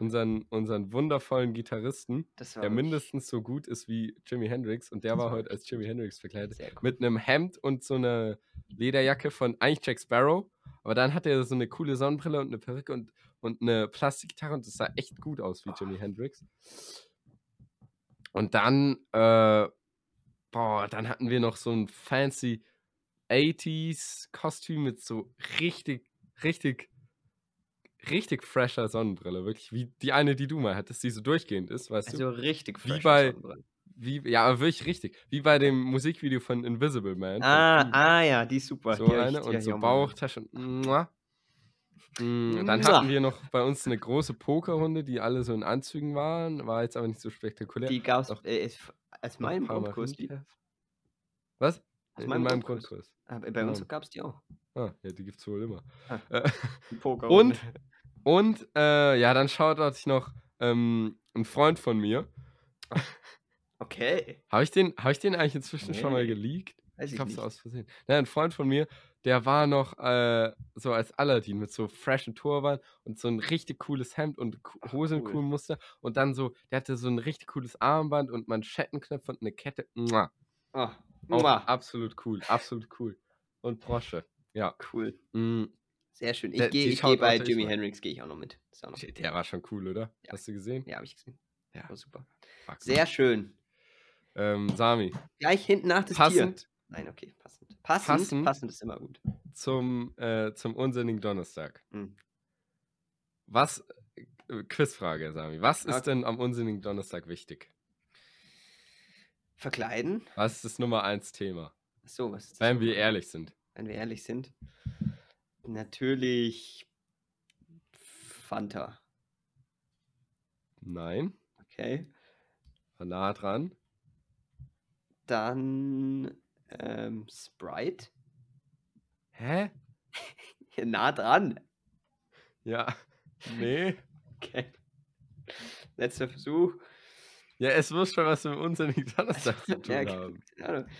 [0.00, 2.26] unseren, unseren wundervollen Gitarristen,
[2.60, 4.90] der mindestens so gut ist wie Jimi Hendrix.
[4.90, 6.56] Und der war war heute als Jimi Hendrix verkleidet.
[6.56, 6.80] sehr cool.
[6.82, 8.38] Mit einem Hemd und so einer
[8.68, 10.50] Lederjacke von eigentlich Jack Sparrow.
[10.82, 14.54] Aber dann hat er so eine coole Sonnenbrille und eine Perücke und, und eine Plastikgitarre
[14.54, 16.44] und das sah echt gut aus wie Jimi Hendrix.
[18.32, 19.68] Und dann, äh,
[20.50, 22.62] boah, dann hatten wir noch so ein fancy
[23.30, 26.10] 80s-Kostüm mit so richtig,
[26.42, 26.88] richtig,
[28.10, 29.44] richtig fresher Sonnenbrille.
[29.44, 32.28] Wirklich wie die eine, die du mal hattest, die so durchgehend ist, weißt du?
[32.28, 33.64] Also richtig Wie fresh bei- Sonnenbrille.
[34.00, 35.16] Wie, ja, aber wirklich richtig.
[35.28, 37.42] Wie bei dem Musikvideo von Invisible Man.
[37.42, 38.94] Ah, ah ja, die ist super.
[38.94, 39.76] So die eine und so.
[39.76, 40.42] Bauchtasche.
[40.52, 41.08] und
[42.18, 42.88] Mm, Dann Mua.
[42.98, 46.66] hatten wir noch bei uns eine große Pokerrunde, die alle so in Anzügen waren.
[46.66, 47.88] War jetzt aber nicht so spektakulär.
[47.88, 48.80] Die gab es äh, ist-
[49.20, 50.12] als ein meinem Grundkurs.
[51.58, 51.82] Was?
[52.14, 52.88] aus In meinem meinem Grundkurs.
[52.88, 53.12] Grundkurs.
[53.26, 53.88] aber bei uns Genau.
[53.88, 54.40] gab es die auch.
[54.74, 55.82] Ah, ja, die gibt's wohl immer.
[56.08, 56.18] Ah.
[56.30, 56.50] Äh,
[56.90, 57.58] Die Poker Und,
[58.24, 60.30] und, äh, ja, dann schaut ich noch
[60.60, 62.28] ähm, einen Freund von mir.
[63.80, 64.42] Okay.
[64.50, 66.28] Habe ich, den- hab ich den eigentlich inzwischen schon mal Nee.
[66.28, 66.74] geleakt?
[66.96, 67.38] Weiß Ich ich glaube, nicht.
[67.40, 67.86] aus Versehen.
[68.08, 68.88] Nein, ein Freund von mir,
[69.24, 73.78] der war noch äh, so als Aladdin mit so freshen Turban und so ein richtig
[73.80, 74.58] cooles Hemd und
[74.92, 75.22] Hose cool.
[75.32, 75.78] coolem Muster.
[76.00, 79.88] Und dann so, der hatte so ein richtig cooles Armband und Manschettenknöpfe und eine Kette.
[79.94, 80.30] Mua.
[80.72, 80.88] Oh,
[81.26, 81.56] Mua.
[81.58, 83.18] absolut cool, absolut cool.
[83.60, 84.24] Und Brosche.
[84.54, 84.74] Ja.
[84.92, 85.18] Cool.
[85.32, 85.64] Mm,
[86.12, 86.52] Sehr schön.
[86.52, 87.64] Ich gehe geh bei Jimi.
[87.64, 88.58] Hendrix, gehe ich auch noch mit.
[88.82, 90.12] Auch noch, der war schon cool, oder?
[90.24, 90.32] Ja.
[90.32, 90.84] Hast du gesehen?
[90.86, 91.38] ja, habe ich gesehen.
[91.74, 91.88] Ja.
[91.88, 92.26] War super.
[92.66, 92.78] War cool.
[92.80, 93.58] Sehr schön.
[94.34, 96.24] Ähm, Sami, Gleich hinten nach das Tier.
[96.24, 97.34] passend Nein, okay,
[97.88, 98.18] passend.
[98.18, 98.70] Passend, Passend.
[98.70, 99.20] ist immer gut.
[99.54, 101.82] zum, äh, zum unsinnigen Donnerstag.
[101.90, 102.16] Hm.
[103.46, 103.82] Was,
[104.14, 106.04] äh, Quizfrage, Sami, was ist Okay.
[106.10, 107.72] denn am unsinnigen Donnerstag wichtig?
[109.56, 110.26] Verkleiden?
[110.36, 111.74] Was ist das Nummer eins Thema?
[112.04, 112.60] So, was ist das?
[112.60, 113.54] Wenn wir ehrlich sind.
[113.74, 114.52] Wenn wir ehrlich sind.
[115.64, 116.88] Natürlich
[117.92, 119.00] Fanta.
[120.80, 122.06] Nein, Okay.
[122.98, 123.74] war nah dran.
[125.26, 128.08] Dann ähm, Sprite.
[129.32, 129.70] Hä?
[130.84, 131.58] Nah dran.
[132.62, 132.94] Ja,
[133.58, 133.96] nee.
[134.36, 134.72] Okay.
[135.96, 136.74] Letzter Versuch.
[137.58, 140.40] Ja, es muss schon was mit unsinnigen Donnerstag zu tun Ja, haben.
[140.56, 140.90] keine Ahnung.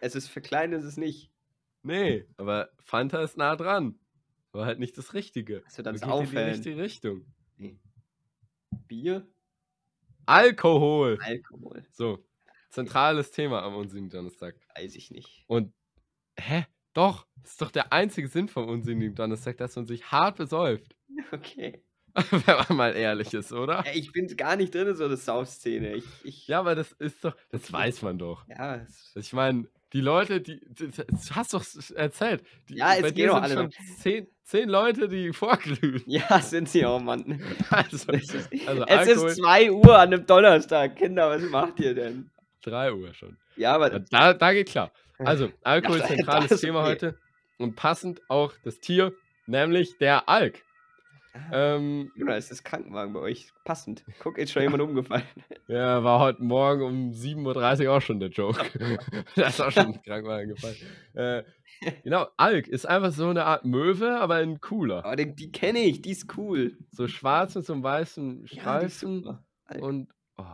[0.00, 1.30] Es ist für klein, ist es nicht.
[1.82, 3.98] Nee, aber Fanta ist nah dran.
[4.52, 5.62] Aber halt nicht das Richtige.
[5.66, 7.26] Also dann ist geht in die richtige Richtung.
[7.58, 7.78] Nee.
[8.88, 9.28] Bier,
[10.26, 11.18] Alkohol.
[11.20, 11.84] Alkohol.
[11.92, 12.24] So,
[12.70, 14.54] zentrales Thema am unsinnigen Donnerstag.
[14.76, 15.44] Weiß ich nicht.
[15.46, 15.72] Und,
[16.38, 16.66] hä?
[16.94, 20.96] Doch, das ist doch der einzige Sinn vom unsinnigen Donnerstag, dass man sich hart besäuft.
[21.32, 21.82] Okay.
[22.30, 23.84] Wenn man mal ehrlich ist, oder?
[23.94, 25.94] Ich bin gar nicht drin in so eine Saufszene.
[25.94, 28.44] Ich, ich, Ja, aber das ist doch, das weiß man doch.
[28.48, 30.90] ja, es, Ich meine, die Leute, die, du
[31.30, 32.42] hast doch s- erzählt.
[32.68, 36.02] Die, Ja, es gehen doch alle schon zehn, zehn Leute, die vorglühen.
[36.06, 37.40] ja, sind sie auch, Mann.
[37.70, 38.56] Also, also es
[38.88, 40.96] Alkohol, ist 2 Uhr an einem Donnerstag.
[40.96, 42.28] Kinder, was macht ihr denn?
[42.60, 43.36] 3 Uhr schon.
[43.56, 44.90] Ja, aber Da, da geht klar.
[45.18, 46.88] Also, Alkohol Ja, zentrales ist Thema okay.
[46.90, 47.18] heute.
[47.58, 49.12] und passend auch das Tier,
[49.46, 50.62] nämlich der Alk.
[51.32, 51.38] Ah,
[51.76, 53.52] Ähm, Oder ist das Krankenwagen bei euch?
[53.64, 54.04] Passend.
[54.18, 55.22] Guck, ist schon jemand umgefallen.
[55.68, 58.60] ja, war heute Morgen um 7.30 Uhr auch schon der Joke.
[59.36, 60.76] da ist auch schon ein Krankenwagen gefallen.
[61.14, 61.44] Äh,
[62.02, 65.04] genau, Alk ist einfach so eine Art Möwe, aber ein cooler.
[65.06, 66.76] Oh, die, die kenne ich, die ist cool.
[66.90, 69.38] So schwarz mit so einem weißen Ja, ist Streifen.
[69.66, 69.82] Alk.
[69.82, 70.44] und oh.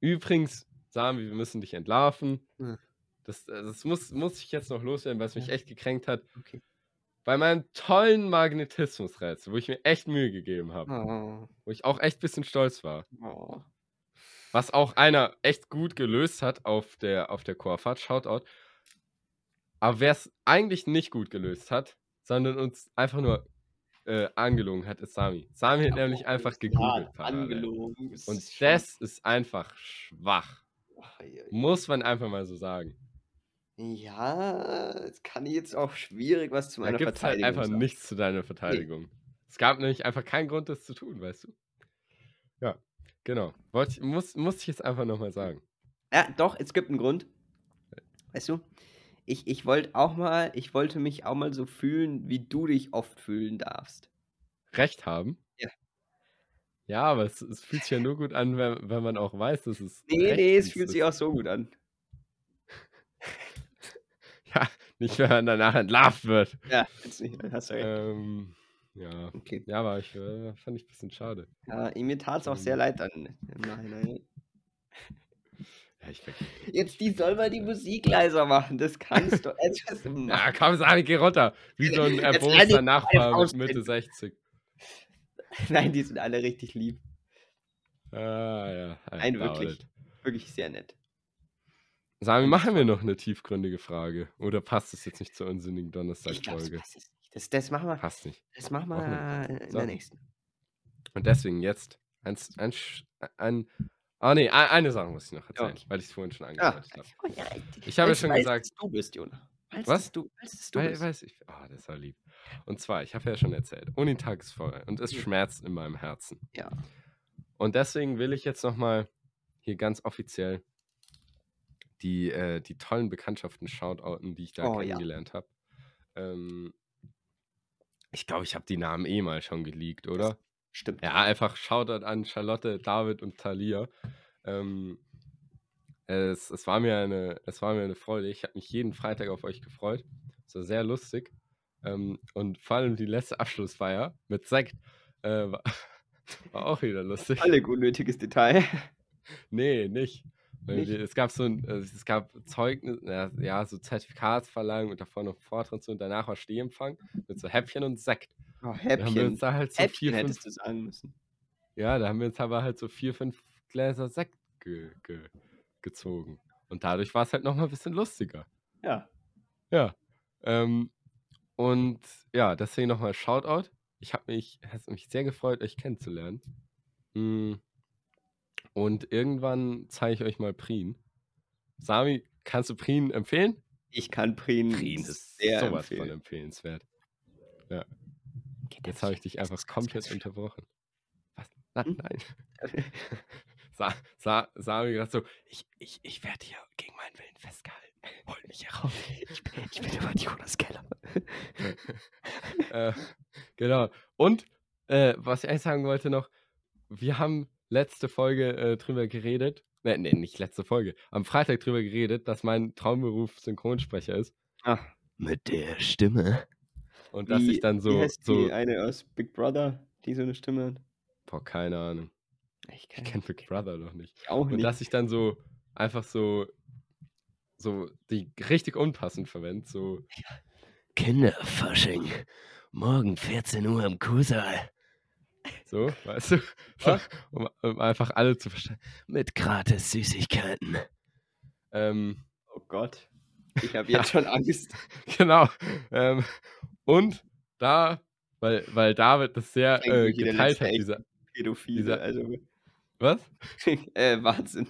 [0.00, 0.66] übrigens,
[0.98, 2.44] Sami, wir müssen dich entlarven.
[2.58, 2.76] Ja.
[3.22, 5.52] Das, äh, das muss, muss ich jetzt noch loswerden, weil es mich Ja.
[5.54, 6.22] echt gekränkt hat.
[6.36, 6.60] Okay.
[7.22, 12.00] Bei meinem tollen Magnetismusrätsel, wo ich mir echt Mühe gegeben habe, Oh, wo ich auch
[12.00, 13.60] echt ein bisschen stolz war, oh.
[14.50, 18.44] was auch einer echt gut gelöst hat auf der, auf der Chorfahrt, Shoutout.
[19.78, 23.46] Aber wer es eigentlich nicht gut gelöst hat, sondern uns einfach nur
[24.04, 25.48] äh, angelogen hat, ist Sami.
[25.52, 27.20] Sami hat nämlich einfach Ja, gegoogelt.
[27.20, 28.08] angelogen.
[28.26, 30.64] Und das ist einfach schwach.
[31.50, 32.96] Muss man einfach mal so sagen.
[33.76, 37.44] Ja, das kann ich jetzt auch schwierig was zu Da meiner gibt es halt Verteidigung
[37.44, 37.78] einfach sagen.
[37.78, 39.10] nichts zu deiner Verteidigung.
[39.48, 41.54] Es gab nämlich einfach keinen Grund, das zu tun, weißt du?
[42.60, 42.78] Ja,
[43.24, 43.54] genau.
[43.72, 45.62] Wollte ich, muss, muss ich jetzt einfach nochmal sagen.
[46.12, 47.26] Ja, doch, es gibt einen Grund.
[48.32, 48.60] Weißt du,
[49.26, 52.92] ich, ich wollte auch mal, ich wollte mich auch mal so fühlen, wie du dich
[52.94, 54.10] oft fühlen darfst.
[54.72, 55.36] Recht haben?
[56.88, 57.02] Ja.
[57.04, 59.80] Aber es, es fühlt sich ja nur gut an, wenn, wenn man auch weiß, dass
[59.80, 60.04] es.
[60.08, 60.92] Nee, nee, es fühlt ist.
[60.92, 61.68] sich auch so gut an.
[64.54, 64.66] Ja,
[64.98, 66.56] nicht, wenn man danach entlarvt wird.
[66.70, 67.86] Ja, jetzt nicht, hast du recht.
[67.86, 68.54] Ähm,
[68.94, 69.30] ja.
[69.34, 69.62] Okay.
[69.66, 71.46] Ja, aber ich äh, fand ich ein bisschen schade.
[71.66, 72.78] Ja, mir tat es auch sehr Ähm.
[72.78, 74.20] leid dann im Nachhinein.
[76.00, 76.22] Ja, ich.
[76.72, 78.78] Jetzt, die soll mal die Musik leiser machen.
[78.78, 79.50] Das kannst du.
[80.28, 81.54] Ja, komm, Sami, geh runter.
[81.76, 83.56] Wie so ein erboster Nachbar mit.
[83.56, 84.32] Mitte 60.
[85.68, 87.00] Nein, die sind alle richtig lieb.
[88.12, 88.92] Ah, ja.
[89.12, 89.86] I Nein, wirklich.
[90.22, 90.94] Wirklich sehr nett.
[92.20, 94.28] Sami, machen wir noch eine tiefgründige Frage?
[94.38, 96.76] Oder passt es jetzt nicht zur unsinnigen das Donnerstag-Folge?
[96.76, 97.10] nicht.
[97.32, 98.42] Das, das machen wir, Passt nicht.
[98.56, 99.78] das machen wir in So.
[99.78, 100.18] der nächsten.
[101.14, 102.72] Und deswegen jetzt ein, ein,
[103.36, 103.68] ein
[104.20, 105.84] Ah, nee, ein- eine Sache muss ich noch erzählen, Okay.
[105.86, 107.08] weil ich es vorhin schon Ah, angedeutet habe.
[107.22, 107.28] oh
[107.86, 109.48] Ich habe ja schon gesagt, es du bist, Jonah.
[109.84, 110.10] Was?
[110.10, 110.22] Du,
[110.72, 111.00] du weil, bist.
[111.02, 112.16] weiß ich, ah, das war lieb.
[112.64, 115.20] Und zwar, ich habe ja schon erzählt, Unitag ist vorbei und es Ja.
[115.20, 116.40] schmerzt in meinem Herzen.
[116.54, 116.70] Ja.
[117.56, 119.08] Und deswegen will ich jetzt nochmal
[119.60, 120.62] hier ganz offiziell
[122.02, 124.86] die, äh, die tollen Bekanntschaften shoutouten, die ich da Oh, ja.
[124.88, 125.48] kennengelernt habe.
[126.14, 126.72] Ähm,
[128.12, 130.38] ich glaube, ich habe die Namen eh mal schon geleakt, oder?
[130.72, 131.02] Stimmt.
[131.02, 133.88] Ja, einfach Shoutout an Charlotte, David und Thalia.
[134.44, 134.98] Ähm,
[136.06, 138.28] es, es, war mir eine, es war mir eine Freude.
[138.28, 140.04] Ich habe mich jeden Freitag auf euch gefreut.
[140.46, 141.32] Es war sehr lustig.
[141.92, 144.76] Ähm, und vor allem die letzte Abschlussfeier mit Sekt
[145.22, 145.62] äh, war,
[146.52, 147.40] war auch wieder lustig.
[147.40, 148.62] Völlig unnötiges Detail.
[149.50, 150.24] Nee, nicht.
[150.66, 150.88] Nicht?
[150.88, 155.82] Es gab so ein, es gab Zeugnis, ja, so Zertifikatsverleihung und davor noch Vortrag und
[155.84, 158.30] so und danach war Stehempfang mit so Häppchen und Sekt.
[158.62, 159.26] Oh, Da haben wir Häppchen.
[159.26, 161.14] uns da halt so Häppchen vier, fünf hättest du sagen müssen.
[161.76, 165.20] Ja, da haben wir uns aber halt so vier, fünf Gläser Sekt ge ge
[165.82, 166.40] gezogen.
[166.68, 168.46] Und dadurch war es halt nochmal ein bisschen lustiger.
[168.82, 169.08] Ja.
[169.70, 169.94] Ja.
[170.42, 170.90] Ähm,
[171.58, 171.98] und
[172.32, 173.68] ja, deswegen nochmal Shoutout.
[173.98, 176.40] Ich habe mich, hat mich sehr gefreut, euch kennenzulernen.
[177.14, 177.54] Mm.
[178.74, 180.96] Und irgendwann zeige ich euch mal Prien.
[181.78, 183.60] Sami, kannst du Prien empfehlen?
[183.90, 186.10] Ich kann Prien, Prien ist sehr sowas von empfehlen.
[186.10, 186.86] empfehlenswert.
[188.70, 190.64] Geht Jetzt habe ich dich einfach komplett unterbrochen.
[191.34, 191.48] Was?
[191.74, 191.96] Na, Hm?
[192.00, 192.18] Nein.
[193.78, 197.94] Sa Sa Sami gerade so, ich, ich, ich werde hier gegen meinen Willen festgehalten.
[198.26, 198.92] Holt mich hier raus.
[199.30, 200.84] Ich bin, ich bin über Jonas Keller.
[202.70, 202.92] äh,
[203.56, 203.88] genau.
[204.16, 204.44] Und
[204.88, 206.28] äh, was ich eigentlich sagen wollte noch,
[206.88, 211.82] wir haben letzte Folge äh, drüber geredet, ne, nee, nicht letzte Folge, am Freitag drüber
[211.82, 214.84] geredet, dass mein Traumberuf Synchronsprecher ist Ach,
[215.18, 216.46] Mit der Stimme.
[217.12, 220.14] und dass wie, ich dann wie so, heißt so die eine aus Big Brother, die
[220.14, 220.80] so eine Stimme hat?
[221.26, 222.10] boah, keine Ahnung,
[222.70, 224.14] Ich ich kenn kenne Big Brother noch nicht.
[224.20, 224.64] ich auch Und nicht.
[224.64, 225.36] dass ich dann so
[225.74, 226.46] einfach so,
[227.56, 230.00] so die richtig unpassend verwende, so,
[230.96, 232.10] Kinderfasching.
[232.72, 234.70] Morgen 14 Uhr im Kuhsaal.
[235.64, 236.42] so, weißt du,
[237.32, 238.78] um, um einfach alle zu verstehen.
[239.06, 240.76] Mit gratis Süßigkeiten.
[241.72, 242.24] Ähm,
[242.54, 243.08] Oh Gott.
[243.62, 244.74] Ich habe jetzt schon Angst.
[245.16, 245.48] genau.
[245.92, 246.24] Ähm,
[246.84, 247.24] und
[247.58, 248.00] da,
[248.40, 250.98] weil, weil David das sehr äh, geteilt hat, dieser,
[251.34, 252.34] Pädophile, Dieser- also.
[253.00, 253.20] Was?
[253.94, 254.68] äh, Wahnsinn.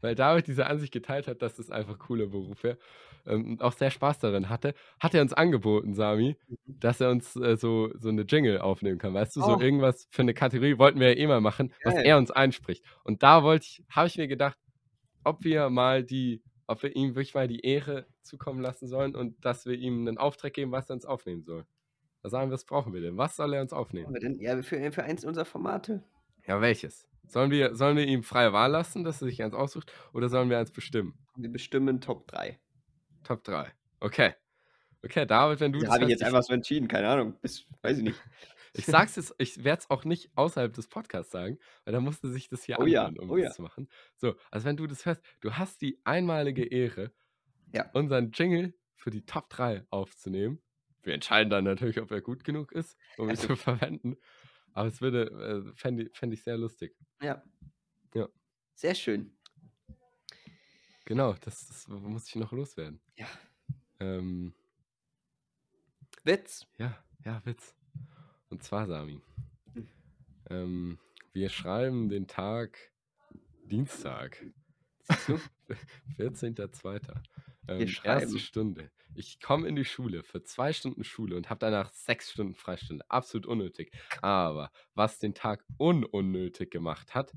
[0.00, 2.78] Weil David diese Ansicht geteilt hat, dass das einfach ein cooler Beruf wäre
[3.26, 6.36] ähm, und auch sehr Spaß darin hatte, hat er uns angeboten, Sami,
[6.66, 9.60] dass er uns äh, so, so eine Jingle aufnehmen kann, weißt du, so Oh.
[9.60, 12.84] irgendwas für eine Kategorie wollten wir ja eh mal machen, was er uns einspricht.
[13.04, 14.56] Und da wollte ich, habe ich mir gedacht,
[15.24, 19.44] ob wir mal die ob wir ihm wirklich mal die Ehre zukommen lassen sollen und
[19.44, 21.66] dass wir ihm einen Auftrag geben, was er uns aufnehmen soll.
[22.22, 23.16] Da sagen wir, was brauchen wir denn?
[23.16, 24.14] Was soll er uns aufnehmen?
[24.40, 26.04] Ja, für, für eins unserer Formate.
[26.46, 27.06] Ja, welches?
[27.26, 30.50] Sollen wir, sollen wir ihm freie Wahl lassen, dass er sich eins aussucht, oder sollen
[30.50, 31.14] wir eins bestimmen?
[31.36, 32.58] Wir bestimmen Top 3.
[33.22, 33.72] Top 3.
[34.00, 34.34] Okay.
[35.02, 37.38] Okay, David, wenn du Da das habe ich jetzt einfach so entschieden, keine Ahnung.
[37.40, 38.20] Bis, weiß ich nicht.
[38.72, 42.28] Ich sag's jetzt, ich werde es auch nicht außerhalb des Podcasts sagen, weil da musste
[42.30, 43.50] sich das hier Oh ja, anhören, um oh das ja.
[43.50, 43.88] zu machen.
[44.14, 47.10] So, also wenn du das hörst, du hast die einmalige Ehre,
[47.72, 47.90] Ja.
[47.94, 50.62] unseren Jingle für die Top 3 aufzunehmen.
[51.02, 54.18] Wir entscheiden dann natürlich, ob er gut genug ist, um ihn Also- zu verwenden.
[54.72, 56.96] Aber es würde, äh, fände fänd ich sehr lustig.
[57.20, 57.42] Ja.
[58.14, 58.28] Ja.
[58.74, 59.36] Sehr schön.
[61.04, 63.00] Genau, das, das muss ich noch loswerden.
[63.16, 63.26] Ja.
[63.98, 64.54] Ähm,
[66.24, 66.66] Witz.
[66.78, 67.74] Ja, ja, Witz.
[68.48, 69.20] Und zwar, Sami.
[69.74, 69.88] Hm.
[70.50, 70.98] Ähm,
[71.32, 72.78] wir schreiben den Tag
[73.64, 74.44] Dienstag,
[75.02, 75.40] Siehst du?
[76.18, 77.22] 14.02.
[77.68, 78.90] Ähm, erste Stunde.
[79.14, 83.04] Ich komme in die Schule für zwei Stunden Schule und habe danach sechs Stunden Freistunde.
[83.10, 83.92] Absolut unnötig.
[84.22, 87.32] Aber was den Tag ununnötig gemacht hat,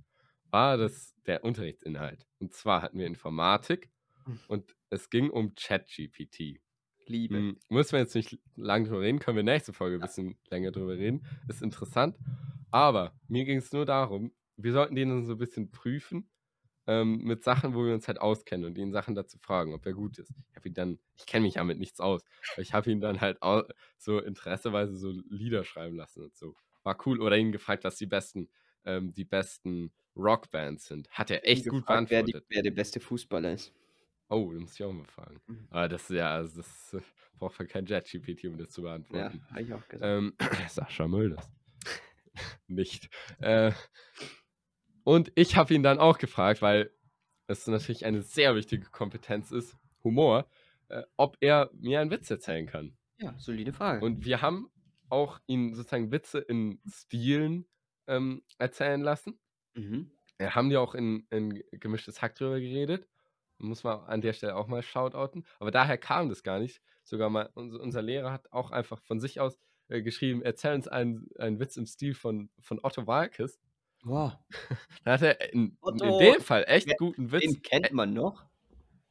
[0.52, 2.28] war das der Unterrichtsinhalt.
[2.40, 3.90] Und zwar hatten wir Informatik
[4.26, 4.40] Hm.
[4.48, 6.62] und es ging um ChatGPT.
[7.08, 7.36] Liebe.
[7.36, 10.72] Hm, müssen wir jetzt nicht lange drüber reden, können wir nächste Folge ein bisschen länger
[10.72, 11.26] drüber reden.
[11.50, 12.18] Ist interessant.
[12.72, 16.30] Aber mir ging es nur darum, wir sollten den so ein bisschen prüfen
[16.88, 19.94] ähm, mit Sachen, wo wir uns halt auskennen und ihn Sachen dazu fragen, ob er
[19.94, 20.34] gut ist.
[20.50, 22.24] Ich habe ihn dann, ich kenne mich ja mit nichts aus,
[22.54, 23.64] aber ich habe ihn dann halt au-
[23.98, 26.56] so interesseweise so Lieder schreiben lassen und so.
[26.84, 27.22] War cool.
[27.22, 28.50] Oder ihn gefragt, was die besten,
[28.86, 31.10] ähm, die besten Rockbands sind.
[31.12, 32.46] Hat er echt gut Gefragt, wer, die, beantwortet.
[32.50, 33.74] wer der beste Fußballer ist.
[34.30, 35.42] Oh, das muss ich auch mal fragen.
[35.48, 35.70] Mhm.
[35.70, 37.02] Aber das ist ja, also das äh,
[37.38, 39.46] braucht man kein JetGPT, um das zu Ja, beantworten.
[39.50, 40.18] habe ich auch gesagt.
[40.18, 40.36] Ähm,
[40.70, 41.50] Sascha Mölders.
[42.68, 43.10] Nicht.
[43.40, 43.72] Äh,
[45.04, 46.92] und ich habe ihn dann auch gefragt, weil
[47.48, 50.48] es natürlich eine sehr wichtige Kompetenz ist, Humor,
[50.90, 52.98] äh, ob er mir einen Witz erzählen kann.
[53.18, 54.04] ja, solide Frage.
[54.06, 54.70] Und wir haben
[55.10, 57.66] auch ihn sozusagen Witze in Stilen
[58.08, 59.40] ähm, erzählen lassen.
[59.76, 60.12] mhm.
[60.40, 63.08] Wir haben ja auch in, in gemischtes Hack drüber geredet.
[63.60, 65.46] Muss man an der Stelle auch mal shoutouten.
[65.60, 66.82] Aber daher kam das gar nicht.
[67.04, 69.58] Sogar mal, unser, unser Lehrer hat auch einfach von sich aus
[69.90, 73.60] äh, geschrieben, erzähl uns einen, einen Witz im Stil von, von Otto Walkes.
[74.04, 74.34] Wow.
[75.06, 77.42] Da hat er in, in dem Fall echt wer- guten Witz.
[77.42, 78.44] Den kennt man noch.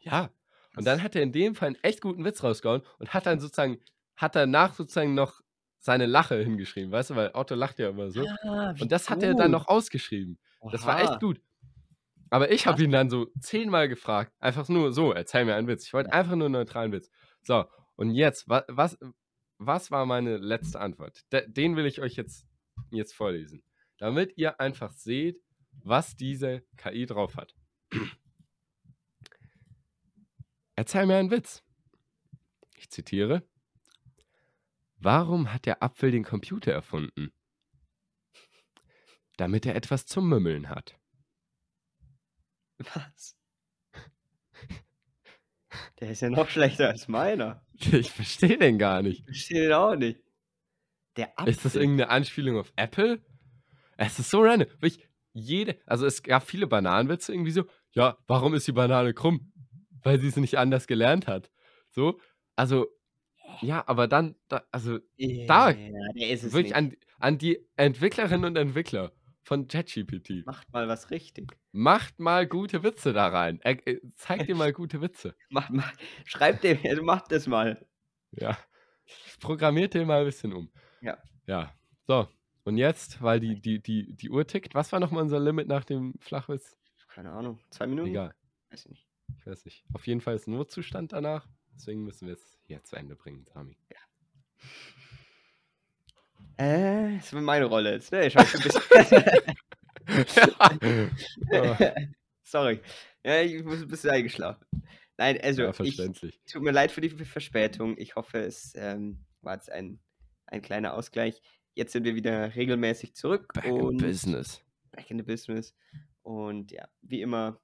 [0.00, 0.30] Ja.
[0.76, 3.40] Und dann hat er in dem Fall einen echt guten Witz rausgehauen und hat dann
[3.40, 3.78] sozusagen,
[4.16, 5.40] hat danach sozusagen noch
[5.78, 8.24] seine Lache hingeschrieben, weißt du, weil Otto lacht ja immer so.
[8.44, 9.60] Ah, wie Und das hat er dann gut.
[9.60, 10.38] noch ausgeschrieben.
[10.70, 11.12] Das war Oha.
[11.12, 11.40] echt gut.
[12.30, 14.32] Aber ich habe ihn dann so zehnmal gefragt.
[14.38, 15.84] Einfach nur so, erzähl mir einen Witz.
[15.86, 17.10] Ich wollte einfach nur einen neutralen Witz.
[17.42, 17.64] So,
[17.96, 18.98] und jetzt, was, was,
[19.58, 21.20] was war meine letzte Antwort?
[21.32, 22.46] De, den will ich euch jetzt,
[22.90, 23.62] jetzt vorlesen.
[23.98, 25.40] Damit ihr einfach seht,
[25.84, 27.54] was diese KI drauf hat.
[30.74, 31.62] Erzähl mir einen Witz.
[32.76, 33.46] Ich zitiere.
[34.96, 37.32] Warum hat der Apfel den Computer erfunden?
[39.36, 40.98] Damit er etwas zum Mümmeln hat.
[42.78, 43.36] Was?
[46.00, 47.64] Der ist ja noch schlechter als meiner.
[47.74, 49.20] Ich verstehe den gar nicht.
[49.20, 50.20] Ich verstehe den auch nicht.
[51.16, 51.48] Der Apfel.
[51.48, 53.24] Ist das irgendeine Anspielung auf Apple?
[54.06, 54.68] Es ist so random.
[54.80, 57.64] Wirklich jede, also es gab viele Bananenwitze irgendwie so.
[57.92, 59.52] Ja, warum ist die Banane krumm?
[60.02, 61.50] Weil sie es nicht anders gelernt hat.
[61.90, 62.20] So,
[62.56, 62.86] also,
[63.60, 64.98] ja, aber dann, da, also
[65.46, 66.74] da- ist es wirklich nicht.
[66.76, 69.12] an, an die Entwicklerinnen und Entwickler
[69.44, 70.44] von ChatGPT.
[70.46, 71.52] Macht mal was richtig.
[71.72, 73.60] Macht mal gute Witze da rein.
[73.62, 75.34] Er, äh, zeigt dir mal gute Witze.
[75.50, 75.90] Macht mal.
[76.24, 77.86] Schreibt dem, macht das mal.
[78.32, 78.56] Ja.
[79.40, 80.70] Programmiert den mal ein bisschen um.
[81.00, 81.18] Ja.
[81.46, 81.72] Ja.
[82.06, 82.28] So.
[82.64, 85.84] Und jetzt, weil die, die, die, die Uhr tickt, was war nochmal unser Limit nach
[85.84, 86.76] dem Flachwitz?
[87.08, 87.58] Keine Ahnung.
[87.70, 88.10] Zwei Minuten?
[88.10, 88.34] Egal.
[88.70, 89.06] Weiß ich nicht.
[89.38, 89.84] Ich weiß nicht.
[89.92, 91.48] Auf jeden Fall ist Notzustand danach.
[91.74, 93.76] Deswegen müssen wir es hier zu Ende bringen, Sami.
[96.56, 98.26] Äh, das war meine Rolle jetzt, ne?
[98.26, 98.82] Ich weiß ein bisschen.
[101.50, 101.94] ja,
[102.42, 102.80] Sorry.
[103.24, 104.66] Ja, ich muss ein bisschen eingeschlafen.
[105.16, 106.40] Nein, also, ja, ich, verständlich.
[106.50, 107.96] tut mir leid für die Verspätung.
[107.98, 110.00] Ich hoffe, es ähm, war jetzt ein,
[110.46, 111.40] ein kleiner Ausgleich.
[111.74, 114.62] Jetzt sind wir wieder regelmäßig zurück Back in business.
[114.90, 115.74] back in the business.
[116.22, 117.60] Und ja, wie immer,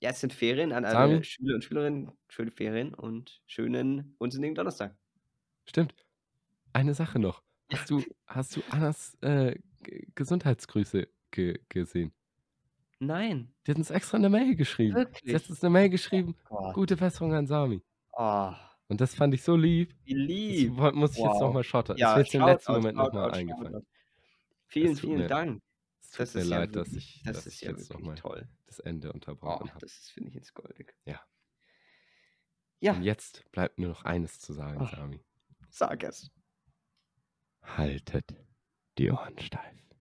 [0.00, 1.24] ja, es sind Ferien an alle Sami?
[1.24, 2.12] Schüler und Schülerinnen.
[2.28, 4.96] Schöne Ferien und schönen unsinnigen Donnerstag.
[5.66, 5.94] Stimmt.
[6.72, 7.42] Eine Sache noch.
[7.72, 9.56] Hast du, hast du Annas äh,
[10.14, 12.12] Gesundheitsgrüße ge gesehen?
[12.98, 13.52] Nein.
[13.66, 14.90] Die hat uns extra eine Mail geschrieben.
[14.92, 15.34] Sie Wirklich?
[15.34, 16.36] hat uns eine Mail geschrieben.
[16.44, 16.74] Gott.
[16.74, 17.82] Gute Besserung an Sami.
[18.12, 18.52] Oh,
[18.88, 19.94] Und das fand ich so lieb.
[20.04, 20.76] wie Das lieb.
[20.76, 21.40] wo- muss ich jetzt Wow.
[21.40, 21.96] nochmal shotten.
[21.96, 23.86] Ja, ist mir jetzt im letzten Moment nochmal eingefallen.
[24.66, 25.62] Vielen, vielen mir- Dank.
[26.00, 27.92] Es tut Das mir ist ja leid, dass ich, das dass ist ich ja jetzt
[27.92, 28.48] nochmal toll.
[28.66, 29.80] das Ende Oh, unterbrochen habe.
[29.80, 30.94] das finde ich jetzt goldig.
[31.06, 31.20] Ja.
[32.80, 34.94] Ja, Und jetzt bleibt nur noch eines zu sagen, Ach.
[34.94, 35.20] Sami.
[35.70, 36.30] sag es.
[37.62, 38.34] Haltet
[38.98, 39.78] die Ohren steif.